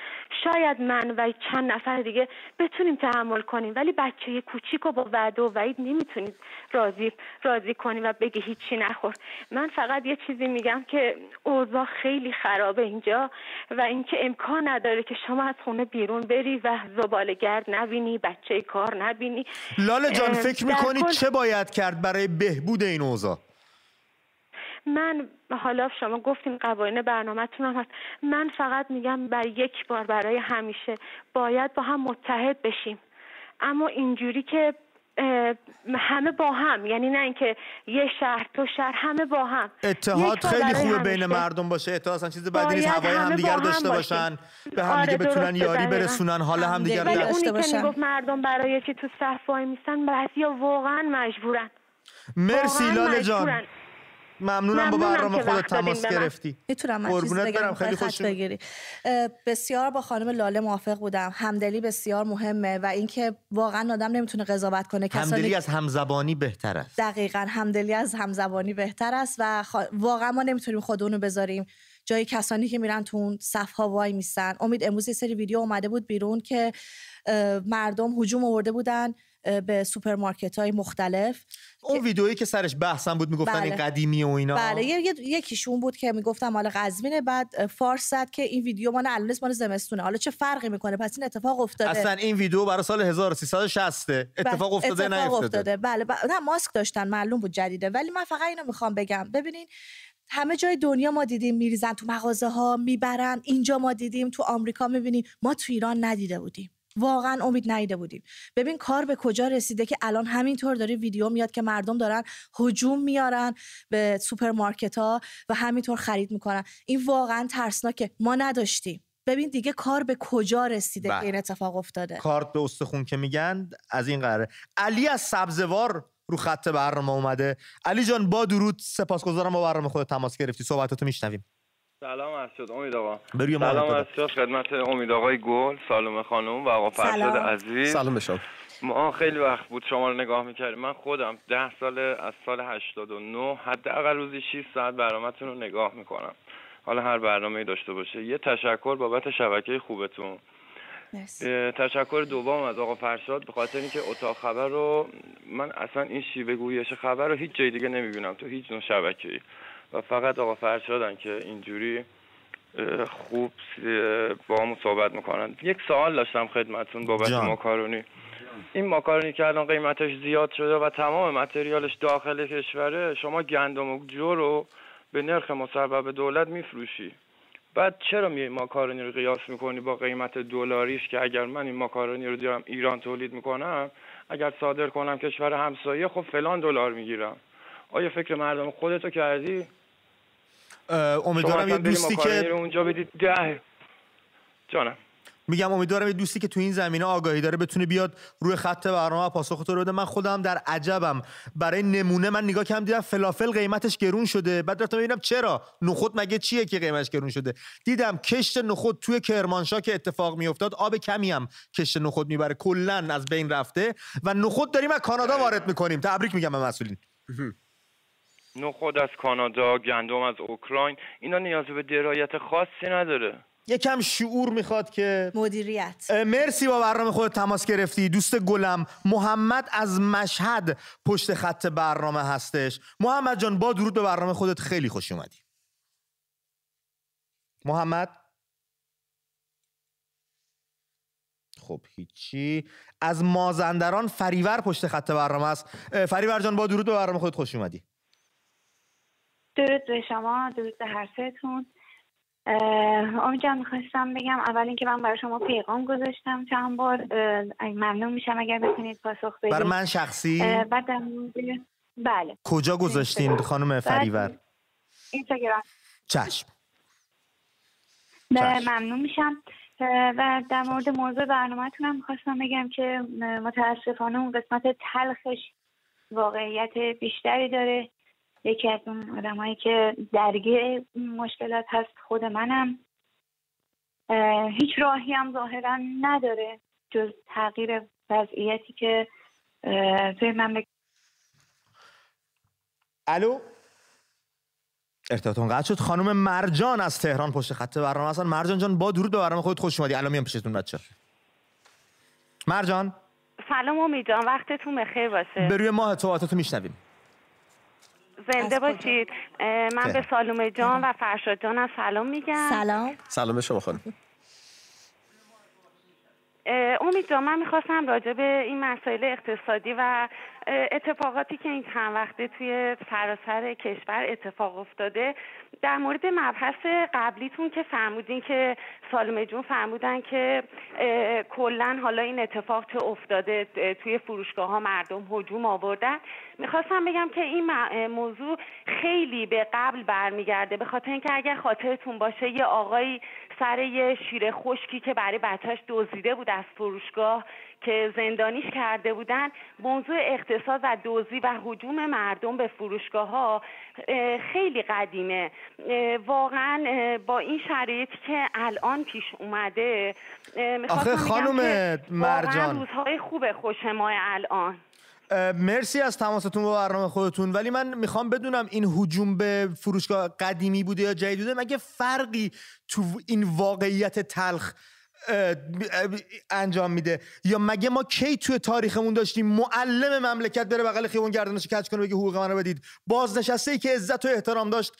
شاید 0.44 0.80
من 0.80 1.10
و 1.10 1.32
چند 1.52 1.72
نفر 1.72 2.02
دیگه 2.02 2.28
بتونیم 2.58 2.96
تحمل 2.96 3.40
کنیم 3.40 3.72
ولی 3.76 3.92
بچه 3.92 4.40
کوچیک 4.40 4.86
و 4.86 4.92
با 4.92 5.08
وعده 5.12 5.42
و 5.42 5.52
وعید 5.54 5.76
نمی‌تونید 5.78 6.34
راضی 6.72 7.12
راضی 7.42 7.74
کنی 7.74 8.00
و 8.00 8.12
بگی 8.20 8.40
هیچی 8.40 8.76
نخور. 8.76 9.14
من 9.50 9.70
فقط 9.76 10.06
یه 10.06 10.16
چیزی 10.26 10.46
میگم 10.46 10.84
که 10.88 11.16
اوضاع 11.42 11.84
خیلی 12.02 12.32
خرابه 12.32 12.82
اینجا 12.82 13.30
و 13.70 13.80
اینکه 13.80 14.16
امکان 14.20 14.68
نداره 14.68 15.02
که 15.02 15.14
شما 15.26 15.42
از 15.42 15.54
خونه 15.64 15.84
بیرون 15.84 16.20
بری 16.20 16.60
و 16.64 16.78
زباله 17.02 17.34
گرد 17.34 17.64
نبینی 17.68 18.18
بچه 18.18 18.62
کار 18.62 18.96
نبینی. 18.96 19.46
لاله 19.78 20.10
جان 20.10 20.32
فکر 20.32 20.66
کل- 20.66 21.10
چه 21.12 21.30
باید 21.30 21.70
کرد 21.70 22.02
برای 22.02 22.28
بهبود 22.28 22.82
این 22.82 23.02
اوضاع؟ 23.02 23.38
من 24.86 25.28
حالا 25.62 25.88
شما 26.00 26.18
گفتین 26.18 26.58
قوانین 26.58 27.02
برنامهتون 27.02 27.66
هم 27.66 27.76
هست. 27.76 27.90
من 28.22 28.50
فقط 28.58 28.86
میگم 28.90 29.28
بر 29.28 29.46
یک 29.46 29.86
بار 29.88 30.04
برای 30.04 30.36
همیشه 30.36 30.94
باید 31.34 31.74
با 31.74 31.82
هم 31.82 32.04
متحد 32.04 32.62
بشیم. 32.62 32.98
اما 33.60 33.86
اینجوری 33.86 34.42
که 34.42 34.74
همه 35.98 36.32
با 36.32 36.52
هم 36.52 36.86
یعنی 36.86 37.10
نه 37.10 37.18
اینکه 37.18 37.56
یه 37.86 38.10
شهر 38.20 38.46
تو 38.54 38.66
شهر 38.76 38.92
همه 38.94 39.24
با 39.24 39.44
هم. 39.44 39.70
اتحاد 39.84 40.44
خیلی 40.44 40.74
خوبه 40.74 40.94
همیشه. 40.94 41.16
بین 41.16 41.26
مردم 41.26 41.68
باشه. 41.68 41.92
اتحاد 41.92 42.14
اصلا 42.14 42.28
چیز 42.28 42.52
بدی 42.52 42.74
نیست. 42.74 42.88
هوای 42.88 43.14
همدیگر 43.14 43.50
هم 43.50 43.60
داشته 43.60 43.88
باشیم. 43.88 44.18
باشن. 44.18 44.36
به 44.76 44.84
همدیگه 44.84 45.16
آره، 45.16 45.30
بتونن 45.30 45.50
درسته، 45.50 45.58
یاری 45.58 45.78
دقیقاً. 45.78 45.96
برسونن. 45.96 46.40
حال 46.40 46.62
همدیگر 46.62 47.04
رو 47.04 47.14
داشته 47.14 47.30
اونی 47.30 47.42
که 47.42 47.52
باشن. 47.52 47.76
می‌گفت 47.76 47.98
مردم 47.98 48.42
برای 48.42 48.80
چی 48.80 48.94
تو 48.94 49.08
صف 49.20 49.48
وای 49.48 49.64
میستن 49.64 50.06
بعضیا 50.06 50.50
واقعا 50.50 51.02
مجبورن. 51.02 51.70
مرسی 52.36 52.90
لاله 52.94 53.22
جان. 53.22 53.62
مجبورن. 54.40 54.60
ممنونم 54.60 54.90
با 54.90 54.96
ممنونم 54.96 55.14
برنامه 55.14 55.42
خودت 55.42 55.66
تماس. 55.66 56.06
گرفتی. 56.06 56.58
می‌تونم 56.68 57.00
من 57.00 57.10
چیزی 57.10 57.20
قربونت 57.20 57.46
بگم؟ 57.46 57.60
برم، 57.60 57.74
خیلی 57.74 57.96
خوش 57.96 58.22
بگیری. 58.22 58.58
بسیار 59.46 59.90
با 59.90 60.00
خانم 60.00 60.28
لاله 60.28 60.60
موافق 60.60 60.98
بودم. 60.98 61.30
همدلی 61.34 61.80
بسیار 61.80 62.24
مهمه 62.24 62.78
و 62.78 62.86
اینکه 62.86 63.34
واقعا 63.50 63.92
آدم 63.92 64.12
نمی‌تونه 64.12 64.44
قضاوت 64.44 64.86
کنه. 64.86 65.08
کسانی 65.08 65.32
همدلی 65.32 65.54
از 65.54 65.66
همزبانی 65.66 66.34
بهتر 66.34 66.78
است. 66.78 66.98
دقیقا 66.98 67.46
همدلی 67.48 67.94
از 67.94 68.14
همزبانی 68.14 68.74
بهتر 68.74 69.14
است 69.14 69.36
و 69.38 69.64
خا- 69.72 69.88
واقعا 69.92 70.32
ما 70.32 70.42
نمی‌تونیم 70.42 70.80
خودمون 70.80 71.12
رو 71.12 71.18
بذاریم 71.18 71.66
جای 72.04 72.24
کسانی 72.24 72.68
که 72.68 72.78
میرن 72.78 73.04
تو 73.04 73.16
اون 73.16 73.38
صف 73.40 73.72
ها 73.72 73.88
وای 73.88 74.12
میستن 74.12 74.54
امید 74.60 74.84
امروز 74.84 75.08
یه 75.08 75.14
سری 75.14 75.34
ویدیو 75.34 75.58
اومده 75.58 75.88
بود 75.88 76.06
بیرون 76.06 76.40
که 76.40 76.72
مردم 77.66 78.22
هجوم 78.22 78.44
آورده 78.44 78.72
بودن. 78.72 79.14
به 79.66 79.84
سوپرمارکت 79.84 80.58
های 80.58 80.72
مختلف. 80.72 81.44
اون 81.82 82.00
ویدئویی 82.00 82.34
که 82.34 82.44
سرش 82.44 82.76
بحثم 82.80 83.18
بود 83.18 83.30
می‌گفتن 83.30 83.52
بله. 83.52 83.62
این 83.62 83.76
قدیمی 83.76 84.24
و 84.24 84.28
اینا. 84.28 84.54
بله 84.54 84.84
یکیشون 85.18 85.80
بود 85.80 85.96
که 85.96 86.12
می‌گفتم 86.12 86.48
مال 86.48 86.68
قزوینه 86.74 87.20
بعد 87.20 87.66
فارس 87.66 88.10
زد 88.10 88.30
که 88.30 88.42
این 88.42 88.62
ویدیو 88.62 88.90
مال 88.90 89.06
الان 89.06 89.26
نیست، 89.26 89.42
مال 89.42 89.52
زمستونه. 89.52 90.02
حالا 90.02 90.16
چه 90.16 90.30
فرقی 90.30 90.68
می‌کنه؟ 90.68 90.96
پس 90.96 91.18
این 91.18 91.24
اتفاق 91.24 91.60
افتاده. 91.60 91.90
اصلا 91.90 92.12
این 92.12 92.36
ویدیو 92.36 92.64
برای 92.64 92.82
سال 92.82 93.02
1360 93.02 94.10
اتفاق 94.10 94.70
بله، 94.70 94.74
افتاده 94.74 95.08
نه 95.08 95.16
اتفاق 95.16 95.34
افتاده 95.34 95.58
افتاده. 95.58 95.76
بله 95.76 96.04
ب- 96.04 96.26
نه 96.28 96.38
ماسک 96.38 96.70
داشتن 96.74 97.08
معلوم 97.08 97.40
بود 97.40 97.50
جدیده. 97.50 97.90
ولی 97.90 98.10
من 98.10 98.24
فقط 98.24 98.42
اینو 98.42 98.64
می‌خوام 98.66 98.94
بگم. 98.94 99.24
ببینین 99.34 99.66
همه 100.28 100.56
جای 100.56 100.76
دنیا 100.76 101.10
ما 101.10 101.24
دیدیم 101.24 101.56
میریزن 101.56 101.92
تو 101.92 102.06
مغازه 102.08 102.48
ها 102.48 102.76
می‌برن. 102.76 103.40
اینجا 103.44 103.78
ما 103.78 103.92
دیدیم 103.92 104.30
تو 104.30 104.42
آمریکا 104.42 104.88
می‌بینیم 104.88 105.24
ما 105.42 105.54
تو 105.54 105.72
ایران 105.72 106.04
ندیده 106.04 106.38
بودیم. 106.38 106.70
واقعا 106.98 107.44
امید 107.44 107.64
ندیده 107.72 107.96
بودیم. 107.96 108.22
ببین 108.56 108.78
کار 108.78 109.04
به 109.04 109.16
کجا 109.16 109.48
رسیده 109.48 109.86
که 109.86 109.96
الان 110.02 110.26
همینطور 110.26 110.74
داره 110.76 110.96
ویدیو 110.96 111.28
میاد 111.28 111.50
که 111.50 111.62
مردم 111.62 111.98
دارن 111.98 112.22
هجوم 112.60 113.02
میارن 113.02 113.54
به 113.90 114.18
سوپرمارکت 114.22 114.98
ها 114.98 115.20
و 115.48 115.54
همینطور 115.54 115.96
خرید 115.96 116.30
می‌کنن. 116.30 116.62
این 116.86 117.04
واقعا 117.06 117.46
ترسناکه. 117.50 118.10
ما 118.20 118.34
نداشتیم. 118.34 119.04
ببین 119.26 119.50
دیگه 119.50 119.72
کار 119.72 120.04
به 120.04 120.16
کجا 120.20 120.66
رسیده 120.66 121.08
بله. 121.08 121.20
که 121.20 121.26
این 121.26 121.36
اتفاق 121.36 121.76
افتاده؟ 121.76 122.16
کارد 122.16 122.52
به 122.52 122.60
استخون 122.60 123.04
که 123.04 123.16
میگن 123.16 123.70
از 123.90 124.08
این 124.08 124.20
قراره. 124.20 124.48
علی 124.76 125.08
از 125.08 125.20
سبزوار 125.20 126.10
رو 126.30 126.36
خط 126.36 126.68
برنامه 126.68 127.12
اومده. 127.12 127.56
علی 127.84 128.04
جان 128.04 128.30
با 128.30 128.44
درود. 128.44 128.78
سپاسگزارم 128.80 129.52
با 129.52 129.62
برنامه 129.62 129.88
خودت 129.88 130.08
تماس 130.08 130.36
گرفتی. 130.36 130.64
صحبتاتو 130.64 131.06
میشنویم. 131.06 131.44
سلام 132.00 132.34
از 132.34 132.50
شد 132.56 132.70
امید 132.70 132.96
آقا. 132.96 133.20
روی 133.34 133.58
سلام 133.58 134.06
شد 134.16 134.30
خدمت 134.30 134.72
امید 134.72 135.10
آقای 135.10 135.38
گل 135.38 135.76
سالومه 135.88 136.22
خانم 136.22 136.64
و 136.64 136.68
آقا 136.68 136.90
فرشاد 136.90 137.32
سلام. 137.32 137.46
عزیز. 137.46 137.92
سلام 137.92 138.14
به 138.14 138.20
شما. 138.20 138.38
ما 138.82 139.10
خیلی 139.12 139.38
وقت 139.38 139.68
بود 139.68 139.84
شما 139.90 140.08
رو 140.08 140.14
نگاه 140.14 140.42
می‌کردیم. 140.42 140.78
من 140.78 140.92
خودم 140.92 141.38
ده 141.48 141.70
سال 141.80 141.98
از 141.98 142.34
سال 142.46 142.60
89 142.60 143.54
حداقل 143.54 144.16
روزی 144.16 144.40
6 144.40 144.64
ساعت 144.74 144.94
برنامه‌تون 144.94 145.48
رو 145.48 145.54
نگاه 145.54 145.94
می‌کنم. 145.94 146.34
حالا 146.84 147.02
هر 147.02 147.18
برنامه 147.18 147.64
داشته 147.64 147.92
باشه. 147.92 148.22
یه 148.22 148.38
تشکر 148.38 148.96
بابت 148.96 149.30
شبکه 149.30 149.78
خوبتون. 149.78 150.38
تشکر 151.76 152.26
دوم 152.30 152.62
از 152.62 152.78
آقا 152.78 152.94
فرشاد 152.94 153.46
به 153.46 153.52
خاطر 153.52 153.78
اینکه 153.78 154.00
اتاق 154.10 154.36
خبر 154.36 154.68
رو 154.68 155.08
من 155.46 155.72
اصلا 155.72 156.02
این 156.02 156.24
شیوه 156.34 156.54
گویش 156.54 156.92
خبر 156.92 157.28
رو 157.28 157.34
هیچ 157.34 157.52
جای 157.54 157.70
دیگه 157.70 157.88
نمی‌بینم 157.88 158.34
تو 158.34 158.46
هیچ 158.46 158.70
نوع 158.70 158.80
شبکه‌ای. 158.80 159.40
و 159.94 160.00
فقط 160.00 160.38
آقا 160.38 160.54
فرشادن 160.54 161.14
که 161.14 161.38
اینجوری 161.44 162.04
خوب 163.10 163.52
با 164.48 164.56
همون 164.62 164.76
صحبت 164.82 165.14
می‌کنن. 165.14 165.56
یک 165.62 165.76
سوال 165.88 166.16
داشتم 166.16 166.46
خدمتون 166.46 167.06
بابت. 167.06 167.30
ماکارونی. 167.30 168.02
این 168.72 168.86
ماکارونی 168.86 169.32
که 169.32 169.46
الان 169.46 169.66
قیمتش 169.66 170.16
زیاد 170.22 170.52
شده 170.52 170.74
و 170.76 170.90
تمام 170.90 171.34
متریالش 171.34 171.94
داخل 171.94 172.46
کشوره 172.46 173.14
شما 173.14 173.42
گندم 173.42 173.90
و 173.90 174.06
جو 174.06 174.34
رو 174.34 174.66
به 175.12 175.22
نرخ 175.22 175.50
مسبب 175.50 176.10
دولت 176.10 176.48
میفروشی. 176.48 177.12
بعد 177.74 177.96
چرا 178.10 178.28
می 178.28 178.48
ماکارونی 178.48 179.02
رو 179.02 179.12
قیاس 179.12 179.38
می‌کنی 179.48 179.80
با 179.80 179.96
قیمت 179.96 180.38
دلاریش 180.38 181.08
که 181.08 181.22
اگر 181.22 181.44
من 181.44 181.66
این 181.66 181.74
ماکارونی 181.74 182.26
رو 182.26 182.36
بیارم 182.36 182.62
ایران 182.66 183.00
تولید 183.00 183.32
می‌کنم 183.32 183.90
اگر 184.30 184.52
صادر 184.60 184.86
کنم 184.86 185.18
کشور 185.18 185.52
همسایه 185.52 186.08
خب 186.08 186.20
فلان 186.20 186.60
دلار 186.60 186.92
می‌گیرم. 186.92 187.36
آیا 187.90 188.08
فکر 188.08 188.34
مردم 188.34 188.70
خودتو 188.70 189.10
کردی؟ 189.10 189.66
امیدوارم 190.90 191.68
یه 191.68 191.78
دوستی 191.78 192.16
که 192.16 192.42
رو 192.42 192.56
اونجا 192.56 192.84
بدید. 192.84 193.08
ده. 193.18 193.60
جانم. 194.68 194.96
میگم 195.48 195.72
امیدوارم 195.72 196.06
یه 196.06 196.12
دوستی 196.12 196.40
که 196.40 196.48
تو 196.48 196.60
این 196.60 196.72
زمینه 196.72 197.04
آگاهی 197.04 197.40
داره 197.40 197.56
بتونه 197.56 197.86
بیاد 197.86 198.16
روی 198.40 198.56
خط 198.56 198.86
برنامه 198.86 199.30
پاسخ 199.30 199.64
تو 199.66 199.74
رو 199.74 199.80
بده. 199.80 199.92
من 199.92 200.04
خودم 200.04 200.42
در 200.42 200.56
عجبم. 200.66 201.22
برای 201.56 201.82
نمونه 201.82 202.30
من 202.30 202.44
نگاه 202.44 202.64
کردم 202.64 202.84
دیدم 202.84 203.00
فلافل 203.00 203.50
قیمتش 203.50 203.96
گرون 203.96 204.24
شده. 204.26 204.62
بعد 204.62 204.82
رفتم 204.82 204.96
ببینم 204.96 205.18
چرا؟ 205.18 205.62
نخود 205.82 206.12
مگه 206.20 206.38
چیه 206.38 206.64
که 206.64 206.78
قیمتش 206.78 207.10
گرون 207.10 207.30
شده؟ 207.30 207.54
دیدم 207.84 208.16
کشت 208.16 208.58
نخود 208.58 208.98
توی 209.00 209.20
کرمانشاه 209.20 209.80
که 209.80 209.94
اتفاق 209.94 210.38
میافتاد 210.38 210.74
آب 210.74 210.96
کمی 210.96 211.30
هم 211.30 211.48
کشت 211.78 211.96
نخود 211.96 212.28
می‌بره. 212.28 212.54
کلا 212.54 213.06
از 213.10 213.24
بین 213.24 213.50
رفته. 213.50 213.94
و 214.22 214.34
نخود 214.34 214.72
داریم 214.72 214.90
از 214.90 215.00
کانادا 215.00 215.38
وارد 215.38 215.68
می‌کنیم. 215.68 216.00
تبریک 216.00 216.34
میگم 216.34 216.52
به 216.52 216.58
مسئولین. 216.58 216.96
نخود 218.56 218.98
از 218.98 219.08
کانادا 219.22 219.78
گندم 219.78 220.22
از 220.22 220.34
اوکراین 220.48 220.96
اینا 221.20 221.38
نیاز 221.38 221.66
به 221.66 221.82
درایت 221.82 222.38
خاصی 222.38 222.86
نداره. 222.86 223.44
یکم 223.66 224.00
شعور 224.00 224.48
می‌خواد 224.48 224.90
که 224.90 225.32
مدیریت. 225.34 226.10
مرسی 226.26 226.66
با 226.66 226.80
برنامه 226.80 227.10
خود 227.10 227.32
تماس 227.32 227.66
گرفتی. 227.66 228.08
دوست 228.08 228.38
گلم 228.38 228.86
محمد 229.04 229.68
از 229.72 230.00
مشهد 230.00 230.78
پشت 231.06 231.34
خط 231.34 231.66
برنامه 231.66 232.22
هستش. 232.22 232.80
محمد 233.00 233.38
جان 233.38 233.58
با 233.58 233.72
درود 233.72 233.94
به 233.94 234.02
برنامه 234.02 234.34
خودت. 234.34 234.60
خیلی 234.60 234.88
خوش 234.88 235.12
اومدی. 235.12 235.38
محمد؟ 237.64 238.08
خب 241.60 241.80
هیچی. 241.94 242.68
از 243.00 243.24
مازندران 243.24 244.06
فریور 244.06 244.60
پشت 244.60 244.86
خط 244.86 245.10
برنامه 245.10 245.46
است. 245.46 245.66
فریور 246.06 246.40
جان 246.40 246.56
با 246.56 246.66
درود 246.66 246.86
به 246.86 246.92
برنامه 246.92 247.18
خودت. 247.18 247.34
خوش 247.34 247.54
اومدی. 247.54 247.84
درود 249.56 249.86
به 249.86 250.02
شما 250.08 250.50
درود 250.56 250.78
به 250.78 250.86
هر 250.86 251.08
سهتون 251.16 251.66
جان 253.42 253.58
می‌خواستم 253.58 254.14
بگم 254.14 254.38
اول 254.40 254.66
اینکه 254.66 254.86
من 254.86 255.02
برای 255.02 255.18
شما 255.18 255.38
پیغام 255.38 255.84
گذاشتم 255.84 256.44
چند 256.44 256.76
بار. 256.76 257.06
ممنون 257.60 258.12
میشم 258.12 258.38
اگر 258.38 258.58
بتونید 258.58 259.00
پاسخ 259.02 259.38
بدید. 259.38 259.50
برای 259.50 259.68
من 259.68 259.84
شخصی؟ 259.84 260.64
بعد 260.70 260.86
بله. 261.96 262.36
کجا 262.44 262.76
گذاشتین 262.76 263.36
خانم 263.36 263.80
فریور؟ 263.80 264.38
اینستاگرام. 265.12 265.62
چشم. 266.08 266.46
ممنون 268.30 269.00
میشم. 269.00 269.42
و 269.80 270.42
در 270.50 270.62
مورد 270.62 270.88
موضوع 270.88 271.24
برنامهتون 271.24 271.86
هم 271.86 271.96
می‌خواستم 271.96 272.38
بگم 272.38 272.68
که 272.68 272.82
متاسفانه 273.20 274.18
اون 274.18 274.32
قسمت 274.32 274.62
تلخش 274.92 275.38
واقعیت 276.10 276.98
بیشتری 277.00 277.48
داره. 277.48 277.90
یکی 278.44 278.68
از 278.68 278.80
اون 278.86 279.18
آدمایی 279.18 279.54
که 279.54 279.96
درگیر 280.12 280.84
مشکلات 280.96 281.64
هست 281.68 281.98
خود 282.08 282.24
منم. 282.24 282.78
هیچ 284.60 284.70
راهی 284.78 285.12
هم 285.12 285.32
ظاهرا 285.32 285.78
نداره 286.00 286.60
جز 286.90 287.08
تغییر 287.34 287.82
وضعیتی 288.10 288.72
که 288.72 289.08
توی 290.20 290.32
مملکت 290.32 290.68
الو؟ 293.06 293.40
ارتباطمون 295.10 295.48
قطع 295.48 295.66
شد. 295.68 295.80
خانم 295.80 296.16
مرجان 296.16 296.80
از 296.80 297.00
تهران 297.00 297.32
پشت 297.32 297.52
خط 297.52 297.78
برنامه 297.78 298.10
هستن. 298.10 298.22
مرجان 298.22 298.58
جان 298.58 298.78
با 298.78 298.92
درود 298.92 299.10
به 299.10 299.18
برنامه 299.18 299.42
خودت. 299.42 299.60
خوش 299.60 299.80
اومدی. 299.80 299.94
الان 299.94 300.12
میام 300.12 300.24
پیشتون 300.24 300.52
بچه 300.52 300.78
مرجان؟ 302.46 302.94
سلام 303.48 303.78
امید 303.78 304.08
جان. 304.08 304.24
وقتتون 304.26 304.74
بخیر 304.84 305.08
باشه. 305.08 305.48
به 305.48 305.56
روی 305.56 305.70
ماه 305.70 305.96
تواتتو 305.96 306.36
میشنویم. 306.36 306.76
زنده 308.32 308.60
باشید. 308.60 309.08
من 309.76 309.92
به 309.92 310.06
سالومه 310.10 310.50
جان 310.50 310.84
و 310.84 310.92
فرشاد 310.92 311.42
جانم 311.42 311.68
سلام 311.76 312.06
میگم. 312.06 312.50
سلام. 312.50 312.96
سلام 313.08 313.34
به 313.34 313.40
شما 313.40 313.60
خانم. 313.60 313.80
امید 316.46 317.08
جان 317.08 317.24
من 317.24 317.38
می‌خواستم 317.38 317.86
راجع 317.86 318.12
به 318.12 318.42
این 318.46 318.60
مسائل 318.60 319.04
اقتصادی 319.04 319.72
و 319.72 320.08
اتفاقاتی 320.46 321.36
که 321.36 321.48
این 321.48 321.64
چند 321.74 321.94
وقته 321.94 322.28
توی 322.28 322.76
سراسر 322.90 323.54
کشور 323.54 324.06
اتفاق 324.08 324.58
افتاده 324.58 325.14
در 325.62 325.76
مورد 325.76 326.06
مبحث 326.06 326.66
قبلیتون 326.94 327.50
که 327.50 327.62
فرمودین 327.62 328.20
که 328.20 328.56
سالمه 328.90 329.26
جون 329.26 329.42
فرمودن 329.42 330.00
که 330.00 330.42
کلا 331.30 331.78
حالا 331.82 332.02
این 332.02 332.18
اتفاق 332.18 332.72
چه 332.72 332.84
افتاده 332.84 333.46
توی 333.82 333.98
فروشگاه 333.98 334.48
ها 334.48 334.60
مردم 334.60 335.06
هجوم 335.10 335.46
آوردن. 335.46 335.96
می‌خواستم 336.38 336.84
بگم 336.84 337.10
که 337.14 337.20
این 337.20 337.46
موضوع 337.86 338.38
خیلی 338.66 339.26
به 339.26 339.46
قبل 339.52 339.82
برمیگرده 339.82 340.56
به 340.56 340.64
خاطر 340.64 340.90
اینکه 340.90 341.12
اگر 341.12 341.36
خاطرتون 341.36 341.98
باشه 341.98 342.28
یه 342.28 342.44
آقایی 342.44 343.00
سر 343.38 343.58
یه 343.58 343.98
شیر 344.10 344.30
خشکی 344.30 344.80
که 344.80 344.94
برای 344.94 345.18
بچهش 345.18 345.58
دزدیده 345.68 346.14
بود 346.14 346.30
از 346.30 346.44
فروشگاه 346.56 347.24
که 347.60 347.92
زندانیش 347.96 348.44
کرده 348.54 348.94
بودن 348.94 349.28
موضوع 349.58 349.96
اقتصاد 350.00 350.60
و 350.62 350.76
دزدی 350.84 351.20
و 351.20 351.40
حجوم 351.44 351.86
مردم 351.86 352.36
به 352.36 352.46
فروشگاه 352.46 353.08
ها 353.08 353.42
خیلی 354.32 354.62
قدیمه 354.62 355.30
واقعا 356.06 356.64
با 357.06 357.18
این 357.18 357.40
شرایطی 357.48 357.98
که 358.06 358.28
الان 358.34 358.84
پیش 358.84 359.04
اومده 359.18 359.94
آخه 360.68 360.96
خانم 360.96 361.78
مرجان. 361.90 362.56
روزهای 362.58 362.98
خوب 362.98 363.32
خوش 363.32 363.64
ماه 363.64 363.92
الان 363.96 364.56
مرسی 365.34 365.80
از 365.80 365.96
تماستون 365.96 366.42
با 366.42 366.54
برنامه 366.54 366.88
خودتون. 366.88 367.32
ولی 367.32 367.50
من 367.50 367.78
می‌خوام 367.78 368.10
بدونم 368.10 368.46
این 368.50 368.64
هجوم 368.64 369.16
به 369.16 369.48
فروشگاه 369.60 370.08
قدیمی 370.08 370.64
بوده 370.64 370.82
یا 370.82 370.94
جدید 370.94 371.18
بوده؟ 371.18 371.34
مگه 371.34 371.56
فرقی 371.56 372.30
تو 372.68 373.00
این 373.06 373.22
واقعیت 373.22 373.98
تلخ 373.98 374.52
انجام 376.30 376.70
میده؟ 376.70 377.00
یا 377.24 377.38
مگه 377.38 377.68
ما 377.68 377.82
کی 377.82 378.16
توی 378.16 378.38
تاریخمون 378.38 378.94
داشتیم؟ 378.94 379.26
معلم 379.26 380.06
مملکت 380.06 380.46
بره 380.46 380.62
بغل 380.62 380.88
خیابون 380.88 381.10
گردنش 381.10 381.46
کج 381.46 381.68
کنه 381.68 381.80
بگه 381.80 381.94
حقوق 381.94 382.16
منو 382.16 382.36
بدید. 382.36 382.62
بازنشسته 382.86 383.50
ای 383.50 383.58
که 383.58 383.74
عزت 383.74 384.04
و 384.04 384.08
احترام 384.08 384.50
داشت 384.50 384.72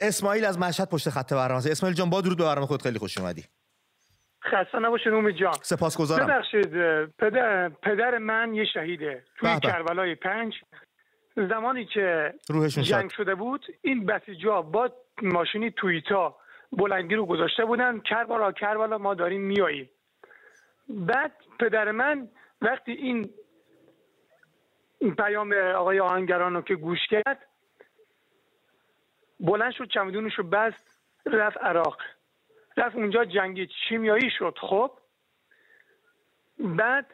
اسماعیل 0.00 0.44
از 0.44 0.58
مشهد 0.58 0.88
پشت 0.88 1.10
خط 1.10 1.32
برنامه. 1.32 1.70
اسماعیل 1.70 1.96
جان 1.96 2.10
با 2.10 2.20
درود 2.20 2.38
به 2.38 2.44
برنامه 2.44 2.66
خود. 2.66 2.82
خیلی 2.82 2.98
خوش 2.98 3.18
اومدی. 3.18 3.44
خسته 4.50 4.78
نباشید 4.78 5.12
امید 5.12 5.36
جان. 5.36 5.52
سپاسگزارم. 5.52 6.26
ببخشید 6.26 6.70
پدر, 7.06 7.68
پدر 7.68 8.18
من 8.18 8.54
یه 8.54 8.64
شهیده. 8.64 9.24
توی 9.36 9.48
به 9.48 9.60
به. 9.60 9.68
کربلای 9.68 10.14
پنج 10.14 10.54
زمانی 11.36 11.84
که 11.84 12.34
روحشون. 12.48 12.84
جنگ 12.84 13.10
شده 13.10 13.34
بود 13.34 13.66
این 13.82 14.06
بسیجا 14.06 14.62
با 14.62 14.90
ماشینی 15.22 15.70
تویتا 15.70 16.36
بلندی 16.72 17.14
رو 17.14 17.26
گذاشته 17.26 17.64
بودن. 17.64 18.00
کربلا 18.00 18.52
کربلا 18.52 18.98
ما 18.98 19.14
داریم 19.14 19.40
میاییم. 19.40 19.90
بعد 20.88 21.32
پدر 21.60 21.90
من 21.90 22.28
وقتی 22.62 22.92
این 22.92 23.30
این 24.98 25.14
پیام 25.14 25.52
آقای 25.52 26.00
آهنگران 26.00 26.54
رو 26.54 26.62
که 26.62 26.74
گوش 26.74 26.98
کرد 27.10 27.46
بلند 29.40 29.72
شد 29.72 29.88
چمدونش 29.88 30.34
رو 30.34 30.44
بست 30.44 31.00
رفت 31.26 31.56
عراق. 31.56 31.98
رفت 32.76 32.96
اونجا 32.96 33.24
جنگ 33.24 33.68
شیمیایی 33.88 34.30
شد 34.38 34.58
خب. 34.60 34.90
بعد 36.58 37.06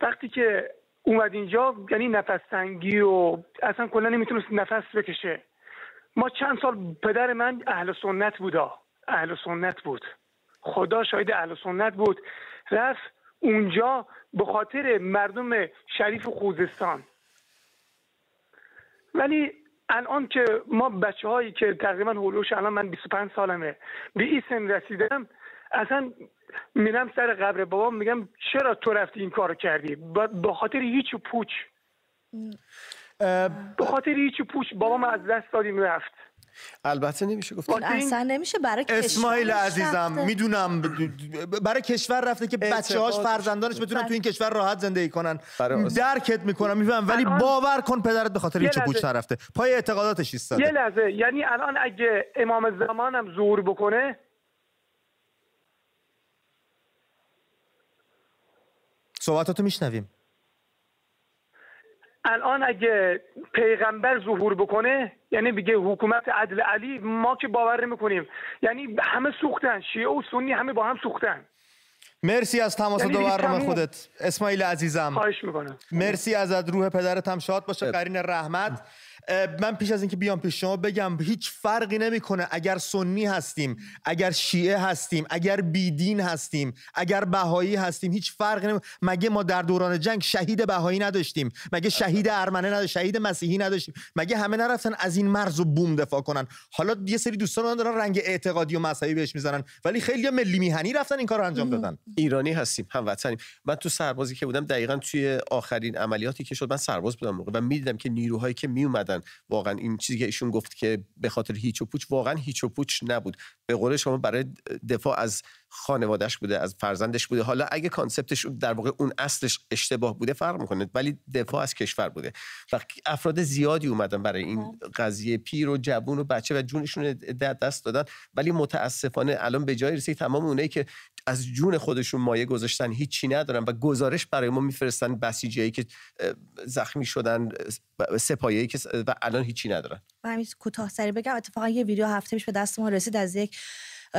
وقتی 0.00 0.28
که 0.28 0.70
اومد 1.02 1.34
اینجا 1.34 1.74
یعنی 1.90 2.08
نفس 2.08 2.40
تنگی 2.50 3.00
و 3.00 3.38
اصلا 3.62 3.88
کلا 3.88 4.08
نمی‌تونست 4.08 4.46
نفس 4.50 4.84
بکشه. 4.94 5.42
ما 6.16 6.28
چند 6.28 6.58
سال 6.62 6.94
پدر 7.02 7.32
من 7.32 7.62
اهل 7.66 7.92
سنت 8.02 8.38
بودا 8.38 8.74
اهل 9.08 9.36
سنت 9.44 9.82
بود. 9.82 10.04
خدا 10.60 11.04
شاید 11.04 11.32
اهل 11.32 11.54
سنت 11.64 11.94
بود. 11.94 12.20
رفت 12.70 13.02
اونجا 13.40 14.06
به 14.34 14.44
خاطر 14.44 14.98
مردم 14.98 15.66
شریف 15.98 16.26
خوزستان. 16.26 17.04
ولی 19.14 19.52
الان 19.92 20.26
که 20.28 20.44
ما 20.66 20.88
بچه 20.88 21.28
هایی 21.28 21.52
که 21.52 21.74
تقریبا 21.74 22.12
هولوش 22.12 22.52
الان 22.52 22.72
من 22.72 22.90
25 22.90 23.30
سالمه 23.36 23.76
به 24.16 24.24
این 24.24 24.42
سن 24.48 24.68
رسیدم 24.70 25.26
اصلا 25.72 26.12
میرم 26.74 27.12
سر 27.16 27.34
قبر 27.34 27.64
بابام 27.64 27.94
میگم 27.96 28.28
چرا 28.52 28.74
تو 28.74 28.92
رفتی 28.92 29.20
این 29.20 29.30
کارو 29.30 29.54
کردی؟ 29.54 29.96
با- 29.96 30.26
به 30.26 30.52
خاطر 30.52 30.78
هیچ 30.78 31.14
پوچ. 31.14 31.48
به 33.78 33.84
خاطر 33.84 34.10
هیچ 34.10 34.42
پوچ 34.42 34.74
بابام 34.74 35.04
از 35.04 35.26
دست 35.26 35.52
دادیم 35.52 35.78
رفت. 35.80 36.12
البته 36.84 37.26
نمیشه 37.26 37.54
گفت. 37.54 37.70
اصلا 37.70 38.22
نمیشه 38.22 38.58
برای 38.58 38.84
اسماعیل 38.88 39.50
عزیزم 39.50 39.96
رفته. 39.96 40.24
می‌دونم 40.24 40.82
برای 41.62 41.82
کشور 41.82 42.20
رفته 42.20 42.46
که 42.46 42.56
بچه 42.56 42.98
هاش 42.98 43.14
فرزندانش 43.14 43.80
بتونن 43.80 44.02
تو 44.06 44.12
این 44.12 44.22
کشور 44.22 44.50
راحت 44.50 44.78
زندگی 44.78 45.08
کنن. 45.08 45.38
درکت 45.96 46.40
می‌کنم 46.40 46.78
میفهم 46.78 47.08
ولی 47.08 47.24
باور 47.24 47.80
کن 47.80 48.02
پدرت 48.02 48.32
به 48.32 48.38
خاطر 48.38 48.62
یه 48.62 48.68
پوچ 48.68 48.96
لحظه. 48.96 49.08
نرفته. 49.08 49.36
پای 49.54 49.74
اعتقاداتش 49.74 50.34
یه 50.34 50.34
ایستاده 50.34 50.70
لحظه 50.70 51.12
یعنی 51.12 51.44
الان 51.44 51.76
اگه 51.76 52.26
امام 52.36 52.86
زمانم 52.86 53.34
ظهور 53.34 53.62
بکنه؟ 53.62 54.18
صحبتاتو 59.20 59.62
میشنویم. 59.62 60.08
الان 62.24 62.62
اگه 62.62 63.20
پیغمبر 63.52 64.20
ظهور 64.20 64.54
بکنه 64.54 65.12
یعنی 65.30 65.52
بگه 65.52 65.74
حکومت 65.74 66.28
عدل 66.28 66.60
علی 66.60 66.98
ما 66.98 67.36
که 67.36 67.48
باور 67.48 67.86
نمی‌کنیم. 67.86 68.28
یعنی 68.62 68.96
همه 69.02 69.30
سوختن 69.40 69.80
شیعه 69.92 70.08
و 70.08 70.22
سنی 70.30 70.52
همه 70.52 70.72
با 70.72 70.84
هم 70.84 70.98
سوختن. 71.02 71.44
مرسی 72.22 72.60
از 72.60 72.76
تماس 72.76 73.00
یعنی 73.00 73.12
دو 73.12 73.24
برنامه. 73.24 73.64
خودت. 73.64 74.08
اسماعیل 74.20 74.62
عزیزم. 74.62 75.10
خواهش 75.14 75.44
می‌کنم. 75.44 75.78
مرسی 75.92 76.34
ازت 76.34 76.68
روح 76.68 76.88
پدرت 76.88 77.28
هم 77.28 77.38
شاد 77.38 77.66
باشه. 77.66 77.92
قرین 77.92 78.16
رحمت. 78.16 78.86
من 79.60 79.76
پیش 79.76 79.90
از 79.90 80.02
اینکه 80.02 80.16
بیام 80.16 80.40
پیش 80.40 80.60
شما 80.60 80.76
بگم 80.76 81.18
هیچ 81.20 81.50
فرقی 81.50 81.98
نمی‌کنه 81.98 82.48
اگر 82.50 82.78
سنی 82.78 83.26
هستیم 83.26 83.76
اگر 84.04 84.30
شیعه 84.30 84.78
هستیم 84.78 85.24
اگر 85.30 85.60
بیدین 85.60 86.20
هستیم 86.20 86.74
اگر 86.94 87.24
بهایی 87.24 87.76
هستیم 87.76 88.12
هیچ 88.12 88.32
فرقی 88.32 88.66
نمی‌کنه 88.66 88.88
مگه 89.02 89.28
ما 89.28 89.42
در 89.42 89.62
دوران 89.62 90.00
جنگ 90.00 90.22
شهید 90.22 90.66
بهایی 90.66 90.98
نداشتیم؟ 90.98 91.48
مگه 91.72 91.90
شهید 91.90 92.28
ارمنه 92.28 92.68
نداشتیم 92.68 93.02
شهید 93.02 93.16
مسیحی 93.16 93.58
نداشتیم؟ 93.58 93.94
مگه 94.16 94.38
همه 94.38 94.56
نرفتن 94.56 94.90
از 94.98 95.16
این 95.16 95.28
مرز 95.28 95.60
و 95.60 95.64
بوم 95.64 95.96
دفاع 95.96 96.20
کنن؟ 96.20 96.46
حالا 96.72 96.94
یه 97.06 97.18
سری 97.18 97.36
دوستان 97.36 97.76
دارن 97.76 97.98
رنگ 97.98 98.20
اعتقادی 98.24 98.76
و 98.76 98.78
مذهبی 98.78 99.14
بهش 99.14 99.34
می‌زنن 99.34 99.64
ولی 99.84 100.00
خیلی 100.00 100.30
ملی 100.30 100.58
میهنی 100.58 100.92
رفتن 100.92 101.18
این 101.18 101.26
کار 101.26 101.38
رو 101.38 101.46
انجام 101.46 101.70
دادن. 101.70 101.98
ایرانی 102.16 102.52
هستیم 102.52 102.86
هموطنیم. 102.90 103.38
من 103.64 103.74
تو 103.74 103.88
سربازی 103.88 104.34
که 104.34 104.46
بودم 104.46 104.64
دقیقا 104.64 104.96
توی 104.96 105.38
آخرین 105.50 105.96
عملیاتی 105.96 106.44
که 106.44 106.54
شد 106.54 106.70
من 106.70 106.76
سرباز 106.76 107.16
بودم 107.16 107.36
موقع 107.36 107.52
و 107.54 107.60
می‌دیدم 107.60 107.96
که 107.96 108.08
نیروهایی 108.08 108.54
که 108.54 108.68
می 108.68 108.84
اومدن 108.84 109.11
واقعا 109.48 109.74
این 109.78 109.96
چیزی 109.96 110.18
که 110.18 110.24
ایشون 110.24 110.50
گفت 110.50 110.74
که 110.76 111.04
به 111.16 111.28
خاطر 111.28 111.54
هیچ 111.54 111.82
و 111.82 111.84
پوچ 111.84 112.04
واقعا 112.10 112.34
هیچ 112.34 112.64
و 112.64 112.68
پوچ 112.68 113.02
نبود. 113.02 113.36
به 113.66 113.74
قول 113.74 113.96
شما 113.96 114.16
برای 114.16 114.44
دفاع 114.88 115.18
از 115.20 115.42
خانوادهش 115.68 116.36
بوده 116.36 116.60
از 116.60 116.76
فرزندش 116.78 117.26
بوده. 117.26 117.42
حالا 117.42 117.66
اگه 117.72 117.88
کانسپتش 117.88 118.46
در 118.60 118.72
واقع 118.72 118.90
اون 118.98 119.12
اصلش 119.18 119.60
اشتباه 119.70 120.18
بوده 120.18 120.32
فرق 120.32 120.60
می‌کنه. 120.60 120.90
ولی 120.94 121.18
دفاع 121.34 121.62
از 121.62 121.74
کشور 121.74 122.08
بوده. 122.08 122.32
و 122.72 122.80
افراد 123.06 123.42
زیادی 123.42 123.86
اومدن 123.86 124.22
برای 124.22 124.44
این 124.44 124.78
قضیه. 124.96 125.38
پیر 125.38 125.68
و 125.68 125.76
جوون 125.76 126.18
و 126.18 126.24
بچه 126.24 126.58
و 126.58 126.62
جونشون 126.62 127.12
دست 127.62 127.84
دادن. 127.84 128.04
ولی 128.34 128.50
متاسفانه 128.50 129.36
الان 129.38 129.64
به 129.64 129.76
جای 129.76 129.96
رسید 129.96 130.16
تمام 130.16 130.46
اونایی 130.46 130.68
که 130.68 130.86
از 131.26 131.46
جون 131.46 131.78
خودشون 131.78 132.20
مایه 132.20 132.44
گذاشتن 132.44 132.92
هیچی 132.92 133.28
ندارن 133.28 133.64
و 133.64 133.72
گزارش 133.72 134.26
برای 134.26 134.50
ما 134.50 134.60
میفرستن 134.60 135.18
بسیجی 135.18 135.70
که 135.70 135.86
زخمی 136.64 137.04
شدن 137.04 137.48
اه، 138.10 138.18
سپاهیایی 138.18 138.66
که 138.66 138.78
س- 139.02 139.08
و 139.08 139.14
الان 139.22 139.44
هیچی 139.44 139.68
ندارن. 139.68 140.00
من 140.24 140.32
همین 140.32 140.46
کوتاه 140.58 140.88
سری 140.88 141.12
بگم 141.12 141.36
اتفاقا 141.36 141.68
یه 141.68 141.84
ویدیو 141.84 142.06
هفته 142.06 142.36
پیش 142.36 142.44
به 142.44 142.52
دست 142.52 142.78
ما 142.78 142.88
رسید 142.88 143.16
از 143.16 143.36
یک 143.36 143.56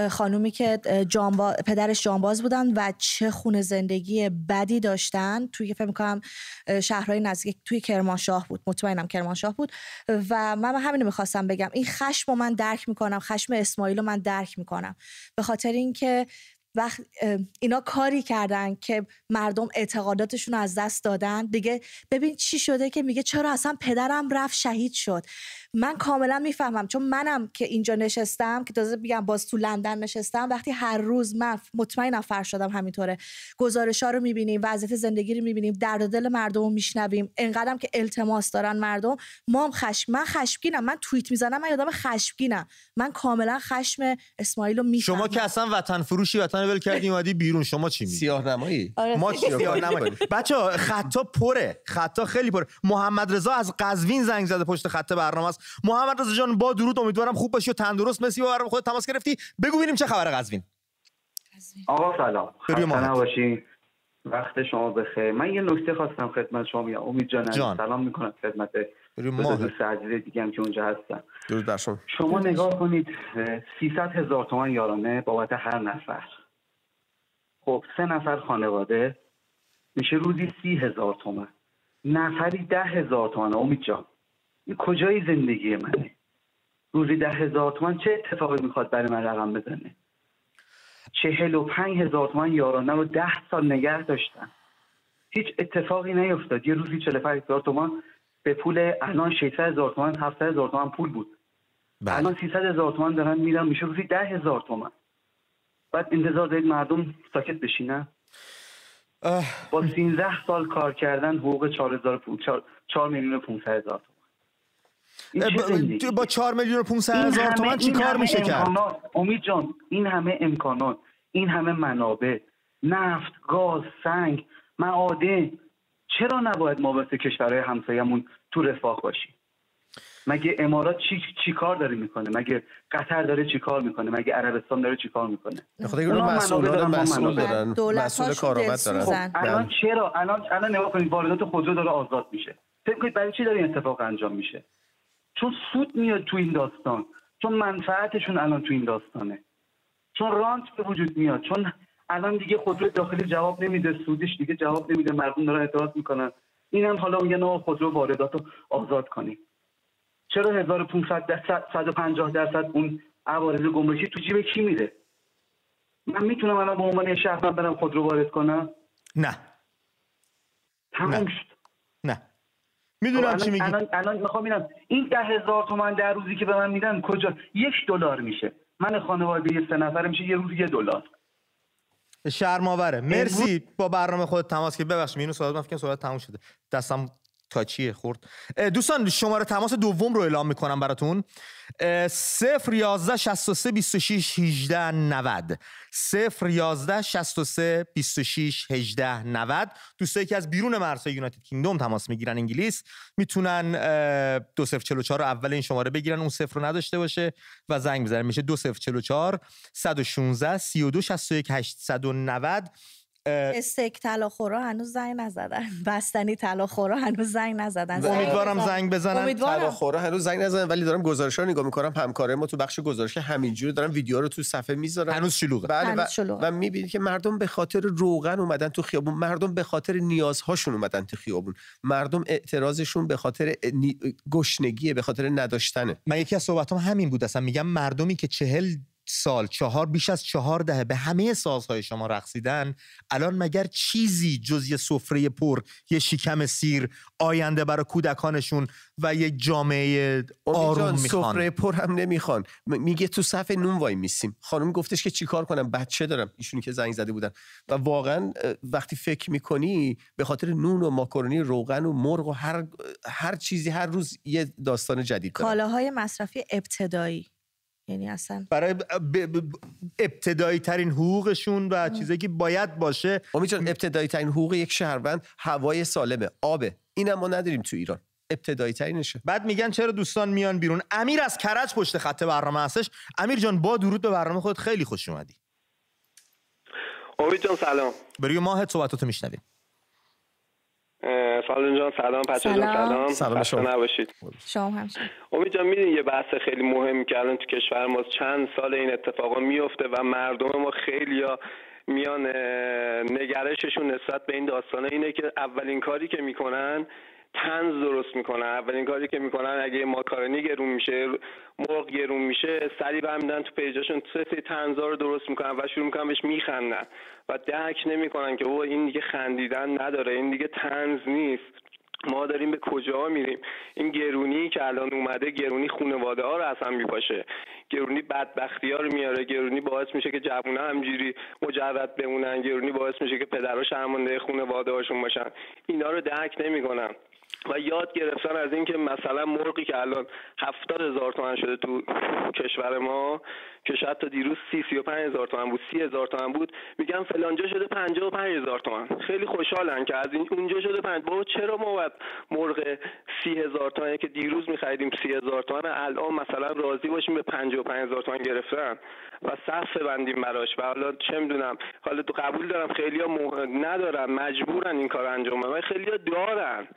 خانومی 0.09 0.51
که 0.51 0.79
اه، 0.85 1.05
جانبا... 1.05 1.53
پدرش 1.53 2.03
جانباز 2.03 2.41
بودن 2.41 2.73
و 2.73 2.93
چه 2.97 3.31
خونه 3.31 3.61
زندگی 3.61 4.29
بدی 4.29 4.79
داشتن. 4.79 5.47
توی 5.47 5.73
فکر 5.73 5.85
می‌کنم 5.85 6.21
شهرهای 6.83 7.19
نزدیک 7.19 7.57
توی 7.65 7.81
کرمانشاه 7.81 8.47
بود. 8.47 8.61
مطمئنم 8.67 9.07
کرمانشاه 9.07 9.55
بود. 9.55 9.71
و 10.29 10.55
من 10.55 10.75
همین 10.75 11.01
رو 11.01 11.05
می‌خواستم 11.05 11.47
بگم. 11.47 11.69
این 11.73 11.85
خشم 11.85 12.31
رو 12.31 12.37
من 12.37 12.53
درک 12.53 12.89
می‌کنم. 12.89 13.19
خشم 13.19 13.53
اسماعیل 13.53 13.97
رو 13.97 14.03
من 14.03 14.19
درک 14.19 14.59
می‌کنم. 14.59 14.95
به 15.35 15.43
خاطر 15.43 15.71
اینکه 15.71 16.27
وقت 16.75 17.01
اینا 17.59 17.81
کاری 17.81 18.21
کردن 18.21 18.75
که 18.75 19.05
مردم 19.29 19.67
اعتقاداتشون 19.75 20.53
از 20.53 20.75
دست 20.75 21.03
دادن. 21.03 21.45
دیگه 21.45 21.81
ببین 22.11 22.35
چی 22.35 22.59
شده 22.59 22.89
که 22.89 23.03
میگه 23.03 23.23
چرا 23.23 23.51
اصلا 23.51 23.77
پدرم 23.81 24.29
رفت 24.29 24.55
شهید 24.55 24.93
شد. 24.93 25.25
من 25.75 25.97
کاملا 25.97 26.39
می‌فهمم 26.39 26.87
چون 26.87 27.01
منم 27.01 27.47
که 27.53 27.65
اینجا 27.65 27.95
نشستم 27.95 28.63
که 28.63 28.73
تازه 28.73 28.97
بگم 28.97 29.25
باز 29.25 29.47
تو 29.47 29.57
لندن 29.57 29.97
نشستم 29.97 30.49
وقتی 30.49 30.71
هر 30.71 30.97
روز 30.97 31.35
من 31.35 31.59
مطمئنم 31.73 32.21
فرش 32.21 32.51
شدم 32.51 32.69
همینطوره. 32.69 33.17
گزارش 33.57 34.03
ها 34.03 34.11
رو 34.11 34.19
می‌بینیم 34.19 34.61
وضعیت 34.63 34.95
زندگی 34.95 35.35
رو 35.35 35.43
می‌بینیم 35.43 35.73
درد 35.73 36.09
دل 36.09 36.29
مردم 36.29 36.61
رو 36.61 36.69
میشنویم. 36.69 37.31
انقدرم 37.37 37.77
که 37.77 37.89
التماس 37.93 38.51
دارن 38.51 38.77
مردم. 38.77 39.15
ما 39.47 39.65
هم 39.65 39.71
خشم 39.71 40.11
من 40.11 40.25
خشمگینم. 40.25 40.83
من 40.83 40.95
توییت 41.01 41.31
می‌زنم 41.31 41.61
من 41.61 41.69
یادم 41.69 41.91
خشمگینم. 41.91 42.67
من 42.97 43.11
کاملا 43.11 43.59
خشم 43.61 44.15
اسماعیل 44.39 44.77
رو 44.77 44.83
می‌فهمم. 44.83 45.17
شما 45.17 45.27
که 45.27 45.41
اصلا 45.41 45.67
وطن 45.71 46.01
فروشی 46.01 46.39
وطن 46.39 46.69
ول 46.69 46.79
کردی 46.79 47.09
اومدی 47.09 47.33
بیرون. 47.33 47.63
شما 47.63 47.89
چی 47.89 48.05
میگی؟ 48.05 48.17
سیاه 48.17 48.47
نمایی 48.47 48.93
آره. 48.97 49.17
ما 49.17 49.33
سیاه 49.33 49.77
نمایی 49.77 50.11
بچه 50.31 50.55
خطا 50.55 51.23
پره. 51.23 51.81
خطا 51.87 52.25
خیلی 52.25 52.51
پره. 52.51 52.65
محمد 52.83 53.33
رضا 53.33 53.53
از 53.53 53.73
قزوین 53.79 54.23
زنگ 54.23 54.45
زده 54.45 54.63
پشت 54.63 54.87
خط 54.87 55.13
برنامه 55.13 55.47
است 55.47 55.62
محمد 55.83 56.21
رضا 56.21 56.33
جان 56.33 56.57
با 56.57 56.73
درود 56.73 56.99
امیدوارم 56.99 57.33
خوب 57.33 57.51
باشی 57.51 57.71
و 57.71 57.73
تندرست. 57.73 58.23
مسی 58.23 58.41
با 58.41 58.51
برنامه 58.51 58.69
خود 58.69 58.83
تماس 58.83 59.05
گرفتی. 59.05 59.35
بگو 59.63 59.77
ببینیم 59.77 59.95
چه 59.95 60.05
خبر 60.05 60.31
قزوین. 60.31 60.63
آقا 61.87 62.17
سلام. 62.17 62.55
خسته 62.67 62.85
ماهت. 62.85 63.03
نباشین. 63.03 63.63
وقت 64.25 64.63
شما 64.63 64.89
بخیر. 64.89 65.31
من 65.31 65.53
یه 65.53 65.61
نکته 65.61 65.93
خواستم 65.93 66.27
خدمت 66.27 66.65
شما 66.65 66.83
بگم. 66.83 67.03
امید 67.03 67.27
جان 67.27 67.45
جان. 67.45 67.77
سلام 67.77 68.03
می‌کنم 68.03 68.33
خدمت. 68.41 68.69
دوست 69.17 69.81
عزیز 69.81 70.23
دیگه 70.23 70.41
هم 70.41 70.51
که 70.51 70.61
اونجا 70.61 70.85
هستن 70.85 71.23
درود 71.49 71.65
بر 71.65 71.77
شما. 71.77 71.97
شما 72.17 72.39
نگاه 72.39 72.79
کنید 72.79 73.07
اه، 73.35 73.61
300 73.79 74.11
هزار 74.11 74.45
تومن 74.45 74.71
یارانه 74.71 75.21
بابت 75.21 75.49
هر 75.51 75.79
نفر. 75.79 76.23
خب 77.65 77.83
سه 77.97 78.05
نفر 78.05 78.39
خانواده. 78.39 79.19
میشه 79.95 80.15
روزی 80.15 80.53
سی 80.61 80.75
هزار 80.75 81.17
تومن 81.23 81.47
نفری 82.05 82.65
ده 82.65 82.83
هزار 82.83 83.29
تومن 83.29 83.53
امید 83.53 83.81
جان. 83.81 84.05
این 84.67 84.75
کجای 84.75 85.21
زندگی 85.25 85.75
منه؟ 85.75 86.11
روزی 86.93 87.15
ده 87.15 87.29
هزار 87.29 87.71
تومن 87.71 87.97
چه 87.97 88.23
اتفاقی 88.25 88.63
می‌خواد 88.63 88.89
برای 88.89 89.11
من 89.11 89.23
رقم 89.23 89.53
بزنه؟ 89.53 89.95
چهل 91.21 91.55
و 91.55 91.63
پنج 91.63 91.97
هزار 91.97 92.27
تومن 92.27 92.53
یارانه 92.53 92.93
رو 92.93 93.05
ده 93.05 93.49
سال 93.51 93.71
نگه 93.73 94.03
داشتم. 94.03 94.51
هیچ 95.29 95.47
اتفاقی 95.59 96.13
نیفتاد. 96.13 96.67
یه 96.67 96.73
روزی 96.73 96.99
چهل 96.99 97.19
پنج 97.19 97.41
هزار 97.43 97.61
تومن 97.61 97.91
به 98.43 98.53
پول 98.53 98.91
الان 99.01 99.33
600 99.39 99.59
هزار 99.59 99.93
تومن 99.93 100.15
700 100.15 100.47
هزار 100.47 100.69
تومن 100.69 100.89
پول 100.89 101.09
بود. 101.09 101.27
بله. 102.01 102.15
الان 102.15 102.37
300 102.41 102.65
هزار 102.65 102.91
تومن 102.91 103.15
دارن 103.15 103.39
میدن 103.39 103.67
میشه 103.67 103.85
روزی 103.85 104.03
ده 104.03 104.25
هزار 104.25 104.61
تومن 104.67 104.91
بعد 105.91 106.07
انتظار 106.11 106.47
دارید 106.47 106.65
مردم 106.65 107.15
ساکت 107.33 107.59
بشینن 107.59 108.07
با 109.71 109.87
13 109.95 110.45
سال 110.47 110.67
کار 110.67 110.93
کردن 110.93 111.37
حقوق 111.37 111.69
4000 111.69 112.21
4 112.87 113.09
میلیون 113.09 113.33
و 113.33 113.39
500 113.39 113.67
هزار 113.67 113.83
تومن 113.83 114.12
این 115.33 115.43
چه 115.43 115.61
اه، 115.61 115.67
زندگی؟ 115.67 116.07
ب- 116.11 116.15
با 116.15 116.25
4 116.25 116.53
میلیون 116.53 116.79
و 116.79 116.83
500 116.83 117.15
این 117.15 117.25
هزار 117.25 117.51
تومن 117.51 117.77
چی 117.77 117.91
کار 117.91 118.17
میشه 118.17 118.41
کرد؟ 118.41 118.67
امید 119.15 119.41
جان 119.41 119.73
این 119.89 120.07
همه 120.07 120.37
امکانات 120.41 120.97
این 121.31 121.49
همه 121.49 121.71
منابع 121.73 122.39
نفت 122.83 123.31
گاز 123.47 123.81
سنگ 124.03 124.45
معادن 124.79 125.51
چرا 126.19 126.39
نباید 126.39 126.79
ما 126.81 126.93
واسه 126.93 127.17
کشورهای 127.17 127.59
همسایمون 127.59 128.25
تو 128.51 128.61
رفاه 128.61 129.01
باشیم؟ 129.01 129.35
مگه 130.27 130.55
امارات 130.59 130.97
چی, 131.09 131.21
چی 131.45 131.53
کار 131.53 131.75
داره 131.75 131.95
می‌کنه؟ 131.95 132.29
مگه 132.29 132.63
قطر 132.91 133.23
داره 133.23 133.45
چی 133.51 133.59
کار 133.59 133.81
می‌کنه؟ 133.81 134.11
مگه 134.11 134.33
عربستان 134.33 134.81
داره 134.81 134.95
چی 134.95 135.09
کار 135.09 135.27
می‌کنه؟ 135.27 135.61
اینکه 135.79 135.95
اونا 136.03 136.25
مسئول 136.25 136.65
دارن 136.65 136.85
مسئول 136.85 137.35
دارن. 137.35 137.73
مسئول 138.05 138.33
کارآمد 138.33 138.79
دارن. 138.85 138.99
خب 139.05 139.13
الان 139.35 139.63
بله. 139.63 139.69
چرا؟ 139.81 140.11
الان 140.15 140.41
الان 140.51 140.75
نگاه 140.75 140.91
کنید 140.91 141.11
واردات 141.11 141.43
خودرو 141.49 141.73
داره 141.73 141.89
آزاد 141.89 142.27
میشه. 142.31 142.55
فکر 142.85 142.99
کنید 142.99 143.13
برای 143.13 143.31
چی 143.37 143.43
داره 143.43 143.57
این 143.63 143.77
اتفاق 143.77 144.01
انجام 144.01 144.31
میشه؟ 144.35 144.65
چون 145.43 145.55
سود 145.73 145.95
میاد 145.95 146.23
تو 146.23 146.37
این 146.37 146.51
داستان 146.51 147.05
چون 147.41 147.53
منفعتشون 147.53 148.37
الان 148.37 148.61
تو 148.61 148.73
این 148.73 148.83
داستانه. 148.83 149.43
چون 150.13 150.31
رانت 150.31 150.63
به 150.77 150.83
وجود 150.83 151.17
میاد 151.17 151.41
چون 151.41 151.73
الان 152.09 152.37
دیگه 152.37 152.57
خودرو 152.57 152.89
داخلی 152.89 153.25
جواب 153.25 153.63
نمیده 153.63 153.99
سودش 154.05 154.37
دیگه 154.37 154.55
جواب 154.55 154.91
نمیده 154.91 155.13
مردم 155.13 155.45
دارن 155.45 155.61
اعتراض 155.61 155.89
می‌کنن. 155.95 156.31
اینم 156.69 156.97
حالا 156.97 157.17
میگن 157.19 157.43
آقا 157.43 157.59
خودرو 157.59 157.91
واردات 157.91 158.33
رو 158.33 158.41
آزاد 158.69 159.09
کنیم. 159.09 159.37
چرا 160.27 160.51
1500 160.51 161.25
درصد 161.25 161.67
150 161.73 162.31
درصد 162.31 162.65
اون 162.73 163.01
عوارض 163.25 163.61
گمرکی 163.61 164.07
تو 164.07 164.19
جیب 164.19 164.41
کی 164.41 164.61
میره 164.61 164.91
من 166.07 166.23
می‌تونم 166.23 166.57
الان 166.57 166.77
به 166.77 166.83
عنوان 166.83 167.15
شهروند 167.15 167.55
برم 167.55 167.75
خودرو 167.75 168.03
وارد 168.03 168.31
کنم؟ 168.31 168.69
نه. 169.15 169.37
تمام 170.91 171.25
شد. 171.25 171.55
نه. 172.03 172.21
می‌دونم 173.03 173.31
خب 173.31 173.37
چی 173.37 173.51
میگی. 173.51 173.63
الان 173.63 173.87
الان 173.93 174.17
می‌خوام 174.17 174.43
ببینم. 174.43 174.67
این 174.87 175.07
ده 175.11 175.23
هزار 175.23 175.65
تومن 175.69 175.93
در 175.93 176.13
روزی 176.13 176.35
که 176.35 176.45
به 176.45 176.55
من 176.55 176.71
میدن 176.71 177.01
کجا؟ 177.01 177.37
یک 177.53 177.73
دلار 177.87 178.21
میشه. 178.21 178.51
من 178.79 178.99
خانواده 178.99 179.53
یه 179.53 179.67
سه 179.69 179.77
نفره 179.77 180.09
میشه 180.09 180.23
یه 180.23 180.35
روز 180.35 180.51
یه 180.59 180.65
دلار. 180.65 181.03
شرماوره 182.31 183.01
مرسی 183.01 183.63
با 183.77 183.89
برنامه 183.89 184.25
خود 184.25 184.45
تماس 184.47 184.77
که 184.77 184.85
ببخشید 184.85 185.19
اینو 185.19 185.33
صحبت 185.33 185.55
من 185.55 185.61
فکر 185.61 185.77
صحبت 185.77 185.99
تموم 185.99 186.17
شده. 186.17 186.37
دستم 186.71 187.05
تاچیه 187.53 187.93
خورد؟ 187.93 188.23
اه، 188.57 188.69
دوستان 188.69 189.09
شماره 189.09 189.45
تماس 189.45 189.73
دوم 189.73 190.13
رو 190.13 190.21
اعلام 190.21 190.47
می‌کنم 190.47 190.79
براتون. 190.79 191.23
0 192.07 192.73
11 192.73 193.17
63 193.17 193.71
26 193.71 194.39
18 194.39 194.91
90 194.91 195.59
0 195.93 196.49
11 196.49 197.01
63 197.01 197.85
26 197.95 198.71
18 198.71 199.23
90 199.23 199.71
دوستایی 199.97 200.25
که 200.25 200.37
از 200.37 200.49
بیرون 200.49 200.77
مرزهای 200.77 201.13
یونایتد 201.13 201.41
کینگدوم 201.41 201.77
تماس 201.77 202.09
می‌گیرن 202.09 202.37
انگلیس 202.37 202.83
می‌تونن 203.17 203.75
اه، 203.75 204.39
2044 204.55 205.19
رو 205.19 205.25
اول 205.25 205.53
این 205.53 205.61
شماره 205.61 205.89
بگیرن 205.89 206.19
اون 206.19 206.29
صفر 206.29 206.59
رو 206.59 206.65
نداشته 206.65 206.97
باشه 206.97 207.33
و 207.69 207.79
زنگ 207.79 208.05
بزنن. 208.05 208.21
میشه 208.21 208.41
2044 208.41 209.39
116 209.73 210.57
32 210.57 211.01
61 211.01 211.47
890 211.49 212.63
اه، 212.63 212.69
استیک 213.27 213.99
طلاخورا 213.99 214.61
هنوز 214.63 214.91
زنگ 214.93 215.15
نزدن. 215.17 215.63
بستنی 215.85 216.35
طلاخورا 216.35 216.97
هنوز 216.97 217.31
زنگ 217.31 217.55
نزدن. 217.55 218.01
زنگ 218.01 218.11
امیدوارم. 218.11 218.65
زنگ 218.65 218.93
بزنن. 218.93 219.33
طلاخورا 219.33 219.99
هنوز 219.99 220.23
زنگ 220.23 220.41
نزدن 220.41 220.67
ولی 220.67 220.83
دارم 220.85 221.01
گزارش 221.01 221.39
رو 221.39 221.45
نگاه 221.45 221.65
می‌کنم. 221.65 221.93
همکارای 221.95 222.35
ما 222.35 222.45
تو 222.45 222.57
بخش 222.57 222.79
گزارش 222.79 223.17
همینجوری 223.17 223.73
دارن 223.73 223.91
ویدیو 223.91 224.21
رو 224.21 224.27
تو 224.27 224.43
صفحه 224.43 224.75
می‌ذارن. 224.75 225.13
هنوز 225.13 225.33
شلوغه. 225.33 225.67
بله 225.67 225.87
هنوز 225.89 226.19
و. 226.19 226.37
و 226.41 226.51
می‌بینید 226.51 226.91
که 226.91 226.99
مردم 226.99 227.37
به 227.37 227.47
خاطر 227.47 227.79
روغن 227.79 228.39
اومدن 228.39 228.69
تو 228.69 228.81
خیابون. 228.81 229.13
مردم 229.13 229.53
به 229.53 229.63
خاطر 229.63 229.93
نیازهاشون 229.93 230.73
اومدن 230.73 231.05
تو 231.05 231.17
خیابون. 231.17 231.53
مردم 231.83 232.23
اعتراضشون 232.27 233.07
به 233.07 233.17
خاطر 233.17 233.55
نی- 233.73 233.99
گشنگیه 234.31 234.93
به 234.93 235.01
خاطر 235.01 235.29
نداشتنه. 235.29 235.97
من 236.07 236.17
یکی 236.17 236.35
از 236.35 236.43
صحبتام 236.43 236.79
همین 236.79 237.09
بود. 237.09 237.23
اصلا 237.23 237.41
میگم 237.41 237.67
مردمی 237.67 238.15
که 238.15 238.27
چهل 238.27 238.75
سال 239.05 239.47
چهار 239.47 239.85
بیش 239.85 240.09
از 240.09 240.23
چهار 240.23 240.59
دهه 240.59 240.83
به 240.83 240.95
همه 240.95 241.33
سازهای 241.33 241.83
شما 241.83 242.07
رقصیدن 242.07 242.75
الان 243.11 243.35
مگر 243.35 243.63
چیزی 243.63 244.37
جز 244.37 244.69
یه 244.69 244.77
سفره 244.77 245.29
پر 245.29 245.61
یه 245.89 245.99
شکم 245.99 246.45
سیر 246.45 246.89
آینده 247.19 247.65
برای 247.65 247.83
کودکانشون 247.83 248.67
و 248.97 249.15
یه 249.15 249.31
جامعه 249.31 250.23
آروم 250.45 251.01
می‌خوان؟ 251.01 251.33
سفره 251.33 251.49
پر 251.49 251.75
هم 251.75 251.95
نمی‌خوان. 251.95 252.43
م- 252.67 252.81
میگه 252.81 253.07
تو 253.07 253.21
صف 253.21 253.51
نون 253.51 253.77
وای 253.77 253.95
میسیم. 253.95 254.35
خانم 254.39 254.71
گفتش 254.71 255.03
که 255.03 255.09
چیکار 255.11 255.45
کنم؟ 255.45 255.71
بچه 255.71 256.05
دارم. 256.05 256.31
ایشونی 256.37 256.61
که 256.61 256.71
زنگ 256.71 256.93
زده 256.93 257.11
بودن. 257.11 257.29
و 257.69 257.73
واقعا 257.73 258.33
وقتی 258.63 258.95
فکر 258.95 259.31
می‌کنی 259.31 259.97
به 260.15 260.25
خاطر 260.25 260.47
نون 260.47 260.83
و 260.83 260.89
ماکارونی 260.89 261.39
روغن 261.39 261.85
و 261.85 261.93
مرغ 261.93 262.27
و 262.27 262.31
هر 262.31 262.67
هر 263.05 263.35
چیزی 263.35 263.69
هر 263.69 263.85
روز 263.85 264.17
یه 264.25 264.53
داستان 264.65 265.03
جدید 265.03 265.33
داره 265.33 265.49
کالاهای 265.49 265.89
مصرفی 265.89 266.43
ابتدایی. 266.51 267.32
یعنی 267.87 268.09
اصلا. 268.09 268.47
برای 268.49 268.73
ب- 268.73 268.83
ب- 269.17 269.37
ب- 269.37 269.51
ابتدایی 269.99 270.59
ترین 270.59 270.91
حقوقشون 270.91 271.69
و 271.71 271.89
چیزایی 271.89 272.17
که 272.17 272.27
باید 272.27 272.75
باشه. 272.79 273.21
امید 273.33 273.49
جان 273.49 273.67
ابتدایی 273.67 274.07
ترین 274.07 274.27
حقوق 274.27 274.53
یک 274.53 274.71
شهروند 274.71 275.27
هوای 275.39 275.83
سالمه. 275.83 276.29
آبه. 276.41 276.75
اینم 276.93 277.13
ما 277.19 277.27
نداریم 277.27 277.61
تو 277.61 277.75
ایران. 277.75 277.99
ابتدایی 278.31 278.73
ترینشه 278.73 279.21
بعد 279.25 279.45
میگن 279.45 279.69
چرا 279.71 279.91
دوستان 279.91 280.29
میان 280.29 280.59
بیرون؟ 280.59 280.81
امیر 280.91 281.21
از 281.21 281.37
کرج 281.37 281.73
پشت 281.73 281.97
خط 281.97 282.23
برنامه 282.23 282.59
هستش. 282.59 282.89
امیر 283.17 283.39
جان 283.39 283.61
با 283.61 283.77
درود 283.77 284.01
به 284.01 284.09
برنامه 284.09 284.41
خودت. 284.41 284.59
خیلی 284.59 284.85
خوش 284.85 285.09
اومدی. 285.09 285.35
امید 287.19 287.41
جان 287.41 287.55
سلام. 287.55 287.93
برای 288.19 288.39
ماهت 288.39 288.71
صحبتاتو 288.71 289.05
میشنویم. 289.05 289.41
سالون 291.47 291.77
جان 291.77 291.91
سلام 291.97 292.21
بچه 292.29 292.49
جان 292.49 292.73
سلام. 292.73 293.07
سلام 293.07 293.43
سلام. 293.43 293.67
نباشید 293.67 294.13
شما 294.47 294.69
همشه 294.69 294.99
امید 295.31 295.53
جان 295.53 295.65
می‌دونی 295.65 295.91
یه 295.91 296.01
بحث 296.01 296.25
خیلی 296.45 296.63
مهم 296.63 297.03
که 297.03 297.19
الان 297.19 297.37
تو 297.37 297.45
کشور 297.45 297.85
ما 297.85 298.03
چند 298.03 298.47
سال 298.55 298.73
این 298.73 298.93
اتفاقا 298.93 299.39
میفته 299.39 299.87
و 299.87 300.03
مردم 300.03 300.61
ما 300.61 300.71
خیلی 300.71 301.23
میان 301.87 302.25
اه، 302.25 302.33
نگرششون 303.03 303.91
نسبت 303.91 304.25
به 304.25 304.35
این 304.35 304.45
داستانه 304.45 304.89
اینه 304.91 305.11
که 305.11 305.31
اولین 305.37 305.79
کاری 305.79 306.07
که 306.07 306.21
می‌کنن 306.21 306.85
تنز 307.33 307.73
درست 307.83 308.15
می‌کنن. 308.15 308.43
اولین 308.45 308.85
کاری 308.85 309.07
که 309.07 309.19
می‌کنن 309.19 309.61
اگه 309.63 309.85
ماکارونی 309.85 310.41
گرون 310.41 310.69
میشه 310.69 311.07
مرغ 311.59 311.89
گرون 311.89 312.21
میشه 312.21 312.71
سری 312.79 313.01
برمیدن 313.01 313.41
تو 313.41 313.51
پیجاشون 313.55 314.01
سه 314.13 314.25
سری 314.31 314.41
تنزا 314.41 314.87
رو 314.87 314.95
درست 314.95 315.29
می‌کنن 315.29 315.51
و 315.51 315.67
شروع 315.67 315.85
می‌کنن 315.85 316.07
بهش 316.07 316.23
میخندن. 316.23 316.87
و 317.29 317.39
درک 317.47 317.77
نمی‌کنن 317.85 318.35
که 318.35 318.45
او 318.45 318.61
این 318.61 318.85
دیگه 318.85 319.01
خندیدن 319.01 319.81
نداره 319.81 320.13
این 320.13 320.31
دیگه 320.31 320.47
تنز 320.47 320.99
نیست. 321.07 321.63
ما 322.07 322.25
داریم 322.25 322.51
به 322.51 322.57
کجا 322.57 323.07
میریم؟ 323.07 323.39
این 323.73 323.89
گرونی 323.89 324.49
که 324.49 324.67
الان 324.67 324.93
اومده 324.93 325.29
گرونی 325.31 325.67
خانواده 325.67 326.23
ها 326.23 326.37
رو 326.37 326.43
اصلا 326.43 326.69
میپاشه. 326.69 327.25
گرونی 327.69 328.01
بدبختی 328.01 328.71
ها 328.71 328.79
رو 328.79 328.93
میاره. 328.93 329.23
گرونی 329.23 329.61
باعث 329.61 329.87
میشه 329.95 330.11
که 330.11 330.19
جوونه 330.19 330.61
همجوری 330.61 331.15
مجرد 331.41 331.95
بمونن. 331.95 332.41
گرونی 332.41 332.71
باعث 332.71 333.01
میشه 333.01 333.19
که 333.19 333.25
پدرها 333.25 333.63
شرمنده 333.63 334.19
خانواده 334.19 334.71
هاشون 334.71 335.01
باشن. 335.01 335.25
اینا 335.67 335.91
رو 335.91 336.01
درک 336.01 336.35
نمی‌کنن. 336.39 336.89
و 337.49 337.59
یاد 337.59 337.93
گرفتن 337.93 338.35
از 338.35 338.53
اینکه 338.53 338.77
مثلا 338.77 339.25
مرغی 339.25 339.65
که 339.65 339.77
الان 339.77 340.05
هفتاد 340.39 340.81
هزار 340.81 341.11
تومن 341.11 341.35
شده 341.35 341.57
تو 341.57 341.81
کشور 342.35 342.77
ما 342.77 343.21
که 343.65 343.75
شاید 343.75 343.97
تا 343.97 344.07
دیروز 344.07 344.37
سی 344.51 344.65
سی 344.69 344.77
و 344.77 344.83
پنج 344.83 345.09
هزار 345.09 345.27
تومن 345.27 345.49
بود 345.49 345.59
سی 345.71 345.81
هزار 345.81 346.07
تومن 346.07 346.33
بود. 346.33 346.51
میگن 346.77 347.03
فلانجا 347.03 347.47
شده 347.47 347.67
پنجاه 347.67 348.07
و 348.07 348.09
پنج 348.09 348.37
هزار 348.37 348.59
تومن. 348.59 348.87
خیلی 348.87 349.25
خوشحالن 349.25 349.85
که 349.85 349.95
از 349.95 350.07
این 350.11 350.27
اونجا 350.31 350.61
شده 350.61 350.81
پنج. 350.81 351.03
بابا 351.03 351.23
چرا 351.23 351.57
ما 351.57 351.73
باید 351.73 351.91
مرغ 352.31 352.77
سی 353.23 353.39
هزار 353.39 353.71
تومن 353.71 353.97
که 353.97 354.07
دیروز 354.07 354.49
میخریدیم 354.49 354.89
سی 355.03 355.13
هزار 355.13 355.43
تومن 355.43 355.61
الان 355.65 356.13
مثلا 356.13 356.47
راضی 356.47 356.87
باشیم 356.87 357.15
به 357.15 357.21
پنجاه 357.21 357.59
و 357.59 357.63
پنج 357.63 357.87
هزار 357.87 358.01
تومن 358.01 358.17
گرفتن 358.17 358.77
و 359.21 359.31
صف 359.47 359.77
بندیم 359.77 360.21
براش؟ 360.21 360.49
و 360.57 360.61
حالا 360.61 360.91
چه 360.91 361.19
می‌دونم. 361.19 361.57
حالا 361.81 362.01
تو 362.01 362.13
قبول 362.13 362.47
دارم 362.47 362.73
خیلی 362.73 362.99
ها 362.99 363.45
ندارن 363.45 364.11
مجبورن 364.11 364.77
این 364.77 364.87
کار 364.87 365.05
انجام 365.05 365.41
بدن 365.41 365.61
خیلی 365.61 365.85
دارن. 365.85 366.67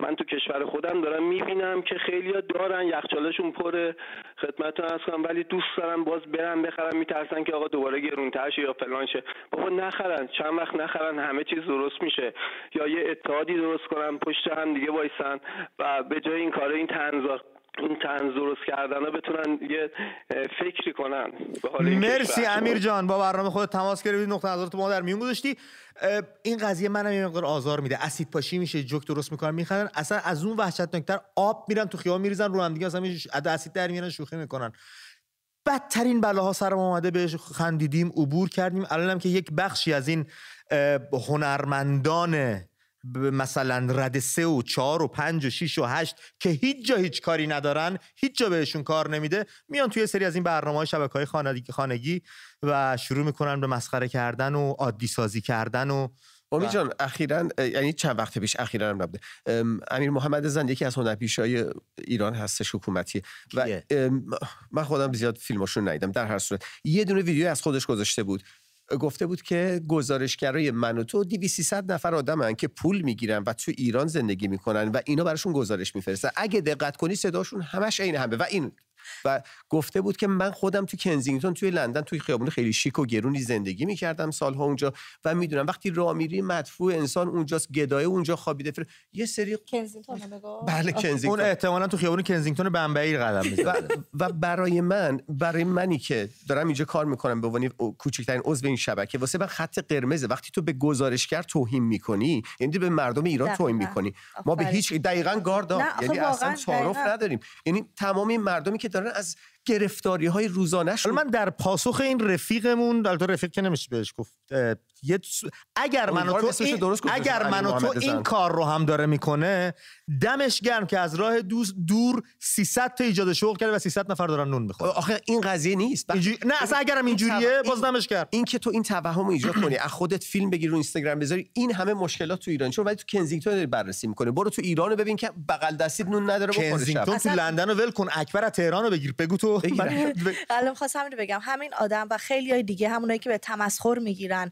من 0.00 0.16
تو 0.16 0.24
کشور 0.24 0.64
خودم 0.64 1.00
دارم 1.00 1.28
می‌بینم 1.28 1.82
که 1.82 1.94
خیلی 1.94 2.32
ها 2.32 2.40
دارن 2.40 2.86
یخچالشون 2.86 3.52
پر 3.52 3.92
خدمتتون 4.40 4.98
کنم 4.98 5.24
ولی 5.24 5.44
دوست 5.44 5.76
دارم 5.76 6.04
باز 6.04 6.22
برن 6.22 6.62
بخرن 6.62 6.96
میترسن 6.96 7.44
که 7.44 7.52
آقا 7.52 7.68
دوباره 7.68 8.00
گرونتر 8.00 8.50
شه 8.50 8.62
یا 8.62 8.72
فلان 8.72 9.06
شه. 9.06 9.22
بابا 9.50 9.68
نخرن 9.68 10.26
چند 10.26 10.58
وقت 10.58 10.74
نخرن 10.74 11.18
همه 11.18 11.44
چیز 11.44 11.64
درست 11.64 12.02
میشه. 12.02 12.34
یا 12.74 12.86
یه 12.86 13.10
اتحادی 13.10 13.54
درست 13.54 13.84
کنن 13.84 14.18
پشت 14.18 14.48
هم 14.48 14.74
دیگه 14.74 14.92
وایسن 14.92 15.40
و 15.78 16.02
به 16.02 16.20
جای 16.20 16.40
این 16.40 16.50
کار 16.50 16.72
این 16.72 16.86
تنظار 16.86 17.40
این 17.78 17.98
تنز 18.02 18.34
درست 18.34 18.60
کردن 18.66 19.04
ها 19.04 19.10
بتونن 19.10 19.58
یه 19.70 19.90
فکری 20.30 20.92
کنن 20.92 21.30
به 21.62 21.68
حال 21.68 21.88
مرسی 21.88 22.44
امیر 22.44 22.78
جان. 22.78 23.06
با 23.06 23.18
برنامه 23.18 23.50
خود 23.50 23.68
تماس 23.68 24.02
گرفتید 24.02 24.28
نقطه 24.28 24.48
نظرت 24.48 24.74
ما 24.74 24.90
در 24.90 25.02
میون 25.02 25.18
گذاشتی. 25.18 25.56
این 26.42 26.58
قضیه 26.58 26.88
منم 26.88 27.12
یه 27.12 27.26
مقدار 27.26 27.44
آزار 27.44 27.80
میده. 27.80 28.04
اسید 28.04 28.30
پاشی 28.30 28.58
میشه 28.58 28.82
جوک 28.82 29.06
درست 29.06 29.32
می‌کنن 29.32 29.54
میخندن. 29.54 29.90
اصلا 29.94 30.18
از 30.18 30.44
اون 30.44 30.56
وحشتناکتر 30.56 31.18
آب 31.36 31.64
میرن 31.68 31.84
تو 31.84 31.98
خیابان 31.98 32.20
میریزن 32.20 32.52
رو 32.52 32.62
هم 32.62 32.74
دیگه 32.74 32.86
اصلا 32.86 33.02
اسید 33.44 33.72
در 33.72 33.88
میارن 33.88 34.10
شوخی 34.10 34.36
می‌کنن. 34.36 34.72
بدترین 35.66 36.20
بلاها 36.20 36.52
سرم 36.52 36.78
اومده 36.78 37.10
بهش 37.10 37.36
خندیدیم 37.36 38.08
عبور 38.16 38.48
کردیم. 38.48 38.86
الانم 38.90 39.18
که 39.18 39.28
یک 39.28 39.50
بخشی 39.58 39.92
از 39.92 40.08
این 40.08 40.26
هنرمندان 41.28 42.60
مثلا 43.14 43.92
رد 43.92 44.18
سه 44.18 44.46
و 44.46 44.62
چهار 44.62 45.02
و 45.02 45.08
پنج 45.08 45.46
و 45.46 45.50
شیش 45.50 45.78
و 45.78 45.84
هشت 45.84 46.16
که 46.40 46.50
هیچ 46.50 46.86
جا 46.86 46.96
هیچ 46.96 47.22
کاری 47.22 47.46
ندارن 47.46 47.98
هیچ 48.16 48.38
جا 48.38 48.48
بهشون 48.48 48.82
کار 48.82 49.10
نمیده 49.10 49.46
میان 49.68 49.90
توی 49.90 50.06
سری 50.06 50.24
از 50.24 50.34
این 50.34 50.44
برنامه 50.44 50.78
های 50.78 50.86
شبکه 50.86 51.12
های 51.12 51.24
خانگی, 51.24 51.72
خانگی 51.72 52.22
و 52.62 52.96
شروع 52.96 53.26
می‌کنن 53.26 53.60
به 53.60 53.66
مسخره 53.66 54.08
کردن 54.08 54.54
و 54.54 54.72
عادی 54.72 55.06
سازی 55.06 55.40
کردن 55.40 55.90
و 55.90 56.08
امی 56.52 56.68
جان 56.68 56.92
اخیرا 57.00 57.48
یعنی 57.58 57.92
چند 57.92 58.18
وقت 58.18 58.38
پیش 58.38 58.56
اخیرا 58.58 58.90
هم 58.90 59.02
نبوده. 59.02 59.20
امیر 59.90 60.10
محمد 60.10 60.46
زند 60.46 60.70
یکی 60.70 60.84
از 60.84 60.94
هنرپیشای 60.94 61.64
ایران 61.98 62.34
هستش 62.34 62.74
حکومتی 62.74 63.22
و 63.54 63.80
من 64.72 64.84
خودم 64.84 65.12
زیاد 65.12 65.36
فیلماشون 65.36 65.88
ندیدم 65.88 66.12
در 66.12 66.26
هر 66.26 66.38
صورت. 66.38 66.64
یه 66.84 67.04
دونه 67.04 67.22
ویدیو 67.22 67.48
از 67.48 67.62
خودش 67.62 67.86
گذاشته 67.86 68.22
بود. 68.22 68.42
گفته 69.00 69.26
بود 69.26 69.42
که 69.42 69.80
گزارشگرای 69.88 70.70
من 70.70 70.98
و 70.98 71.04
تو 71.04 71.24
2300 71.24 71.92
نفر 71.92 72.14
آدمن 72.14 72.54
که 72.54 72.68
پول 72.68 73.02
می‌گیرن 73.02 73.42
و 73.46 73.52
تو 73.52 73.72
ایران 73.76 74.06
زندگی 74.06 74.48
می‌کنن 74.48 74.88
و 74.88 75.00
اینا 75.06 75.24
براشون 75.24 75.52
گزارش 75.52 75.94
میفرستن 75.94 76.28
اگه 76.36 76.60
دقت 76.60 76.96
کنی 76.96 77.14
صداشون 77.14 77.62
همش 77.62 78.00
عین 78.00 78.16
همه 78.16 78.36
و 78.36 78.44
این 78.50 78.72
و 79.24 79.42
گفته 79.68 80.00
بود 80.00 80.16
که 80.16 80.26
من 80.26 80.50
خودم 80.50 80.86
تو 80.86 80.96
کنزینگتون 80.96 81.54
توی 81.54 81.70
لندن 81.70 82.00
توی 82.00 82.18
خیابون 82.18 82.48
خیلی 82.48 82.72
شیک 82.72 82.98
و 82.98 83.06
گرونی 83.06 83.40
زندگی 83.40 83.84
می‌کردم 83.84 84.30
سالها 84.30 84.64
اونجا 84.64 84.92
و 85.24 85.34
می‌دونم 85.34 85.66
وقتی 85.66 85.90
راه 85.90 86.12
میری 86.12 86.42
مدفوع 86.42 86.94
انسان 86.94 87.28
اونجاست 87.28 87.72
گدای 87.72 88.04
اونجا 88.04 88.36
خوابیده 88.36 88.70
فر... 88.70 88.84
یه 89.12 89.26
سری 89.26 89.58
کنزینگتون 89.72 90.20
بله 90.68 90.92
کنزینگتون. 90.92 91.30
اون 91.30 91.40
احتمالا 91.40 91.86
تو 91.86 91.96
خیابون 91.96 92.22
کنزینگتون 92.22 92.68
بمبئی 92.68 93.16
قدم 93.16 93.50
می‌زنه. 93.50 93.66
و, 93.66 94.24
و 94.24 94.32
برای 94.32 94.80
من 94.80 95.20
برای 95.28 95.64
منی 95.64 95.98
که 95.98 96.28
دارم 96.48 96.66
اینجا 96.66 96.84
کار 96.84 97.04
می‌کنم 97.04 97.40
به 97.40 97.46
عنوان 97.46 97.68
کوچکترین 97.98 98.42
عضو 98.44 98.66
این 98.66 98.76
شبکه 98.76 99.18
واسه 99.18 99.38
من 99.38 99.46
خط 99.46 99.78
قرمزه. 99.78 100.26
وقتی 100.26 100.50
تو 100.54 100.62
به 100.62 100.72
گزارشگر 100.72 101.42
توهین 101.42 101.82
می‌کنی 101.82 102.42
یعنی 102.60 102.78
به 102.78 102.88
مردم 102.88 103.24
ایران 103.24 103.56
توهین 103.56 103.76
می‌کنی. 103.76 104.14
ما 104.46 104.54
به 104.54 104.66
هیچ 104.66 104.92
دقیقا 104.92 105.40
گاردا 105.40 105.82
یعنی 106.02 106.18
اصلا 106.18 106.54
تعارف 106.54 106.96
نداریم. 106.96 107.40
یعنی 107.66 107.84
تمام 107.96 108.36
مردمی 108.36 108.78
که 108.78 108.88
دارن 108.96 109.12
از 109.14 109.36
گرفتاری 109.64 110.26
های 110.26 110.48
روزانه 110.48 110.94
من 111.12 111.26
در 111.26 111.50
پاسخ 111.50 112.00
این 112.00 112.20
رفیقمون 112.20 113.06
البته 113.06 113.26
رفیق 113.26 113.50
که 113.50 113.62
نمیشه 113.62 113.88
بهش 113.90 114.12
گفت 114.16 114.32
یه 115.02 115.20
اگر 115.76 116.10
من 116.10 116.26
تو 116.26 116.62
این... 116.64 116.80
اگر 117.12 117.50
من 117.50 117.78
تو 117.78 117.92
این 118.00 118.22
کار 118.22 118.52
رو 118.52 118.64
هم 118.64 118.84
داره 118.84 119.06
می‌کنه 119.06 119.74
دمش 120.20 120.60
گرم 120.60 120.86
که 120.86 120.98
از 120.98 121.14
راه 121.14 121.42
دوست 121.42 121.74
دور 121.86 122.22
300 122.38 122.94
تا 122.94 123.04
ایجاد 123.04 123.32
شغل 123.32 123.56
کرده 123.56 123.72
و 123.72 123.78
300 123.78 124.10
نفر 124.12 124.26
دارن 124.26 124.48
نون 124.48 124.62
می‌خورن. 124.62 124.90
آخه 124.90 125.20
این 125.24 125.40
قضیه 125.40 125.76
نیست. 125.76 126.10
اینجوری... 126.10 126.38
نه 126.46 126.54
اصلا 126.62 126.78
اگرم 126.78 127.06
اینجوریه 127.06 127.62
باز 127.66 127.84
دمش 127.84 128.06
گرم. 128.06 128.26
این 128.30 128.44
که 128.44 128.58
تو 128.58 128.70
این 128.70 128.82
توهم 128.82 129.28
ایجاد 129.28 129.54
کنی 129.54 129.76
از 129.76 129.90
خودت 129.90 130.24
فیلم 130.24 130.50
بگیر 130.50 130.70
رو 130.70 130.76
اینستاگرام 130.76 131.18
بذاری 131.18 131.50
این 131.52 131.74
همه 131.74 131.94
مشکلات 131.94 132.40
تو 132.40 132.50
ایران. 132.50 132.70
چون 132.70 132.84
ولی 132.84 132.96
تو 132.96 133.04
کنزینگتون 133.08 133.52
داری 133.52 133.66
بررسی 133.66 134.06
می‌کنه 134.06 134.30
برو 134.30 134.50
تو 134.50 134.62
ایران 134.64 134.90
رو 134.90 134.96
ببین 134.96 135.16
که 135.16 135.30
بغل 135.48 135.76
دستی 135.76 136.04
نون 136.04 136.30
نداره 136.30 136.50
بخوره 136.52 136.70
کنزینگتون 136.70 137.18
تو 137.18 137.28
لندن 137.28 137.68
رو 137.68 137.74
ول 137.74 137.90
کن 137.90 138.08
اکبر 138.12 138.44
از 138.44 138.52
تهران 138.52 138.84
رو 138.84 138.90
بگیر. 138.90 139.12
بگو 139.12 139.36
تو. 139.36 139.62
الان 140.50 140.74
خواستم 140.74 141.10
بگم. 141.18 141.40
همین 141.42 141.74
آدم 141.74 142.06
و 142.10 142.18
خیلی 142.18 142.50
های 142.50 142.62
دیگه 142.62 142.88
همونایی 142.88 143.18
که 143.18 143.28
به 143.28 143.38
تمسخر 143.38 143.98
می‌گیرن. 143.98 144.50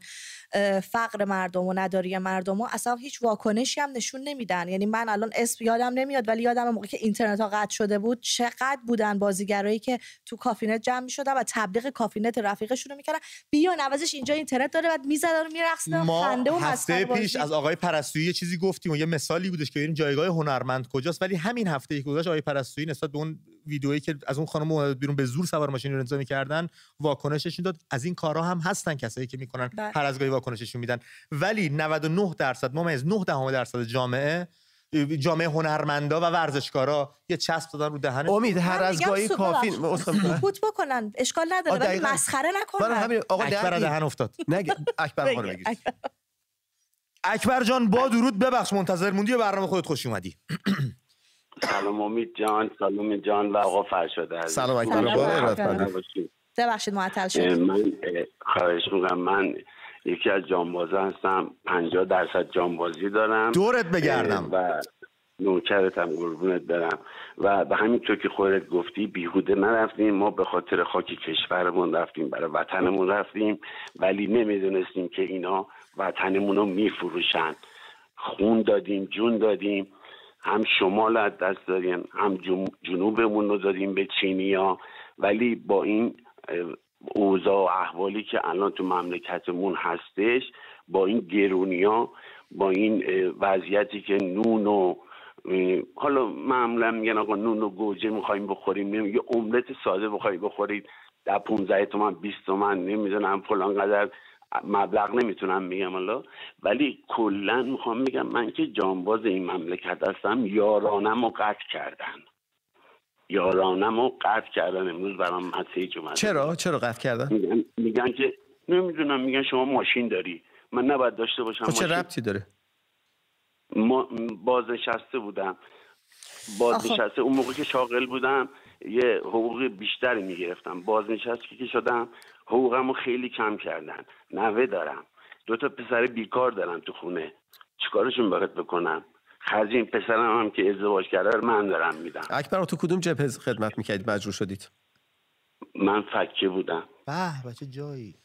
فقر 0.83 1.25
مردم 1.25 1.63
و 1.63 1.73
نداری 1.73 2.17
مردم 2.17 2.61
و 2.61 2.67
اصلا 2.71 2.95
هیچ 2.95 3.21
واکنشی 3.21 3.81
هم 3.81 3.91
نشون 3.91 4.21
نمیدن. 4.21 4.69
یعنی 4.69 4.85
من 4.85 5.09
الان 5.09 5.29
اسم 5.35 5.65
یادم 5.65 5.91
نمیاد 5.93 6.27
ولی 6.27 6.43
یادم 6.43 6.69
موقع 6.69 6.87
که 6.87 6.97
اینترنت 7.01 7.39
ها 7.41 7.49
قطع 7.53 7.73
شده 7.73 7.99
بود 7.99 8.21
چقدر 8.21 8.79
بودن 8.87 9.19
بازیگرایی 9.19 9.79
که 9.79 9.99
تو 10.25 10.35
کافینت 10.35 10.81
جمع 10.81 10.99
می‌شدن 10.99 11.33
و 11.33 11.43
تبلیغ 11.47 11.89
کافینت 11.89 12.37
رفیقشون 12.37 12.91
رو 12.91 12.95
می‌کردن. 12.95 13.19
بیا 13.49 13.75
نوازش 13.79 14.13
اینجا 14.13 14.33
اینترنت 14.33 14.71
داره 14.71 14.89
بعد 14.89 15.05
می‌زدن 15.05 15.45
و 15.45 15.49
میرقصن 15.53 16.01
با 16.01 16.23
خنده 16.23 16.51
و 16.51 16.55
هفته 16.55 17.05
پیش 17.05 17.35
از 17.35 17.51
آقای 17.51 17.75
پرستویی 17.75 18.33
چیزی 18.33 18.57
گفتیم 18.57 18.91
و 18.91 18.95
یه 18.95 19.05
مثالی 19.05 19.49
بودش 19.49 19.71
که 19.71 19.79
این 19.79 19.93
جایگاه 19.93 20.27
هنرمند 20.27 20.87
کجاست. 20.87 21.21
ولی 21.21 21.35
همین 21.35 21.67
هفته 21.67 21.97
که 21.97 22.01
گذشت 22.01 22.27
آقای 22.27 22.41
پرستویی 22.41 22.87
نسبت 22.87 23.11
به 23.11 23.17
اون 23.17 23.39
ویدئویی 23.67 23.99
که 23.99 24.15
از 24.27 24.37
اون 24.37 24.47
خانم 24.47 24.93
بیرون 24.93 25.15
به 25.15 25.25
زور 25.25 25.45
سوار 25.45 25.69
ماشین 25.69 25.91
رو 25.93 25.99
انتظار 25.99 26.19
می‌کردن 26.19 26.67
واکنششون 26.99 27.63
داد. 27.63 27.77
از 27.91 28.05
این 28.05 28.15
کارها 28.15 28.43
هم 28.43 28.59
هستن 28.59 28.95
کسایی 28.95 29.27
که 29.27 29.37
می‌کنن. 29.37 29.67
بله. 29.67 29.91
هر 29.95 30.05
از 30.05 30.19
گاهی 30.19 30.31
واکنششون 30.31 30.79
میدن. 30.79 30.97
ولی 31.31 31.69
99 31.69 32.35
درصد 32.37 32.73
ما 32.73 32.89
از 32.89 33.07
9 33.07 33.23
دهم 33.27 33.51
درصد 33.51 33.83
جامعه 33.83 34.47
جامعه 35.19 35.47
هنرمندا 35.47 36.21
و 36.21 36.23
ورزشکارا 36.23 37.15
یه 37.29 37.37
چسب 37.37 37.71
دادن 37.71 37.93
رو 37.93 37.97
دهن. 37.97 38.29
امید 38.29 38.57
هر 38.57 38.83
از 38.83 39.05
گاهی 39.05 39.27
کافی 39.27 39.71
فوت 40.41 40.59
بکنن. 40.63 41.13
اشکال 41.15 41.47
نداره 41.51 41.87
ولی 41.87 41.99
مسخره 41.99 42.49
نکنن. 42.61 42.95
همین 42.95 43.21
آقا 43.29 43.43
اکبر 43.43 43.79
دهن 43.79 44.03
افتاد. 44.03 44.35
نگه. 44.47 44.75
اکبر 44.97 45.33
رو 45.33 45.55
اکبر 47.23 47.63
جان 47.63 47.89
با 47.89 48.07
درود. 48.07 48.39
ببخش 48.39 48.73
منتظر 48.73 49.11
موندی 49.11 49.33
و 49.33 49.37
برنامه 49.37 49.67
خودت 49.67 49.85
خوش 49.87 50.05
اومدی. 50.05 50.37
سلام 51.61 52.01
امید 52.01 52.35
جان 52.35 52.71
سلام 52.79 53.15
جان 53.15 53.51
و 53.51 53.57
آقا 53.57 53.83
فرشاد 53.83 54.47
سلام 54.47 54.77
اکبر 54.77 55.85
ببخشید 56.57 56.93
معطل 56.93 57.27
شد. 57.27 57.59
من 57.59 57.93
خواهش 58.41 58.83
می‌کنم. 58.91 59.19
من 59.19 59.55
یکی 60.05 60.29
از 60.29 60.43
جانبازا 60.47 61.03
هستم. 61.03 61.51
50 61.65 62.05
درصد 62.05 62.51
جانبازی 62.51 63.09
دارم. 63.09 63.51
دورت 63.51 63.85
بگردم. 63.85 64.49
و 64.51 64.81
نوکرتم 65.39 66.05
قربونت 66.05 66.61
برم. 66.61 66.99
و 67.37 67.65
به 67.65 67.75
همینطور 67.75 68.15
که 68.15 68.29
خودت 68.29 68.67
گفتی 68.67 69.07
بیهوده 69.07 69.55
نرفتیم. 69.55 70.15
ما 70.15 70.31
به 70.31 70.43
خاطر 70.43 70.83
خاک 70.83 71.05
کشورمون 71.05 71.95
رفتیم 71.95 72.29
برای 72.29 72.51
وطنمون 72.51 73.07
رفتیم. 73.07 73.59
ولی 73.99 74.27
نمی‌دونستیم 74.27 75.07
که 75.07 75.21
اینا 75.21 75.67
وطنمون 75.97 76.55
رو 76.55 76.65
میفروشن. 76.65 77.55
خون 78.15 78.61
دادیم 78.61 79.05
جون 79.05 79.37
دادیم. 79.37 79.87
هم 80.45 80.63
شمال 80.79 81.17
از 81.17 81.37
دست 81.37 81.67
دادیم 81.67 82.03
هم 82.11 82.37
جنوبمون 82.83 83.49
رو 83.49 83.57
دادیم 83.57 83.93
به 83.93 84.07
چینیا. 84.21 84.77
ولی 85.17 85.55
با 85.55 85.83
این 85.83 86.15
اوضاع 87.15 87.55
و 87.55 87.81
احوالی 87.81 88.23
که 88.23 88.49
الان 88.49 88.71
تو 88.71 88.83
مملکتمون 88.83 89.75
هستش 89.75 90.43
با 90.87 91.05
این 91.05 91.19
گرونیا 91.19 92.09
با 92.51 92.69
این 92.69 93.03
وضعیتی 93.39 94.01
که 94.01 94.17
نون 94.17 94.67
و 94.67 94.95
حالا 95.95 96.25
معمولا 96.25 96.91
میگن 96.91 97.17
آقا 97.17 97.35
نون 97.35 97.63
و 97.63 97.69
گوجه 97.69 98.09
می‌خوایم 98.09 98.47
بخوریم 98.47 99.05
یه 99.05 99.21
املت 99.35 99.65
ساده 99.83 100.09
بخوای 100.09 100.37
بخورید 100.37 100.89
در 101.25 101.39
15 101.39 101.85
تومن 101.85 102.13
20 102.13 102.37
تومن 102.45 102.85
نمی‌دونم 102.85 103.41
فلان 103.41 103.73
قدر. 103.73 104.09
مبلغ 104.63 105.15
نمی‌تونم 105.15 105.63
میگم 105.63 105.91
حالا 105.91 106.23
ولی 106.63 107.03
کلا 107.07 107.63
می‌خوام 107.63 107.97
میگم 107.97 108.27
من 108.27 108.51
که 108.51 108.67
جانباز 108.67 109.25
این 109.25 109.51
مملکت 109.51 110.07
هستم 110.07 110.45
یارانم 110.45 111.25
رو 111.25 111.29
قطع 111.29 111.67
کردن. 111.71 112.23
یارانم 113.29 113.99
رو 113.99 114.17
قطع 114.21 114.51
کردن. 114.55 114.89
امروز 114.89 115.17
برام 115.17 115.51
مسیج 115.59 115.97
اومده. 115.97 116.15
چرا؟ 116.15 116.55
چرا 116.55 116.79
قطع 116.79 117.01
کردن؟ 117.01 117.27
میگن, 117.33 117.65
میگن 117.77 118.11
که 118.11 118.33
نمی‌دونم 118.69 119.19
میگن 119.19 119.43
شما 119.43 119.65
ماشین 119.65 120.07
داری. 120.07 120.43
من 120.71 120.85
نباید 120.85 121.15
داشته 121.15 121.43
باشم 121.43 121.65
خب 121.65 121.71
چه. 121.71 121.87
ربطی 121.87 122.21
داره؟ 122.21 122.47
ما 123.75 124.09
بازنشسته 124.43 125.19
بودم. 125.19 125.57
بازنشسته 126.59 127.21
اون 127.21 127.35
موقع 127.35 127.53
که 127.53 127.63
شاغل 127.63 128.05
بودم 128.05 128.49
یه 128.85 129.21
حقوق 129.25 129.63
بیشتری 129.63 130.23
می‌گرفتم. 130.23 130.81
بازنشسته 130.81 131.55
که 131.59 131.65
شدم 131.65 132.09
حقوقمو 132.47 132.93
خیلی 132.93 133.29
کم 133.29 133.57
کردن. 133.57 134.03
نوه 134.31 134.65
دارم. 134.65 135.03
دو 135.45 135.57
تا 135.57 135.69
پسر 135.69 136.05
بیکار 136.05 136.51
دارم 136.51 136.79
تو 136.79 136.93
خونه. 136.93 137.33
چیکارشون 137.77 138.29
باید 138.29 138.53
بکنم؟ 138.53 139.05
خرج 139.39 139.69
این 139.69 139.85
پسرم 139.85 140.39
هم 140.39 140.51
که 140.51 140.69
ازدواج 140.69 141.05
کرده 141.05 141.29
رو 141.29 141.45
من 141.45 141.67
دارم 141.67 141.95
میدم. 141.95 142.21
اکبر 142.29 142.63
تو 142.63 142.77
کدوم 142.77 142.99
جبهه 142.99 143.27
خدمت 143.27 143.77
می‌کردید 143.77 144.09
مجبور 144.09 144.33
شدید. 144.33 144.69
من 145.75 146.01
فکه 146.01 146.49
بودم. 146.49 146.83
به 147.43 147.53
چه 147.59 147.65
جایی؟ 147.65 148.15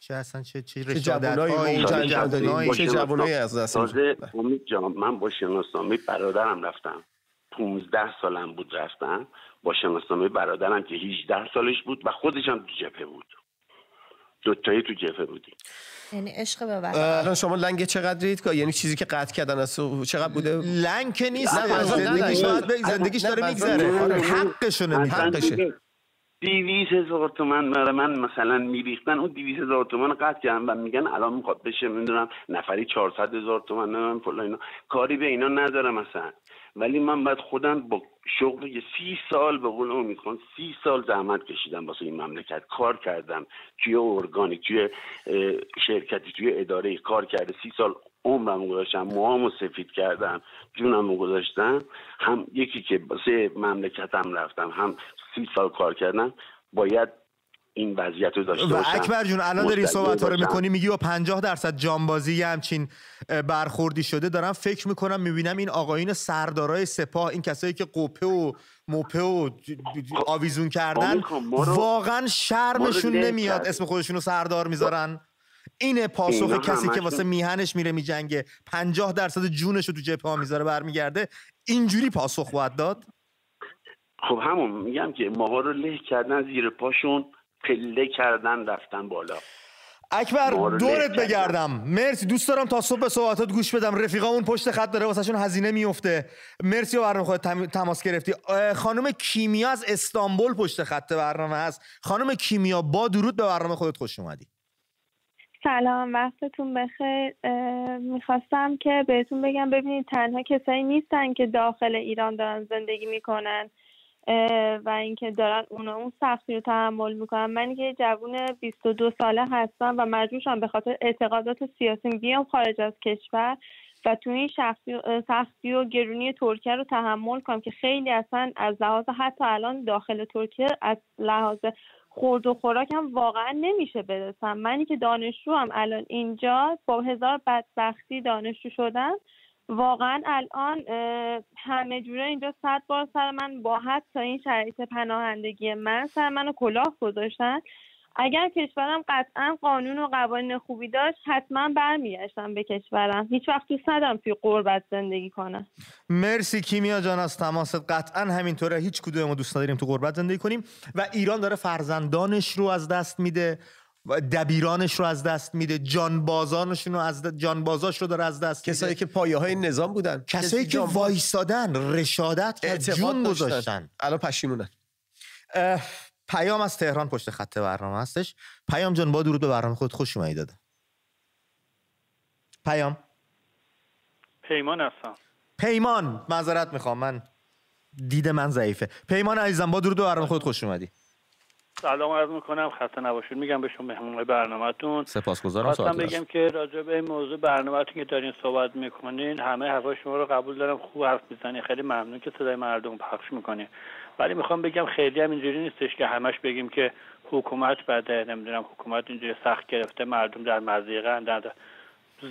چه 0.00 0.14
اصلا 0.14 0.42
چه 0.42 0.62
چه 0.62 0.84
چه 0.84 0.90
رشادت 0.90 1.02
جوانایی 1.04 1.54
ما 1.54 1.58
هایی، 1.58 1.76
اونجا 1.76 1.90
چه 1.90 1.96
انجام 1.96 2.26
دادیم. 2.26 2.48
جوانایی. 2.48 2.70
چه 2.70 2.86
جوانایی 2.86 3.34
از 3.34 3.58
دست 3.58 3.74
تازه 3.74 4.16
امید 4.34 4.64
جان 4.64 4.92
من 4.96 5.18
با 5.18 5.30
شناسنامه 5.30 5.98
برادرم 6.08 6.62
رفتم. 6.62 7.04
15 7.58 8.14
سالم 8.22 8.52
بود 8.52 8.76
رفتم 8.76 9.26
با 9.62 9.74
شناسنامه 9.82 10.28
برادرم 10.28 10.82
که 10.82 10.94
18 10.94 11.50
سالش 11.54 11.82
بود 11.82 12.02
و 12.04 12.10
خودش 12.10 12.48
هم 12.48 12.58
تو 12.58 12.72
جبهه 12.80 13.04
بود. 13.04 13.24
دوتایی 14.42 14.82
تو 14.82 14.92
جبهه 14.92 15.26
بودیم. 15.26 15.54
یعنی 16.12 16.30
عشق 16.30 16.66
به 16.66 16.76
وطن 16.80 16.98
الان 16.98 17.34
شما 17.34 17.56
لنگ 17.56 17.84
چقدرید؟ 17.84 18.40
یعنی 18.54 18.72
چیزی 18.72 18.96
که 18.96 19.04
قطع 19.04 19.34
کردن 19.34 19.58
از 19.58 19.80
چقدر 20.06 20.32
بوده؟ 20.32 20.56
لنگ 20.56 21.14
که 21.14 21.30
نیست 21.30 21.58
نه، 21.58 21.76
نه، 21.76 21.82
زندگیش 21.84 22.44
باید 22.44 22.64
زندگیش 22.86 23.22
داره 23.22 23.48
میگذره. 23.48 23.90
نه، 23.90 24.06
نه، 24.06 24.22
حقشو 24.22 24.86
نمیده 24.86 25.14
حقشه. 25.14 25.74
دیویس 26.40 26.88
هزار 26.88 27.28
تومن 27.28 27.70
برای 27.70 27.92
من 27.92 28.18
مثلا 28.18 28.58
میریختن 28.58 29.18
اون 29.18 29.30
دیویس 29.30 29.58
هزار 29.58 29.84
تومن 29.84 30.14
قطع 30.14 30.40
کردن 30.40 30.64
و 30.64 30.74
میگن 30.74 31.06
الان 31.06 31.32
می‌خواد 31.32 31.62
بشه 31.62 31.88
نمی‌دونم 31.88 32.28
نفری 32.48 32.84
400 32.84 33.34
هزار 33.34 33.64
تومن 33.68 34.18
فلان 34.18 34.40
اینا. 34.40 34.58
کاری 34.88 35.16
به 35.16 35.26
اینا 35.26 35.48
ندارم 35.48 35.94
مثلا. 35.94 36.32
ولی 36.76 36.98
من 36.98 37.24
بعد 37.24 37.38
خودم 37.38 37.80
با 37.88 38.02
شغل 38.38 38.66
یه 38.66 38.82
سی 38.98 39.18
سال 39.30 39.58
به 39.58 39.68
قول 39.68 39.90
امید 39.90 40.18
خان 40.18 40.38
سی 40.56 40.74
سال 40.84 41.04
زحمت 41.06 41.44
کشیدم 41.44 41.86
واسه 41.86 42.04
این 42.04 42.22
مملکت. 42.22 42.62
کار 42.66 42.96
کردم 42.96 43.46
توی 43.84 43.94
ارگانیک 43.94 44.66
توی 44.66 44.88
شرکتی 45.86 46.32
توی 46.32 46.52
اداره 46.60 46.96
کار 46.96 47.24
کرده 47.24 47.54
سی 47.62 47.72
سال 47.76 47.94
عمرم 48.24 48.68
گذاشتم 48.68 49.02
موهامو 49.02 49.50
سفید 49.60 49.92
کردم 49.92 50.42
جونم 50.74 51.16
گذاشتم. 51.16 51.78
هم 52.20 52.46
یکی 52.52 52.82
که 52.82 53.00
واسه 53.08 53.50
مملکتم 53.56 54.32
رفتم 54.32 54.70
هم 54.70 54.96
سی 55.34 55.48
سال 55.54 55.68
کار 55.68 55.94
کردم 55.94 56.32
باید 56.72 57.23
این 57.76 57.94
وضعیت 57.96 58.32
رو 58.36 58.44
داشته 58.44 58.64
و 58.64 58.68
باشم 58.68 58.90
اکبر 58.94 59.24
جون 59.24 59.40
الان 59.40 59.66
داری 59.66 59.86
صحبت 59.86 60.22
رو. 60.22 60.36
می‌کنی 60.36 60.68
میگی 60.68 60.88
با 60.88 60.96
50 60.96 61.40
درصد 61.40 61.76
جانبازی 61.76 62.42
همچین 62.42 62.88
برخوردی 63.28 64.02
شده. 64.02 64.28
دارم 64.28 64.52
فکر 64.52 64.88
می‌کنم 64.88 65.20
می‌بینم 65.20 65.56
این 65.56 65.68
آقایون 65.68 66.12
سردارای 66.12 66.86
سپاه 66.86 67.26
این 67.26 67.42
کسایی 67.42 67.72
که 67.72 67.86
قپه 67.94 68.26
و 68.26 68.52
موپه 68.88 69.20
و 69.20 69.48
ج- 69.48 70.22
آویزون 70.26 70.68
کردن 70.68 71.20
رو- 71.20 71.64
واقعا 71.64 72.26
شرمشون 72.26 73.12
رو 73.12 73.20
نمیاد. 73.20 73.66
اسم 73.66 73.84
خودشونو 73.84 74.20
سردار 74.20 74.68
می‌ذارن. 74.68 75.20
اینه 75.80 76.08
پاسخ 76.08 76.42
اینا 76.42 76.58
کسی 76.58 76.88
که 76.88 77.00
واسه 77.00 77.22
میهنش 77.24 77.76
میره 77.76 77.92
میجنگه. 77.92 78.44
50 78.66 79.12
درصد 79.12 79.46
جونش 79.46 79.88
رو 79.88 79.94
تو 79.94 80.00
جبهه 80.00 80.30
ها 80.30 80.36
می‌ذاره 80.36 80.64
برمیگرده. 80.64 81.28
اینجوری 81.66 82.10
پاسخ 82.10 82.50
باید 82.50 82.76
داد؟ 82.76 83.04
خب 84.28 84.38
همون 84.42 84.70
میگم 84.70 85.12
که 85.12 85.30
ماها 85.36 85.60
رو 85.60 85.72
له 85.72 85.98
کردن 86.10 86.42
زیر 86.42 86.70
پاشون. 86.70 87.24
پله 87.68 88.08
کردن 88.16 88.66
رفتن 88.66 89.08
بالا. 89.08 89.34
اکبر 90.10 90.50
دورت. 90.50 91.10
بگردم. 91.18 91.70
مرسی 91.86 92.26
دوست 92.26 92.48
دارم 92.48 92.64
تا 92.64 92.80
صبح 92.80 93.00
به 93.00 93.08
صحبتات 93.08 93.52
گوش 93.52 93.74
بدم. 93.74 93.94
رفیقامون 93.94 94.44
پشت 94.44 94.70
خط 94.70 94.90
داره 94.90 95.06
واسهشون 95.06 95.36
هزینه 95.36 95.70
میفته 95.70 96.24
مرسی 96.64 96.96
و 96.96 97.02
برنامه 97.02 97.24
خودت 97.24 97.40
تم- 97.40 97.66
تماس 97.66 98.02
گرفتی. 98.02 98.32
خانم 98.74 99.10
کیمیا 99.10 99.70
از 99.70 99.84
استانبول 99.88 100.54
پشت 100.54 100.82
خط 100.82 101.12
برنامه 101.12 101.56
هست. 101.56 101.82
خانم 102.02 102.34
کیمیا 102.34 102.82
با 102.82 103.08
درود 103.08 103.36
به 103.36 103.42
برنامه 103.42 103.74
خودت 103.74 103.96
خوش 103.96 104.18
اومدی. 104.18 104.46
سلام 105.62 106.14
وقتتون 106.14 106.74
بخیر. 106.74 107.34
می‌خواستم 107.98 108.76
که 108.76 109.04
بهتون 109.08 109.42
بگم 109.42 109.70
ببینید 109.70 110.06
تنها 110.06 110.42
کسایی 110.42 110.82
نیستن 110.82 111.32
که 111.32 111.46
داخل 111.46 111.94
ایران 111.94 112.36
دارن 112.36 112.64
زندگی 112.70 113.06
می‌کنن. 113.06 113.70
و 114.84 114.88
اینکه 114.88 115.30
دارن 115.30 115.64
اونا 115.68 115.96
اون 115.96 116.12
سختی 116.20 116.54
رو 116.54 116.60
تحمل 116.60 117.12
می‌کنن. 117.12 117.46
من 117.46 117.74
که 117.74 117.94
جوون 117.98 118.46
22 118.60 119.10
ساله 119.22 119.44
هستم 119.50 119.94
و 119.98 120.06
مجبور 120.06 120.40
شدم 120.40 120.60
به 120.60 120.68
خاطر 120.68 120.96
اعتقادات 121.00 121.58
سیاسی 121.78 122.08
بیام 122.08 122.44
خارج 122.44 122.80
از 122.80 122.92
کشور 123.04 123.56
و 124.06 124.14
تو 124.14 124.30
این 124.30 124.50
سختی 125.28 125.72
و 125.72 125.84
گرونی 125.84 126.32
ترکیه 126.32 126.76
رو 126.76 126.84
تحمل 126.84 127.40
کنم 127.40 127.60
که 127.60 127.70
خیلی 127.70 128.10
اصلا 128.10 128.52
از 128.56 128.76
لحاظ 128.80 129.04
حتی 129.18 129.44
الان 129.44 129.84
داخل 129.84 130.24
ترکیه 130.24 130.66
از 130.82 130.96
لحاظ 131.18 131.58
خورد 132.08 132.46
و 132.46 132.54
خوراک 132.54 132.94
هم 132.94 133.14
واقعا 133.14 133.52
نمیشه 133.60 134.02
برسم. 134.02 134.52
منی 134.52 134.84
که 134.84 134.96
دانشجو 134.96 135.52
هم 135.52 135.68
الان 135.72 136.04
اینجا 136.08 136.78
با 136.86 137.00
هزار 137.00 137.40
بدبختی 137.46 138.20
دانشجو 138.20 138.70
شدم 138.70 139.14
واقعا 139.68 140.22
الان 140.26 140.78
همه 141.56 142.02
جوره 142.02 142.24
اینجا 142.24 142.54
صد 142.62 142.82
بار 142.86 143.08
سر 143.12 143.30
من 143.30 143.62
با 143.62 143.78
حتی 143.78 144.18
این 144.18 144.40
شرایط 144.44 144.80
پناهندگی 144.80 145.74
من 145.74 146.06
سر 146.06 146.28
منو 146.28 146.52
کلاه 146.52 146.96
گذاشتن. 147.00 147.60
اگر 148.16 148.48
کشورم 148.56 149.02
قطعا 149.08 149.56
قانون 149.62 149.98
و 149.98 150.06
قوانین 150.06 150.58
خوبی 150.58 150.88
داشت 150.88 151.18
حتما 151.26 151.68
برمیگشتم 151.68 152.54
به 152.54 152.64
کشورم. 152.64 153.26
هیچ 153.30 153.48
وقت 153.48 153.68
دوست 153.68 153.88
ندارم 153.88 154.16
توی 154.16 154.34
غربت 154.42 154.84
زندگی 154.90 155.30
کنم. 155.30 155.66
مرسی 156.08 156.60
کیمیا 156.60 157.00
جان 157.00 157.18
از 157.18 157.36
تماست 157.36 157.90
قطعا 157.90 158.24
همینطوره 158.24 158.76
هیچ 158.76 159.02
کدوم 159.02 159.28
ما 159.28 159.34
دوست 159.34 159.56
نداریم 159.56 159.76
تو 159.76 159.86
غربت 159.86 160.14
زندگی 160.14 160.38
کنیم 160.38 160.64
و 160.94 161.06
ایران 161.12 161.40
داره 161.40 161.56
فرزندانش 161.56 162.52
رو 162.52 162.64
از 162.64 162.88
دست 162.88 163.20
میده. 163.20 163.58
دبیرانش 164.08 164.94
رو 164.94 165.04
از 165.04 165.22
دست 165.22 165.54
میده 165.54 165.78
جانبازانشون 165.78 166.92
رو 166.92 166.98
از 166.98 167.22
د... 167.22 167.36
جانبازاش 167.36 168.00
رو 168.00 168.06
داره 168.06 168.24
از 168.24 168.40
دست 168.40 168.68
میده. 168.68 168.76
کسایی 168.76 168.94
که 168.94 169.06
پایه 169.06 169.36
های 169.36 169.54
نظام 169.54 169.92
بودن. 169.92 170.24
کسایی 170.26 170.64
که 170.64 170.70
جانباز- 170.70 170.96
وایستادن 170.96 171.76
رشادت 171.76 172.60
کرد 172.60 172.78
جون. 172.78 173.22
گذاشتن. 173.22 173.90
الان 174.00 174.18
پشیمونن. 174.18 174.68
پیام 176.28 176.60
از 176.60 176.76
تهران 176.76 177.08
پشت 177.08 177.30
خط 177.30 177.58
برنامه 177.58 177.98
هستش. 177.98 178.34
پیام 178.68 178.92
جان 178.94 179.12
با 179.12 179.22
درود 179.22 179.40
به 179.40 179.48
برنامه 179.48 179.74
خود 179.74 179.92
خوش 179.92 180.16
اومدی 180.16 180.34
داده. 180.34 180.58
پیام. 182.64 182.96
پیمان 184.42 184.80
هستم. 184.80 185.14
پیمان 185.58 186.26
معذرت 186.28 186.72
می‌خوام 186.72 186.98
من 186.98 187.22
دید 188.08 188.28
من 188.28 188.50
ضعیفه. 188.50 188.88
پیمان 189.08 189.38
عزیزم 189.38 189.70
با 189.70 189.80
درود 189.80 189.96
به 189.96 190.02
برنامه 190.02 190.26
خود 190.26 190.42
خوش 190.42 190.64
اومدی. 190.64 190.90
سلام 191.84 192.12
عرض 192.12 192.28
می‌کنم. 192.28 192.70
خسته 192.70 193.00
نباشید. 193.00 193.38
میگم 193.38 193.60
به 193.60 193.68
شما 193.68 193.86
مهمون 193.86 194.24
برنامهتون. 194.24 195.04
سپاسگزارم. 195.04 195.64
خواستم 195.64 195.84
ساعت 195.84 195.96
بگم 195.96 196.24
که 196.24 196.48
راجع 196.48 196.82
به 196.82 196.94
این 196.94 197.08
موضوع 197.08 197.36
برنامهتون 197.36 197.94
که 197.94 198.04
دارین 198.04 198.32
صحبت 198.42 198.76
می‌کنین 198.76 199.40
همه 199.40 199.68
حرفای 199.68 199.96
شما 200.04 200.16
رو 200.16 200.26
قبول 200.26 200.58
دارم. 200.58 200.78
خوب 200.78 201.04
حرف 201.04 201.20
می‌زنین. 201.30 201.62
خیلی 201.62 201.82
ممنون 201.82 202.20
که 202.20 202.32
صدای 202.38 202.56
مردم 202.56 202.96
پخش 202.96 203.32
می‌کنین. 203.32 203.66
ولی 204.18 204.34
می‌خوام 204.34 204.62
بگم 204.62 204.86
خیلی 204.86 205.20
هم 205.20 205.30
اینجوری 205.30 205.58
نیستش 205.58 205.96
که 205.98 206.06
همش 206.06 206.34
بگیم 206.38 206.68
که 206.68 206.92
حکومت 207.30 207.86
بده. 207.88 208.24
نمی‌دونم 208.28 208.64
حکومت 208.72 209.04
اینجوری 209.06 209.34
سخت 209.44 209.66
گرفته. 209.66 210.04
مردم 210.04 210.44
در 210.44 210.60
مضیقه 210.60 211.20
در 211.20 211.42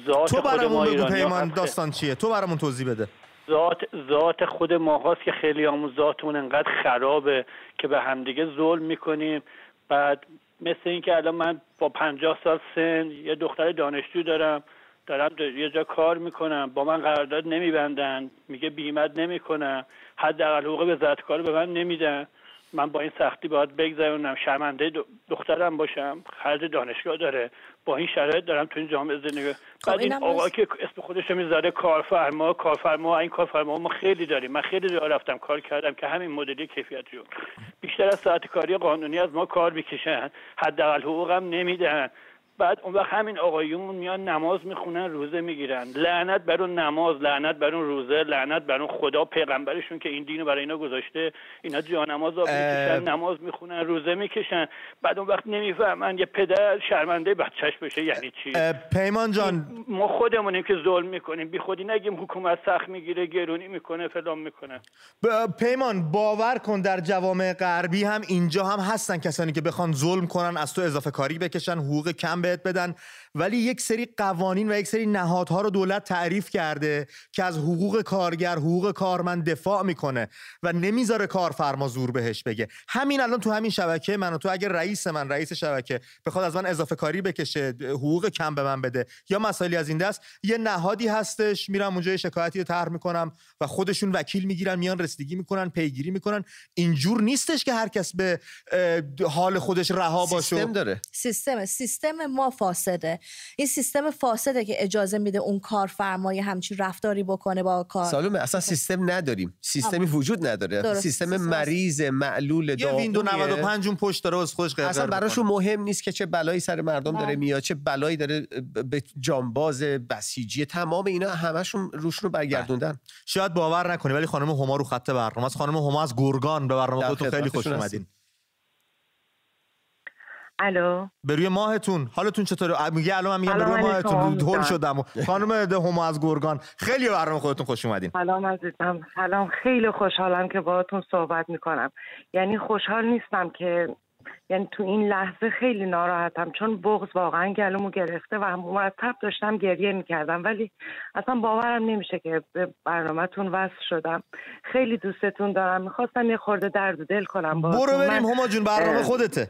ذات 0.08 0.30
تو 0.30 0.41
خود 0.41 0.45
ما 0.45 0.58
برامون 0.58 0.88
بگو 0.88 1.06
پیمان. 1.06 1.54
داستان 1.56 1.91
چیه؟ 1.91 2.16
تو 2.16 2.30
برامون 2.30 2.58
توضیح 2.58 2.89
بده. 2.89 3.08
ذات 3.50 3.82
ذات 4.10 4.46
خود 4.46 4.74
ما 4.74 4.98
هاست 4.98 5.24
که 5.24 5.32
خیلی 5.32 5.66
همون 5.66 5.94
ذاتمون 5.98 6.36
انقدر 6.36 6.84
خرابه 6.84 7.46
که 7.78 7.88
به 7.88 8.00
همدیگه 8.00 8.46
ظلم 8.46 8.82
می‌کنیم. 8.82 9.41
بعد 9.89 10.26
مثل 10.62 10.80
اینکه 10.86 11.16
الان 11.16 11.36
من 11.36 11.62
با 11.80 11.89
پنجاه 11.89 12.38
سال 12.44 12.60
سن 12.76 13.12
یه 13.12 13.36
دختر 13.36 13.72
دانشجو 13.72 14.24
دارم 14.24 14.64
دارم 15.08 15.32
یه 15.58 15.70
جا 15.70 15.84
کار 15.84 16.18
می‌کنم 16.18 16.72
با 16.74 16.84
من 16.84 17.02
قرارداد 17.02 17.48
نمیبندن 17.48 18.32
میگه 18.48 18.70
بیمت 18.70 19.18
نمی‌کنم 19.18 19.86
حداقل 20.16 20.66
حقوق 20.66 20.82
وزارت 20.82 21.22
کار 21.22 21.41
به 21.41 21.52
من 21.52 21.74
نمیدن. 21.74 22.28
من 22.74 22.86
با 22.86 23.00
این 23.00 23.12
سختی 23.20 23.48
باید 23.48 23.76
بگذرونم 23.76 24.36
شرمنده 24.46 24.92
دخترم 25.30 25.78
باشم 25.78 26.24
خرج 26.44 26.72
دانشگاه 26.72 27.18
داره 27.18 27.52
با 27.86 27.98
این 27.98 28.08
شرایط 28.16 28.46
دارم 28.46 28.66
تو 28.66 28.80
این 28.80 28.90
جامعه 28.90 29.18
زندگی 29.18 29.54
بعد 29.88 30.00
این 30.00 30.14
آقا. 30.14 30.50
که 30.50 30.68
اسم 30.80 31.02
خودش 31.02 31.30
رو 31.30 31.36
می‌ذاره 31.36 31.72
کارفرما 31.72 32.54
کارفرما 32.54 33.18
این 33.20 33.30
کارفرما 33.30 33.78
ما 33.78 33.90
خیلی 33.90 34.26
داریم. 34.26 34.52
من 34.52 34.62
خیلی 34.62 34.90
جا 34.90 35.08
رفتم 35.08 35.38
کار 35.38 35.60
کردم 35.60 35.94
که 35.94 36.08
همین 36.08 36.32
مدلی 36.32 36.68
کیفیتی 36.68 37.18
رو. 37.18 37.24
بیشتر 37.82 38.08
از 38.08 38.20
ساعت 38.20 38.48
کاری 38.48 38.78
قانونی 38.78 39.20
از 39.20 39.34
ما 39.34 39.46
کار 39.46 39.72
می‌کشن. 39.72 40.30
حداقل 40.58 41.02
حقوقم 41.02 41.50
نمیدن. 41.50 42.10
بعد 42.58 42.78
اون 42.84 42.93
وقت 42.93 43.14
همین 43.14 43.39
آقایون 43.39 43.95
میان 43.95 44.30
نماز 44.30 44.60
می‌خونن 44.64 45.12
روزه 45.12 45.41
می‌گیرن. 45.41 45.88
لعنت 45.95 46.41
بر 46.41 46.62
اون 46.62 46.80
نماز 46.80 47.22
لعنت 47.22 47.56
بر 47.56 47.76
اون 47.76 47.86
روزه 47.86 48.24
لعنت 48.24 48.62
بر 48.62 48.82
اون 48.82 48.99
خدا 48.99 49.26
پیغمبرشون 49.26 49.99
که 49.99 50.10
این 50.10 50.24
دینو 50.24 50.45
برای 50.45 50.60
اینا 50.60 50.78
گذاشته 50.78 51.32
اینا 51.62 51.82
جا 51.82 52.06
نماز 52.06 52.38
آب 52.38 52.47
می‌کشن 52.47 53.04
نماز 53.04 53.38
می‌خونن 53.41 53.80
روزه 53.80 54.16
می‌کشن. 54.16 54.68
بعد 55.01 55.20
اون 55.20 55.28
وقت 55.28 55.47
نمی‌فهمن 55.47 56.18
یه 56.18 56.26
پدر 56.26 56.80
شرمنده 56.89 57.34
بچهش 57.34 57.74
بشه 57.82 58.04
یعنی 58.04 58.32
چی؟ 58.43 58.54
پیمان 58.91 59.32
جان. 59.32 59.68
ما 59.88 60.08
خودمونیم 60.08 60.64
که 60.64 60.74
ظلم 60.84 61.08
می‌کنیم. 61.08 61.49
بی 61.49 61.60
خودی 61.60 61.84
نگیم 61.84 62.24
حکومت 62.24 62.60
سخت 62.66 62.89
می‌گیره 62.89 63.26
گرونی 63.26 63.68
می‌کنه 63.68 64.08
فلان 64.08 64.39
می‌کنه. 64.39 64.80
ب- 65.24 65.58
پیمان 65.60 66.12
باور 66.12 66.58
کن 66.58 66.82
در 66.82 66.99
جوامع 66.99 67.54
غربی 67.54 68.04
هم 68.04 68.22
اینجا 68.28 68.64
هم 68.64 68.80
هستن 68.80 69.18
کسانی 69.18 69.51
که 69.51 69.62
بخوان 69.62 69.91
ظلم 69.91 70.28
کنن 70.28 70.58
از 70.58 70.74
تو 70.74 70.82
اضافه 70.82 71.12
کاری 71.12 71.39
بکشن 71.39 71.78
حقوق 71.78 72.12
کم 72.12 72.41
بهت 72.44 72.64
بدن. 72.68 72.96
ولی 73.36 73.58
یک 73.58 73.82
سری 73.82 74.08
قوانین 74.18 74.72
و 74.72 74.80
یک 74.80 74.88
سری 74.88 75.06
نهادها 75.06 75.62
رو 75.62 75.70
دولت 75.70 76.04
تعریف 76.04 76.50
کرده 76.50 77.08
که 77.32 77.44
از 77.44 77.58
حقوق 77.58 78.02
کارگر 78.02 78.56
حقوق 78.56 78.92
کارمند 78.92 79.50
دفاع 79.50 79.84
می‌کنه 79.84 80.30
و 80.64 80.74
نمی‌ذاره 80.74 81.28
کارفرما 81.28 81.88
زور 81.88 82.12
بهش 82.12 82.44
بگه. 82.44 82.68
همین 82.88 83.22
الان 83.22 83.40
تو 83.40 83.52
همین 83.52 83.72
شبکه 83.72 84.18
من 84.18 84.34
و 84.34 84.38
تو 84.38 84.50
اگر 84.50 84.70
رئیس 84.70 85.08
من 85.08 85.30
رئیس 85.30 85.54
شبکه 85.54 86.00
بخواد 86.26 86.46
از 86.46 86.56
من 86.56 86.66
اضافه 86.66 86.96
کاری 86.96 87.22
بکشه 87.22 87.74
حقوق 87.80 88.30
کم 88.30 88.56
به 88.56 88.64
من 88.64 88.82
بده 88.82 89.06
یا 89.30 89.40
مسائلی 89.40 89.76
از 89.76 89.90
این 89.90 89.98
دست 89.98 90.22
یه 90.44 90.58
نهادی 90.58 91.08
هستش 91.08 91.70
میرم 91.70 91.94
اونجا 91.94 92.12
یه 92.12 92.18
شکایتی 92.18 92.60
رو 92.60 92.66
طرح 92.66 92.90
می‌کنم 92.90 93.32
و 93.62 93.68
خودشون 93.68 94.12
وکیل 94.12 94.46
می‌گیرن 94.46 94.80
میان 94.80 95.00
رسیدگی 95.00 95.36
می‌کنن 95.36 95.70
پیگیری 95.70 96.12
می‌کنن. 96.12 96.44
اینجور 96.74 97.22
نیستش 97.22 97.64
که 97.64 97.74
هر 97.74 97.88
کس 97.88 98.16
به 98.16 98.40
حال 99.30 99.60
خودش 99.60 99.92
رها 99.92 100.26
باشه. 100.26 100.56
سیستم 100.56 100.72
داره. 100.72 101.02
سیستم 101.12 101.66
سیستم 101.66 102.26
ما 102.26 102.50
فاسده. 102.50 103.20
این 103.58 103.68
سیستم 103.68 104.12
فاسده 104.12 104.66
که 104.66 104.84
اجازه 104.84 105.18
میده 105.18 105.38
اون 105.38 105.60
کارفرمای 105.60 106.40
همچین 106.40 106.78
رفتاری 106.78 107.24
بکنه 107.24 107.64
با 107.64 107.84
کار. 107.84 108.06
سالومه 108.06 108.40
اصلا 108.40 108.62
سیستم 108.62 109.12
نداریم. 109.12 109.58
سیستمی 109.62 110.06
وجود 110.06 110.48
نداره. 110.48 110.82
درست. 110.82 111.02
سیستم 111.02 111.38
مریض 111.38 112.02
معلول 112.02 112.70
یه 112.70 112.96
ویندو 112.96 113.22
داغونیه. 113.22 113.46
95 113.46 113.88
اون 113.88 113.96
پشت 113.96 114.24
داره 114.24 114.38
از 114.38 114.54
خودش 114.54 114.80
اصلا 114.80 115.08
براشون 115.08 115.46
مهم 115.46 115.84
نیست 115.84 116.04
که 116.04 116.12
چه 116.12 116.26
بلایی 116.26 116.60
سر 116.60 116.82
مردم 116.82 117.12
داره 117.12 117.26
بله. 117.26 117.36
میاد 117.36 117.62
چه 117.62 117.76
بلایی 117.76 118.18
داره 118.18 118.48
به 118.90 119.04
جانباز 119.20 119.84
بسیجی 119.84 120.66
تمام 120.66 121.06
اینا 121.06 121.30
همشون 121.30 121.92
روشون 121.94 122.28
رو 122.28 122.30
برگردوندن. 122.30 123.00
شاید 123.26 123.54
باور 123.54 123.94
نکنی 123.94 124.14
ولی 124.14 124.26
خانم 124.26 124.50
هما 124.50 124.76
رو 124.76 124.84
خط 124.84 125.10
برنامه 125.10 125.46
است. 125.46 125.58
خانم 125.58 125.78
هما 125.78 126.04
از 126.04 126.16
گرگان 126.18 126.68
به 126.68 126.76
برنامه 126.76 127.06
خودتون 127.08 127.30
خیلی 127.30 127.50
خوش 127.50 127.68
اومدین. 127.68 128.08
الو. 130.60 131.08
به 131.24 131.36
روی 131.36 131.47
ماهتون. 131.47 132.10
حالتون 132.14 132.45
چطوره؟ 132.45 132.89
میگه 132.93 133.18
الان 133.18 133.32
من 133.36 133.41
میگم 133.41 133.58
به 133.58 133.64
روی 133.64 133.82
ماهتون. 133.82 134.39
هول. 134.39 134.62
شدم. 134.62 135.01
خانم 135.26 135.66
ده 135.66 135.76
هما 135.76 136.06
از 136.06 136.22
گرگان. 136.22 136.60
خیلی 136.78 137.10
برنامه 137.10 137.39
خودتون 137.39 137.66
خوش 137.66 137.86
اومدین. 137.86 138.10
سلام 138.14 138.45
عزیزم. 138.45 138.99
سلام. 139.16 139.47
خیلی 139.64 139.91
خوشحالم 139.91 140.49
که 140.49 140.62
باهاتون 140.62 141.04
صحبت 141.12 141.49
می‌کنم. 141.49 141.91
یعنی 142.34 142.58
خوشحال 142.58 143.06
نیستم 143.06 143.49
که 143.49 143.95
یعنی 144.49 144.70
تو 144.72 144.84
این 144.84 145.08
لحظه 145.08 145.49
خیلی 145.60 145.86
ناراحتم. 145.86 146.51
چون 146.51 146.82
بغض 146.82 147.08
واقعا 147.16 147.54
گلومو 147.54 147.89
گرفته 147.89 148.38
و 148.38 148.58
مرتب 148.58 149.16
داشتم 149.22 149.58
گریه 149.58 149.93
می‌کردم. 149.93 150.43
ولی 150.43 150.72
اصلا 151.16 151.36
باورم 151.36 151.84
نمیشه 151.86 152.20
که 152.20 152.43
به 152.54 152.74
برنامهتون 152.86 153.47
وصل 153.47 153.82
شدم. 153.89 154.24
خیلی 154.64 154.97
دوستتون 154.97 155.54
دارم. 155.54 155.82
می‌خواستم 155.82 156.30
یه 156.30 156.38
خورده 156.38 156.70
درد 156.70 156.99
و 156.99 157.06
دل 157.06 157.24
کنم 157.24 157.62
باهاتون. 157.62 157.88
برو 157.88 157.97
بریم 157.97 158.26
هما 158.26 158.47
جون. 158.47 158.64
برنامه 158.64 159.04
خودته. 159.04 159.47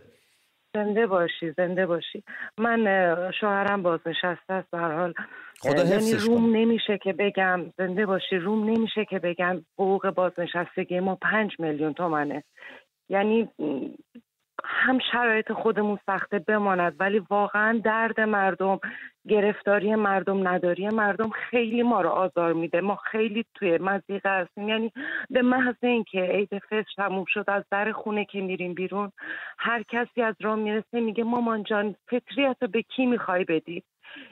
زنده 0.73 1.07
باشی 1.07 1.51
زنده 1.57 1.85
باشی. 1.85 2.23
من 2.57 2.85
شوهرم 3.39 3.83
بازنشسته 3.83 4.53
است 4.53 4.71
به 4.71 4.77
هر 4.77 4.91
حال. 4.91 5.13
خدا 5.59 5.83
یعنی 5.83 6.13
روم 6.13 6.55
نمیشه 6.55 6.97
که 6.97 7.13
بگم 7.13 7.73
زنده 7.77 8.05
باشی 8.05 8.35
روم 8.35 8.69
نمیشه 8.69 9.05
که 9.05 9.19
بگم 9.19 9.65
حقوق 9.73 10.09
بازنشستگی 10.09 10.99
ما 10.99 11.15
پنج 11.15 11.51
میلیون 11.59 11.93
تومنه. 11.93 12.43
یعنی 13.09 13.49
هم 14.65 14.99
شرایط 15.11 15.51
خودمون 15.51 15.99
سخته 16.05 16.39
بماند 16.39 16.95
ولی 16.99 17.21
واقعا 17.29 17.81
درد 17.83 18.19
مردم 18.19 18.79
گرفتاری 19.27 19.95
مردم 19.95 20.47
نداری 20.47 20.89
مردم 20.89 21.29
خیلی 21.29 21.83
ما 21.83 22.01
رو 22.01 22.09
آزار 22.09 22.53
میده. 22.53 22.81
ما 22.81 22.95
خیلی 22.95 23.45
توی 23.55 23.77
مزیقه 23.77 24.29
هستیم. 24.29 24.69
یعنی 24.69 24.91
به 25.29 25.41
محض 25.41 25.75
اینکه 25.83 26.21
عید 26.21 26.57
فطر 26.69 26.93
تموم 26.97 27.25
شد 27.27 27.45
از 27.47 27.63
در 27.71 27.91
خونه 27.91 28.25
که 28.25 28.41
میریم 28.41 28.73
بیرون 28.73 29.11
هر 29.59 29.83
کسی 29.83 30.21
از 30.21 30.35
راه 30.41 30.55
می‌رسه 30.55 30.99
میگه 30.99 31.23
مامان 31.23 31.63
جان 31.63 31.95
فطریت 32.07 32.57
رو 32.61 32.67
به 32.67 32.81
کی 32.81 33.05
می‌خوای 33.05 33.43
بدی؟ 33.43 33.83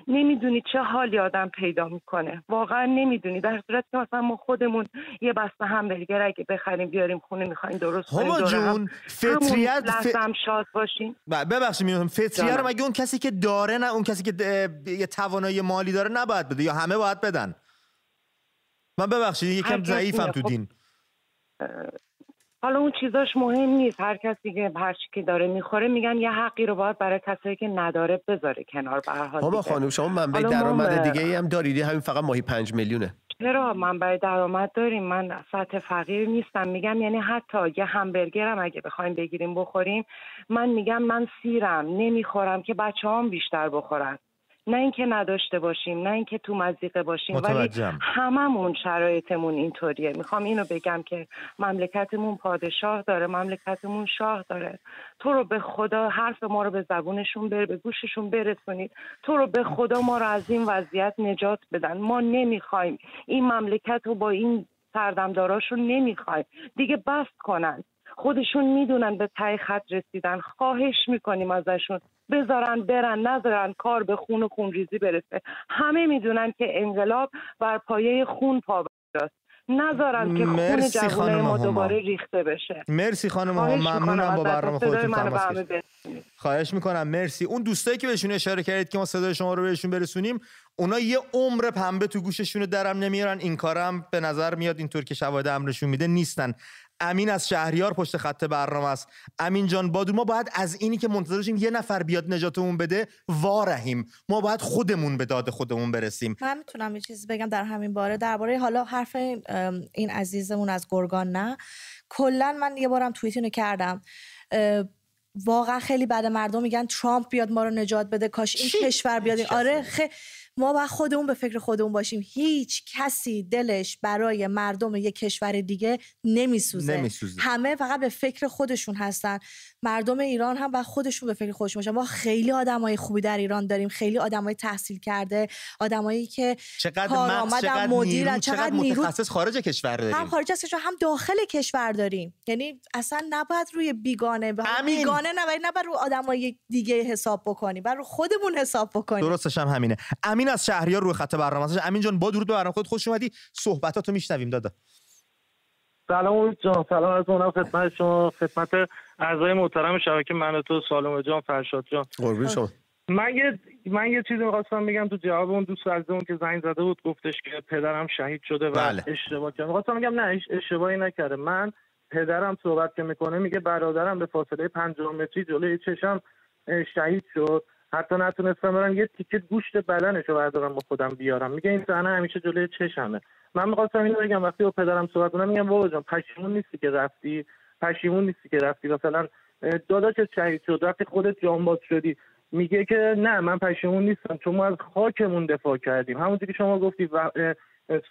نمی‌دونی 0.07 0.63
چه 0.73 0.79
حالی 0.79 1.19
آدم 1.19 1.49
پیدا 1.49 1.87
می‌کنه 1.87 2.43
واقعا 2.49 2.85
نمی‌دونی 2.85 3.41
در 3.41 3.61
صورت 3.67 3.85
که 3.91 3.97
مثلا 3.97 4.21
ما 4.21 4.35
خودمون 4.35 4.85
یه 5.21 5.33
بسته 5.33 5.65
همبرگر 5.65 6.21
اگه 6.21 6.45
بخریم 6.49 6.89
بیاریم 6.89 7.19
خونه 7.19 7.45
می‌خوایم 7.45 7.77
درست 7.77 8.09
کنیم 8.09 8.31
هما. 8.31 8.41
جون، 8.41 8.89
فطریت- 9.07 9.89
ف- 9.89 10.15
هم 10.15 10.33
شاد 10.45 10.65
باشیم 10.73 11.15
ببخشید 11.27 11.87
می‌دونم 11.87 12.07
فطریه 12.07 12.57
رو. 12.57 12.67
مگه 12.67 12.83
اون 12.83 12.93
کسی 12.93 13.19
که 13.19 13.31
داره 13.31 13.77
نه 13.77 13.93
اون 13.93 14.03
کسی 14.03 14.23
که 14.23 14.69
یه 14.87 15.07
توانایی 15.07 15.61
مالی 15.61 15.91
داره 15.91 16.09
نباید 16.13 16.49
بده 16.49 16.63
یا 16.63 16.73
همه 16.73 16.97
باید 16.97 17.21
بدن 17.21 17.55
من 18.97 19.05
ببخشید 19.05 19.49
یکم 19.49 19.83
ضعیفم. 19.83 20.31
تو 20.31 20.41
خب، 20.41 20.47
دین 20.47 20.67
حالا 22.63 22.79
اون 22.79 22.91
چیزاش 22.99 23.27
مهم 23.35 23.69
نیست. 23.69 23.99
هر 23.99 24.17
کسی 24.17 24.53
که 24.53 24.71
هر 24.75 24.93
چی 24.93 25.07
که 25.13 25.21
داره 25.21 25.47
می‌خوره 25.47 25.87
میگن 25.87 26.17
یه 26.17 26.31
حقی 26.31 26.65
رو 26.65 26.75
باید 26.75 26.97
برای 26.97 27.19
کسایی 27.27 27.55
که 27.55 27.67
نداره 27.67 28.21
بذاره 28.27 28.65
کنار 28.71 29.01
به 29.05 29.11
هر 29.11 29.27
حال. 29.27 29.61
خانم 29.61 29.89
شما 29.89 30.07
منبع 30.07 30.41
درآمد 30.41 31.03
دیگه 31.03 31.25
ای 31.25 31.35
هم 31.35 31.47
داریدی. 31.47 31.81
همین 31.81 31.99
فقط 31.99 32.23
ماهی 32.23 32.41
پنج 32.41 32.73
میلیونه. 32.73 33.13
چرا 33.39 33.73
منبع 33.73 34.17
درآمد 34.17 34.71
داریم؟ 34.73 35.03
من 35.03 35.43
سطح 35.51 35.79
فقیر 35.79 36.29
نیستم. 36.29 36.67
میگم 36.67 37.01
یعنی 37.01 37.17
حتی 37.17 37.57
یه 37.77 37.85
همبرگرم 37.85 38.59
اگه 38.59 38.81
بخوایم 38.81 39.13
بگیریم 39.13 39.55
بخوریم 39.55 40.05
من 40.49 40.69
میگم 40.69 41.01
من 41.01 41.27
سیرم 41.41 41.85
نمی‌خورم 41.87 42.61
که 42.61 42.73
بچه 42.73 43.07
هم 43.07 43.29
بیشتر 43.29 43.69
بخورن. 43.69 44.19
نه 44.67 44.77
اینکه 44.77 45.05
نداشته 45.05 45.59
باشیم 45.59 46.01
نه 46.01 46.09
اینکه 46.09 46.37
تو 46.37 46.55
مزیقه 46.55 47.03
باشیم 47.03 47.35
ولی 47.35 47.53
متوجهم. 47.53 47.99
هممون 48.01 48.73
شرایطمون 48.83 49.53
اینطوریه. 49.53 50.13
می‌خوام 50.17 50.43
اینو 50.43 50.65
بگم 50.69 51.03
که 51.05 51.27
مملکتمون 51.59 52.37
پادشاه 52.37 53.01
داره 53.01 53.27
مملکتمون 53.27 54.05
شاه 54.17 54.45
داره. 54.49 54.79
تو 55.19 55.33
رو 55.33 55.43
به 55.43 55.59
خدا 55.59 56.09
حرف 56.09 56.43
ما 56.43 56.63
رو 56.63 56.71
به 56.71 56.85
زبونشون 56.89 57.49
بر 57.49 57.65
به 57.65 57.77
گوششون 57.77 58.29
برسونید. 58.29 58.91
تو 59.23 59.37
رو 59.37 59.47
به 59.47 59.63
خدا 59.63 60.01
ما 60.01 60.17
رو 60.17 60.25
از 60.25 60.49
این 60.49 60.65
وضعیت 60.65 61.13
نجات 61.17 61.59
بدن. 61.71 61.97
ما 61.97 62.19
نمی‌خوایم. 62.19 62.97
این 63.25 63.43
مملکت 63.43 64.01
رو 64.05 64.15
با 64.15 64.29
این 64.29 64.65
سردمداراشون 64.93 65.79
نمی‌خوایم. 65.79 66.45
دیگه 66.75 66.97
بست 66.97 67.37
کنن. 67.39 67.83
خودشون 68.15 68.65
می‌دونن 68.65 69.17
به 69.17 69.29
ته 69.37 69.57
خط 69.57 69.91
رسیدن. 69.91 70.39
خواهش 70.39 70.95
می‌کنیم 71.07 71.51
ازشون. 71.51 71.99
بذارن 72.31 72.81
برن 72.81 73.27
نذارن 73.27 73.73
کار 73.77 74.03
به 74.03 74.15
خون 74.15 74.43
و 74.43 74.47
خون 74.47 74.71
ریزی 74.71 74.97
برسه. 74.97 75.41
همه 75.69 76.07
می‌دونن 76.07 76.53
که 76.57 76.65
انقلاب 76.69 77.31
بر 77.59 77.77
پایه 77.77 78.25
خون 78.25 78.59
پا 78.59 78.85
است 79.15 79.33
نذارن 79.69 80.35
که 80.35 80.45
خون 80.45 81.09
خانم 81.09 81.41
ما. 81.41 81.57
دوباره 81.57 81.99
ریخته 81.99 82.43
بشه. 82.43 82.83
مرسی 82.87 83.29
خانم 83.29 83.53
ها 83.53 83.75
ممنونم 83.75 84.35
با. 84.35 84.43
برنامه 84.43 84.79
خودتون 84.79 85.11
تماس. 85.11 85.41
خواهش 86.35 86.73
می‌کنم. 86.73 87.07
مرسی. 87.07 87.45
اون 87.45 87.63
دوستایی 87.63 87.97
که 87.97 88.07
بهشون 88.07 88.31
اشاره 88.31 88.63
کردید 88.63 88.89
که 88.89 88.97
ما 88.97 89.05
صدای 89.05 89.35
شما 89.35 89.53
رو 89.53 89.63
بهشون 89.63 89.91
برسونیم 89.91 90.39
اونا 90.75 90.99
یه 90.99 91.17
عمر 91.33 91.71
پنبه 91.71 92.07
تو 92.07 92.21
گوششون 92.21 92.61
درم 92.61 92.99
نمیارن. 92.99 93.39
این 93.39 93.55
کارم 93.57 94.05
به 94.11 94.19
نظر 94.19 94.55
میاد 94.55 94.77
اینطور 94.79 95.03
که 95.03 95.13
شواهد 95.13 95.47
امرشون 95.47 95.89
میده 95.89 96.07
نیستن. 96.07 96.53
امین 97.01 97.29
از 97.29 97.47
شهریار 97.49 97.93
پشت 97.93 98.17
خط 98.17 98.43
برنامه 98.43 98.87
است. 98.87 99.07
امین 99.39 99.67
جان 99.67 99.91
بادور 99.91 100.15
ما 100.15 100.23
باید 100.23 100.49
از 100.53 100.75
اینی 100.81 100.97
که 100.97 101.07
منتظرشیم 101.07 101.57
یه 101.57 101.69
نفر 101.69 102.03
بیاد 102.03 102.33
نجاتمون 102.33 102.77
بده 102.77 103.07
وارهیم 103.27 104.05
ما 104.29 104.41
باید 104.41 104.61
خودمون 104.61 105.17
به 105.17 105.25
داد 105.25 105.49
خودمون 105.49 105.91
برسیم. 105.91 106.35
من 106.41 106.57
می‌تونم 106.57 106.95
یه 106.95 107.01
چیزی 107.01 107.27
بگم 107.27 107.45
در 107.45 107.63
همین 107.63 107.93
باره. 107.93 108.17
درباره 108.17 108.59
حالا 108.59 108.83
حرف 108.83 109.15
این 109.93 110.09
عزیزمون 110.09 110.69
از 110.69 110.87
گرگان 110.89 111.31
نه. 111.31 111.57
کلا 112.09 112.57
من 112.59 112.77
یه 112.77 112.87
بارم 112.87 113.11
توییت 113.11 113.37
اینو 113.37 113.49
کردم. 113.49 114.01
واقعا 115.45 115.79
خیلی 115.79 116.05
بعد 116.05 116.25
مردم 116.25 116.61
میگن 116.61 116.85
ترامپ 116.85 117.29
بیاد 117.29 117.51
ما 117.51 117.63
رو 117.63 117.69
نجات 117.69 118.09
بده 118.09 118.27
کاش 118.27 118.55
این 118.55 118.69
کشور 118.89 119.19
بیاد. 119.19 119.39
آره 119.39 119.81
خ... 119.81 119.99
ما 120.57 120.73
باید 120.73 120.89
خودمون 120.89 121.27
به 121.27 121.33
فکر 121.33 121.59
خودمون 121.59 121.91
باشیم. 121.91 122.21
هیچ 122.33 122.83
کسی 122.93 123.43
دلش 123.43 123.97
برای 124.01 124.47
مردم 124.47 124.95
یک 124.95 125.15
کشور 125.19 125.61
دیگه 125.61 125.97
نمیسوزه. 126.23 126.97
نمی‌سوزه. 126.97 127.41
همه 127.41 127.75
فقط 127.75 127.99
به 127.99 128.09
فکر 128.09 128.47
خودشون 128.47 128.95
هستن. 128.95 129.39
مردم 129.83 130.19
ایران 130.19 130.57
هم 130.57 130.71
باید 130.71 130.85
خودشون 130.85 131.27
به 131.27 131.33
فکر 131.33 131.51
خودشون 131.51 131.79
باشن. 131.79 131.91
ما 131.91 132.05
خیلی 132.05 132.51
آدمای 132.51 132.97
خوبی 132.97 133.21
در 133.21 133.37
ایران 133.37 133.67
داریم. 133.67 133.89
خیلی 133.89 134.19
آدمای 134.19 134.55
تحصیل 134.55 134.99
کرده. 134.99 135.47
آدمایی 135.79 136.27
که 136.27 136.55
چقدر 136.79 137.07
مغز 137.07 137.61
چقدر 137.61 137.87
مدیرن، 137.87 138.29
نیرو 138.29 138.39
چقدر 138.39 138.57
چقدر 138.57 138.69
نیرو- 138.75 138.99
متخصص 139.01 139.29
خارج 139.29 139.57
کشور 139.57 139.97
داریم. 139.97 140.15
هم 140.15 140.27
خارج 140.27 140.51
از 140.51 140.61
کشور 140.61 140.79
هم 140.83 140.93
داخل 141.01 141.45
کشور 141.49 141.91
داریم. 141.91 142.33
یعنی 142.47 142.81
اصلا 142.93 143.19
نباید 143.29 143.67
روی 143.73 143.93
بیگانه 143.93 144.53
بیگانه 144.85 145.31
نه 145.35 145.45
ولی 145.47 145.59
نباید 145.61 145.85
رو 145.85 145.93
آدمای 145.93 146.59
دیگه 146.69 147.03
حساب 147.03 147.43
بکنی. 147.45 147.81
بر 147.81 147.95
رو 147.95 148.03
خودمون 148.03 148.57
حساب 148.57 148.89
بکنی. 148.95 149.21
درستش 149.21 149.57
هم 149.57 149.67
همینه. 149.67 149.97
امین 150.23 150.49
از 150.49 150.65
شهریار 150.65 151.01
روی 151.01 151.13
خط 151.13 151.35
برنامه. 151.35 151.87
امین 151.87 152.01
جان 152.01 152.19
با 152.19 152.31
درود 152.31 152.47
به 152.47 152.53
برنامه 152.53 152.73
خود. 152.73 152.87
خوش 152.87 153.07
اومدی. 153.07 153.31
صحبتاتو 153.53 154.11
میشنویم 154.11 154.49
دادا 154.49 154.69
سلام 156.07 156.55
جان. 156.63 156.85
سلام 156.89 157.19
از 157.19 157.25
اونم 157.27 157.51
خدمت 157.51 157.91
شما 157.97 158.31
خدمت 158.39 158.69
اعضای 159.21 159.53
محترم 159.53 159.99
شبکه 159.99 160.33
من 160.33 160.55
و 160.55 160.61
تو 160.61 160.81
سالم 160.89 161.21
جان 161.21 161.41
فرشاد 161.41 161.85
جان. 161.91 162.05
قربون 162.17 162.47
شما. 162.47 162.69
من 163.09 163.35
یه 163.35 163.59
من 163.85 164.07
یه 164.11 164.23
چیزی 164.27 164.43
می‌خواستم 164.43 164.85
بگم 164.85 165.07
تو 165.07 165.15
جواب 165.17 165.51
اون 165.51 165.63
دوست 165.63 165.87
عزیزمون 165.87 166.19
که 166.21 166.35
زنگ 166.41 166.61
زده 166.63 166.83
بود 166.83 167.01
گفتش 167.05 167.33
که 167.41 167.51
پدرم 167.67 168.07
شهید 168.17 168.41
شده 168.43 168.69
و 168.69 168.71
بله. 168.71 169.03
اشتباه 169.07 169.51
کرد. 169.51 169.65
می‌خواستم 169.67 169.99
بگم 169.99 170.19
نه 170.19 170.21
اش- 170.21 170.47
اشتباهی 170.49 170.97
نکرده. 170.97 171.35
من 171.35 171.71
پدرم 172.11 172.57
صحبت 172.63 172.95
که 172.95 173.03
می‌کنه 173.03 173.39
میگه 173.39 173.59
برادرم 173.59 174.19
به 174.19 174.25
فاصله 174.25 174.67
50 174.67 175.13
متری 175.13 175.43
جلوی 175.45 175.77
چشم 175.77 176.21
شهید 176.95 177.23
شد. 177.33 177.63
حتی 177.93 178.15
نتونستم 178.15 178.71
برم 178.71 178.97
یه 178.97 179.09
تیکه 179.17 179.39
گوشت 179.39 179.77
بدنش 179.77 180.25
رو 180.29 180.35
بردارم 180.35 180.73
با 180.73 180.81
خودم 180.87 181.09
بیارم. 181.09 181.51
میگه 181.51 181.71
این 181.71 181.83
صحنه 181.87 182.09
همیشه 182.09 182.39
جلوی 182.39 182.67
چشمه. 182.79 183.21
من 183.55 183.69
می‌خواستم 183.69 183.99
اینو 184.03 184.19
بگم 184.19 184.43
وقتی 184.43 184.63
با 184.63 184.71
پدرم 184.71 185.09
صحبت 185.13 185.31
کنم 185.31 185.49
میگم 185.49 185.67
بابا 185.67 185.87
جان 185.87 186.01
پشیمون 186.03 186.53
نیستی 186.53 186.77
که 186.77 186.89
رفتی. 186.89 187.45
پشیمون 187.81 188.25
نیستی 188.25 188.49
که 188.49 188.57
رفتی. 188.57 188.87
مثلا 188.87 189.27
اه، 189.63 189.77
داداشت 189.89 190.33
شهید 190.35 190.61
شد 190.65 190.83
وقتی 190.83 191.05
خودت 191.05 191.35
جانباز 191.43 191.79
شدی. 191.89 192.17
میگه 192.51 192.85
که 192.85 193.15
نه 193.17 193.39
من 193.39 193.57
پشیمون 193.57 194.03
نیستم. 194.03 194.37
چون 194.37 194.55
ما 194.55 194.65
از 194.65 194.75
خاکمون 194.93 195.45
دفاع 195.45 195.77
کردیم. 195.77 196.17
همونطور 196.17 196.47
که 196.47 196.53
شما 196.53 196.79
گفتی 196.79 197.05
و- 197.05 197.53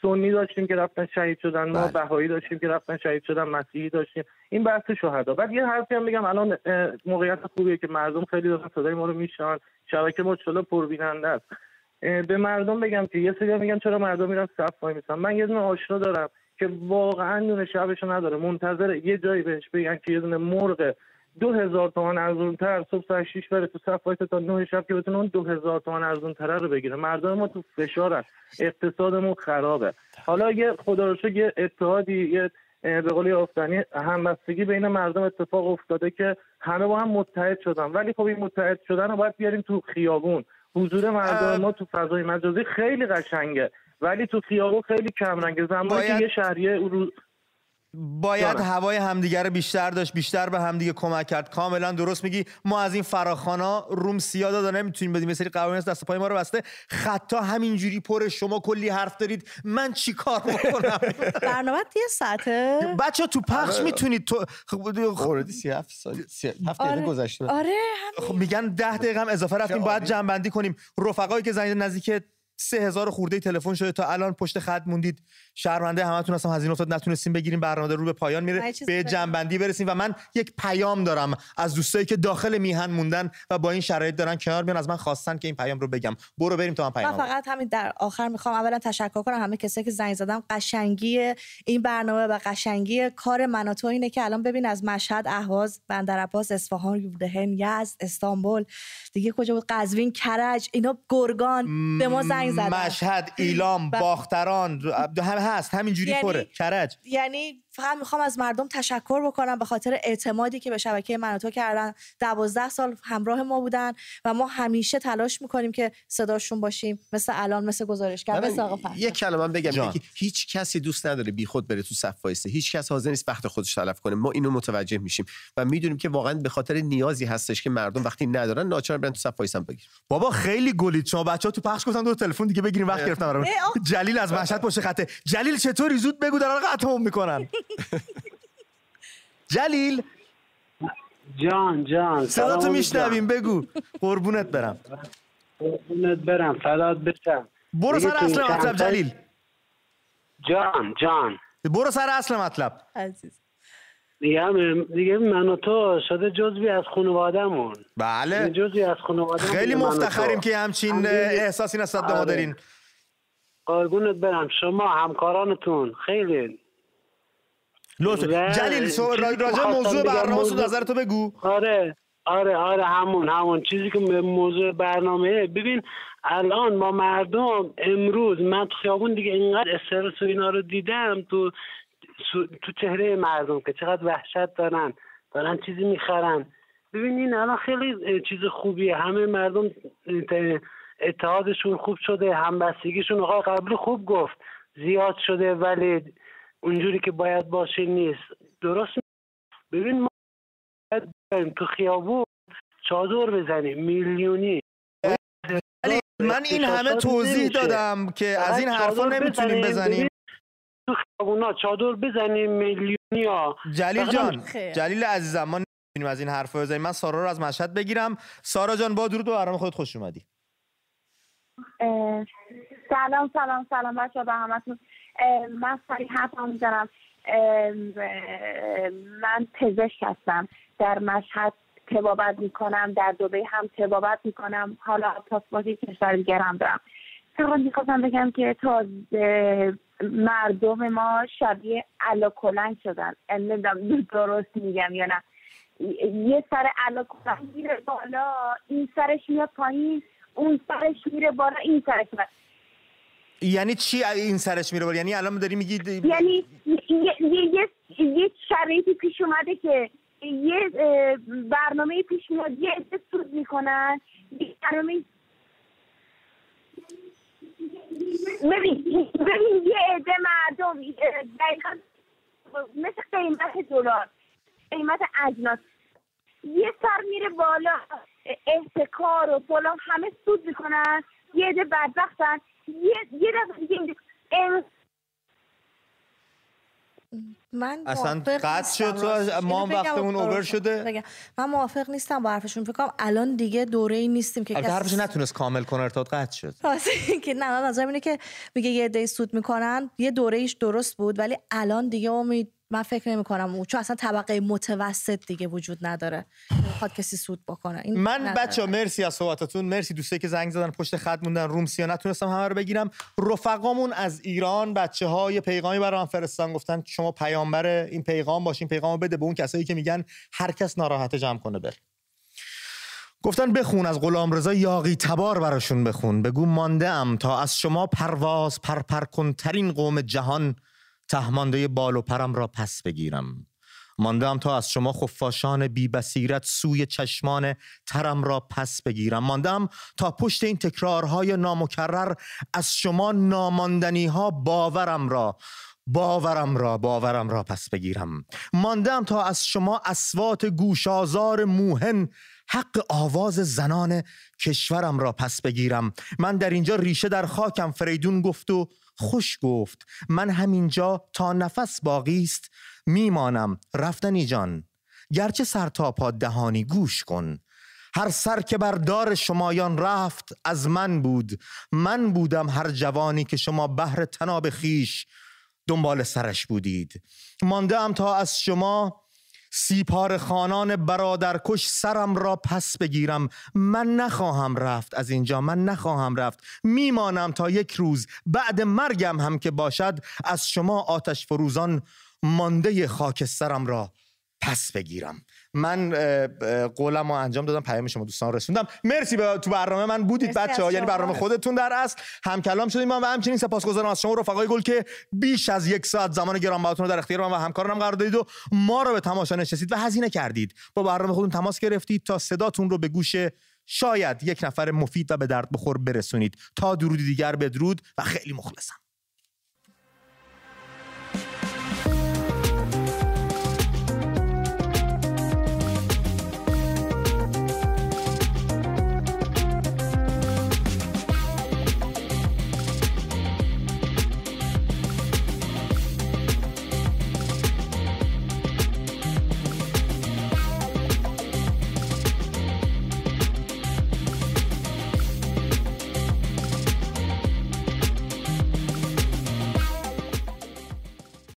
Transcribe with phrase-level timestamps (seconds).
[0.02, 4.24] سنی داشتیم که رفتن شهید شدن ما بهایی داشتیم که رفتن شهید شدن مسیحی داشتیم.
[4.48, 5.34] این بحث شهدا.
[5.34, 6.58] بعد یه حرفی هم بگم الان
[7.06, 9.58] موقعیت خوبیه که مردم خیلی دارن صدای ما رو میشنن
[9.90, 10.36] شبکه ما
[10.70, 11.44] پربیننده است.
[12.00, 15.14] به مردم بگم که یه سری میگن چرا مردم میرن صف وای میسن.
[15.14, 16.28] من یه دونه آشنا دارم.
[16.60, 18.36] که واقعا نون شبشو نداره.
[18.36, 20.94] منتظر یه جایی بهش بگن که یه دونه مرغ
[21.40, 24.86] دو هزار تومن ارزون تر صبح ساعت 6 بره تو صف وایسه تا نه شب
[24.88, 26.96] که بتونه اون دو هزار تومن تره رو بگیره.
[26.96, 28.24] مردم ما تو فشارن
[28.60, 29.94] اقتصادمون خرابه.
[30.26, 32.50] حالا یه خدا یه اتحادی یه
[32.82, 37.84] به قول آفتانی همبستگی بین مردم اتفاق افتاده که همه با هم متحد شدن.
[37.84, 40.44] ولی خب این متحد شدن رو باید بیاریم تو خیابون.
[40.74, 43.70] حضور مردم ما تو فضای مجازی خیلی قشنگه.
[44.00, 47.06] ولی تو خیابون خیلی کم رنگه زمانی باید- که یه شهریه رو
[47.96, 48.62] باید جانم.
[48.70, 51.50] هوای همدیگه رو بیشتر داشت بیشتر به همدیگه کمک کرد.
[51.50, 52.44] کاملا درست میگی.
[52.64, 55.34] ما از این فراخانا روم سیاه دادا نمی‌تونیم بدیم.
[55.34, 56.62] سری قوانین از دست پای ما رو بسته.
[56.88, 59.48] خطا همینجوری پره شما کلی حرف دارید.
[59.64, 60.98] من چی کار بکنم؟
[61.42, 62.80] برنامه یه ساعته.
[63.00, 63.84] بچه تو پخش آره.
[63.84, 67.46] می‌تونید تو اوردی 37 سال 37 دقیقه گذشته.
[67.46, 67.76] آره
[68.18, 69.78] خب میگن ده دقیقه هم اضافه رفتیم.
[69.78, 70.76] باید جنبندی کنیم.
[70.98, 72.22] رفقایی که زنگ نزدیک
[72.62, 73.92] سه هزار خورده تلفن شده.
[73.92, 75.22] تا الان پشت خط موندید.
[75.54, 78.72] شرمنده همتون هستم هزینه افتاد نتونستیم بگیریم برنامه رو به پایان میره.
[78.86, 79.04] به.
[79.04, 83.70] جنبندی برسیم و من یک پیام دارم از دوستایی که داخل میهن موندن و با
[83.70, 84.76] این شرایط دارن کنار میان.
[84.76, 86.16] از من خواستن که این پیام رو بگم.
[86.38, 89.56] برو بریم تا من من پیام فقط همین در آخر می‌خوام اولا تشکر کنم همه
[89.56, 91.34] کسایی که زنگ زدم قشنگی
[91.66, 95.80] این برنامه و قشنگی کار من و تو اینه که الان ببین از مشهد اهواز
[95.88, 98.64] بندرعباس اصفهان دهن یزد استانبول.
[99.12, 101.98] دیگه کجا بود؟ قزوین کرج اینا گرگان.
[101.98, 104.80] به ما زنگ زدن مشهد ایلام باختران
[105.18, 106.44] هم هست همینجوری یعنی- پره.
[106.44, 106.96] کرج.
[107.04, 111.38] یعنی فقط می‌خوام از مردم تشکر بکنم به خاطر اعتمادی که به شبکه من و
[111.38, 111.94] تو کردن.
[112.20, 113.92] دوازده سال همراه ما بودن
[114.24, 116.98] و ما همیشه تلاش می‌کنیم که صداشون باشیم.
[117.12, 118.98] مثل الان مثل گزارشگر من مثل آقا فرشاد.
[118.98, 119.92] یه کلمه من بگم جان.
[119.92, 122.50] که هیچ کسی دوست نداره بی خود بره تو صف وایسه.
[122.50, 124.14] هیچ کس حاضر نیست وقت خودش تلف کنه.
[124.14, 125.26] ما اینو متوجه میشیم
[125.56, 129.18] و می‌دونیم که واقعا به خاطر نیازی هستش که مردم وقتی ندارن ناچار برن تو
[129.18, 132.62] صف وایسن بگیر بابا خیلی گلید شما بچه ها تو پخش گفتن دو تلفن دیگه
[132.62, 133.44] بگیریم وقت گرفتم.
[133.82, 135.06] جلیل از مشهد پشت خطه.
[135.24, 137.48] جلیل چطوری؟ زود بگو دارن قطعمون می‌کنن.
[139.48, 140.02] جلیل.
[141.36, 142.26] جان جان.
[142.26, 143.66] صداتو میشنویم بگو.
[144.00, 144.78] قربونت برم.
[145.58, 147.48] قربونت برم فدات بشم.
[147.72, 149.12] برو سر اصل مطلب جلیل.
[150.48, 151.38] جان جان.
[151.64, 152.80] برو سر اصل مطلب.
[152.96, 153.40] عزیز
[154.20, 157.74] میگم دیگه من و تو شده جزوی از خانوادهمون.
[157.96, 158.50] بله.
[158.50, 162.26] جزوی از خانواده خیلی مفتخریم که همچین احساسی نسبت به ما آره.
[162.26, 162.54] دارین.
[163.66, 164.48] قربونت برم.
[164.60, 165.94] شما همکارانتون.
[166.06, 166.59] خیلی
[168.00, 171.32] لطف و جلیل سو- راجع موضوع برنامه موضوع- نظرتو بگو.
[171.42, 173.62] آره آره آره همون همون.
[173.62, 175.82] چیزی که موضوع برنامه ببین
[176.24, 181.50] الان ما مردم امروز من تو خیابون دیگه اینقدر استرس و اینا رو دیدم تو
[182.32, 184.92] سو- تو چهره مردم که چقدر وحشت دارن.
[185.34, 186.46] دارن چیزی می‌خرن.
[186.94, 188.96] ببین این الان خیلی چیز خوبیه.
[188.96, 189.70] همه مردم
[191.00, 194.36] اتحادشون خوب شده همبستگیشون آقای قبلی خوب گفت.
[194.76, 196.00] زیاد شده ولی
[196.62, 198.22] اونجوری که باید باشه نیست.
[198.60, 198.92] درست
[199.72, 200.08] ببین ما
[200.90, 202.24] باید بریم تو خیابون
[202.88, 203.84] چادر بزنیم.
[203.84, 204.60] میلیونی.
[205.84, 210.08] ولی من این همه توضیح دادم که از این حرفا نمی‌تونیم بزنیم.
[210.86, 214.42] تو خیابونا چادر بزنیم میلیونی ها جلیل جان.
[214.72, 216.82] جلیل عزیزم ما نمی‌تونیم از این حرفا بزنیم.
[216.82, 218.16] من سارا رو از مشهد بگیرم.
[218.42, 220.26] سارا جان با درود و برنامه خودت خوش اومدی.
[222.88, 223.96] سلام سلام سلام.
[223.96, 224.78] بچه به همتون.
[225.60, 226.88] من سریع حرفم می‌زنم.
[229.20, 230.48] من پزشک هستم.
[230.78, 231.52] در مشهد
[231.86, 234.76] تبابت می‌کنم در دبی هم تبابت می‌کنم.
[234.80, 236.80] حالا پاسپورتی کشور دیگر هم دارم.
[237.36, 238.84] فقط می‌خواستم بگم که تا
[240.02, 243.12] مردم ما شبیه علا کلنگ شدن.
[243.30, 245.22] نمی‌دونم درست میگم یا نه.
[246.14, 250.02] یه سر علا کلنگ میره بالا این سرش میاد پایین
[250.34, 252.28] اون سرش میره بالا این سرش میاد.
[253.42, 256.78] یعنی چی این سرش میره؟ یعنی الان داری میگی یعنی یه,
[257.20, 257.68] یه,
[257.98, 259.90] یه, شرایطی پیش اومده که
[260.22, 260.70] یه
[261.26, 264.00] برنامه پیش میاد یه عده سود می‌کنن.
[264.62, 265.04] برنامه
[268.42, 268.84] ببین
[269.14, 270.80] ببین یه عده مردم
[271.40, 271.76] دقیقا
[272.76, 274.08] مثل قیمت دلار
[274.70, 275.58] قیمت اجناس.
[276.44, 277.80] یه سر میره بالا
[278.46, 281.02] احتکار و فلان همه سود می‌کنن.
[281.34, 282.38] یه عده بدبختن.
[282.68, 282.74] یه
[283.20, 283.94] یه دفعه دیگه اینجا-
[284.32, 284.64] ام-
[287.52, 290.82] من اصلا موافق قطع نیستم شد تو ما هم وقتمون اوور شده.
[290.82, 291.02] بگم.
[291.38, 292.64] من موافق نیستم با حرفشون.
[292.64, 296.08] فکر کنم الان دیگه دوره ای نیستیم که البته کسی حرفش نتونست کامل کنه ارتباط
[296.14, 296.54] قطع شد.
[297.24, 298.18] که نه من نظرم اینه که
[298.54, 299.90] میگه یه دی سود می‌کنن.
[299.98, 303.80] یه دوره ایش درست بود ولی الان دیگه امید من فکر نمی کنم اون چون
[303.80, 306.26] اصلا طبقه متوسط دیگه وجود نداره.
[306.50, 307.82] می‌خواد کسی سود بکنه.
[307.84, 308.34] این من.
[308.36, 309.64] بچه مرسی از صحبتاتون.
[309.64, 312.90] مرسی دوستایی که زنگ زدن پشت خط موندن روم سیا نتونستم همه رو بگیرم.
[313.18, 318.98] رفقامون از ایران بچه های پیغامی برام فرستادن گفتن شما پیامبر این پیغام باشین پیغامو
[318.98, 321.76] بده به اون کسایی که میگن هر کس ناراحته جمع کنه بره.
[323.22, 326.22] گفتن بخون از غلامرضا یاقی تبار براشون بخون.
[326.22, 330.56] بگو مانده ام تا از شما پرواز پرپر کن ترین قوم جهان
[331.10, 333.46] تهمانده بال و پرم را پس بگیرم.
[333.98, 337.54] مانده ام تا از شما خفاشان بی بصیرت سوی چشمان
[337.86, 339.24] ترم را پس بگیرم.
[339.24, 342.14] مانده ام تا پشت این تکرارهای نامکرر
[342.54, 345.36] از شما ناماندنی ها باورم را
[345.86, 348.24] باورم را باورم را پس بگیرم.
[348.52, 352.08] ماندم تا از شما اسوات گوشازار موهن
[352.48, 354.02] حق آواز زنان
[354.44, 355.92] کشورم را پس بگیرم.
[356.18, 358.68] من در اینجا ریشه در خاکم فریدون گفت و
[359.00, 362.50] خوش گفت من همینجا تا نفس باقی است
[362.86, 364.64] میمانم رفتنی جان
[365.12, 367.38] گرچه سر تا پا دهانی گوش کن.
[367.94, 371.40] هر سر که بر دار شمایان رفت از من بود.
[371.72, 375.06] من بودم هر جوانی که شما بهر تناب خیش
[375.68, 377.02] دنبال سرش بودید.
[377.42, 379.02] مانده ام تا از شما
[379.50, 383.28] سیپار خانان برادرکش سرم را پس بگیرم.
[383.54, 386.40] من نخواهم رفت از اینجا من نخواهم رفت.
[386.64, 388.06] میمانم تا یک روز.
[388.26, 391.82] بعد مرگم هم که باشد از شما آتش فروزان
[392.22, 393.92] مانده خاک سرم را
[394.40, 395.22] پس بگیرم.
[395.54, 395.90] من
[396.76, 398.66] قولم رو انجام دادم پیام شما دوستان رسوندم.
[398.84, 400.86] مرسی به تو برنامه من بودید مرسی بچه ها از یعنی.
[400.86, 401.96] برنامه خودتون در اصل.
[402.24, 405.86] هم کلام شدیم من و همچنین سپاسگزارم از شما رفقای گل که بیش از یک
[405.86, 409.00] ساعت زمان گرانبهاتون رو در اختیار من و همکارانم قرار دادید و ما رو به
[409.00, 410.54] تماشا نشستید و هزینه کردید.
[410.74, 413.16] با برنامه خودتون تماس گرفتید تا صداتون رو به گوش
[413.66, 416.36] شاید یک نفر مفید و به درد بخور برسونید.
[416.56, 418.74] تا درودی دیگر بدرود و خیلی مخلصم.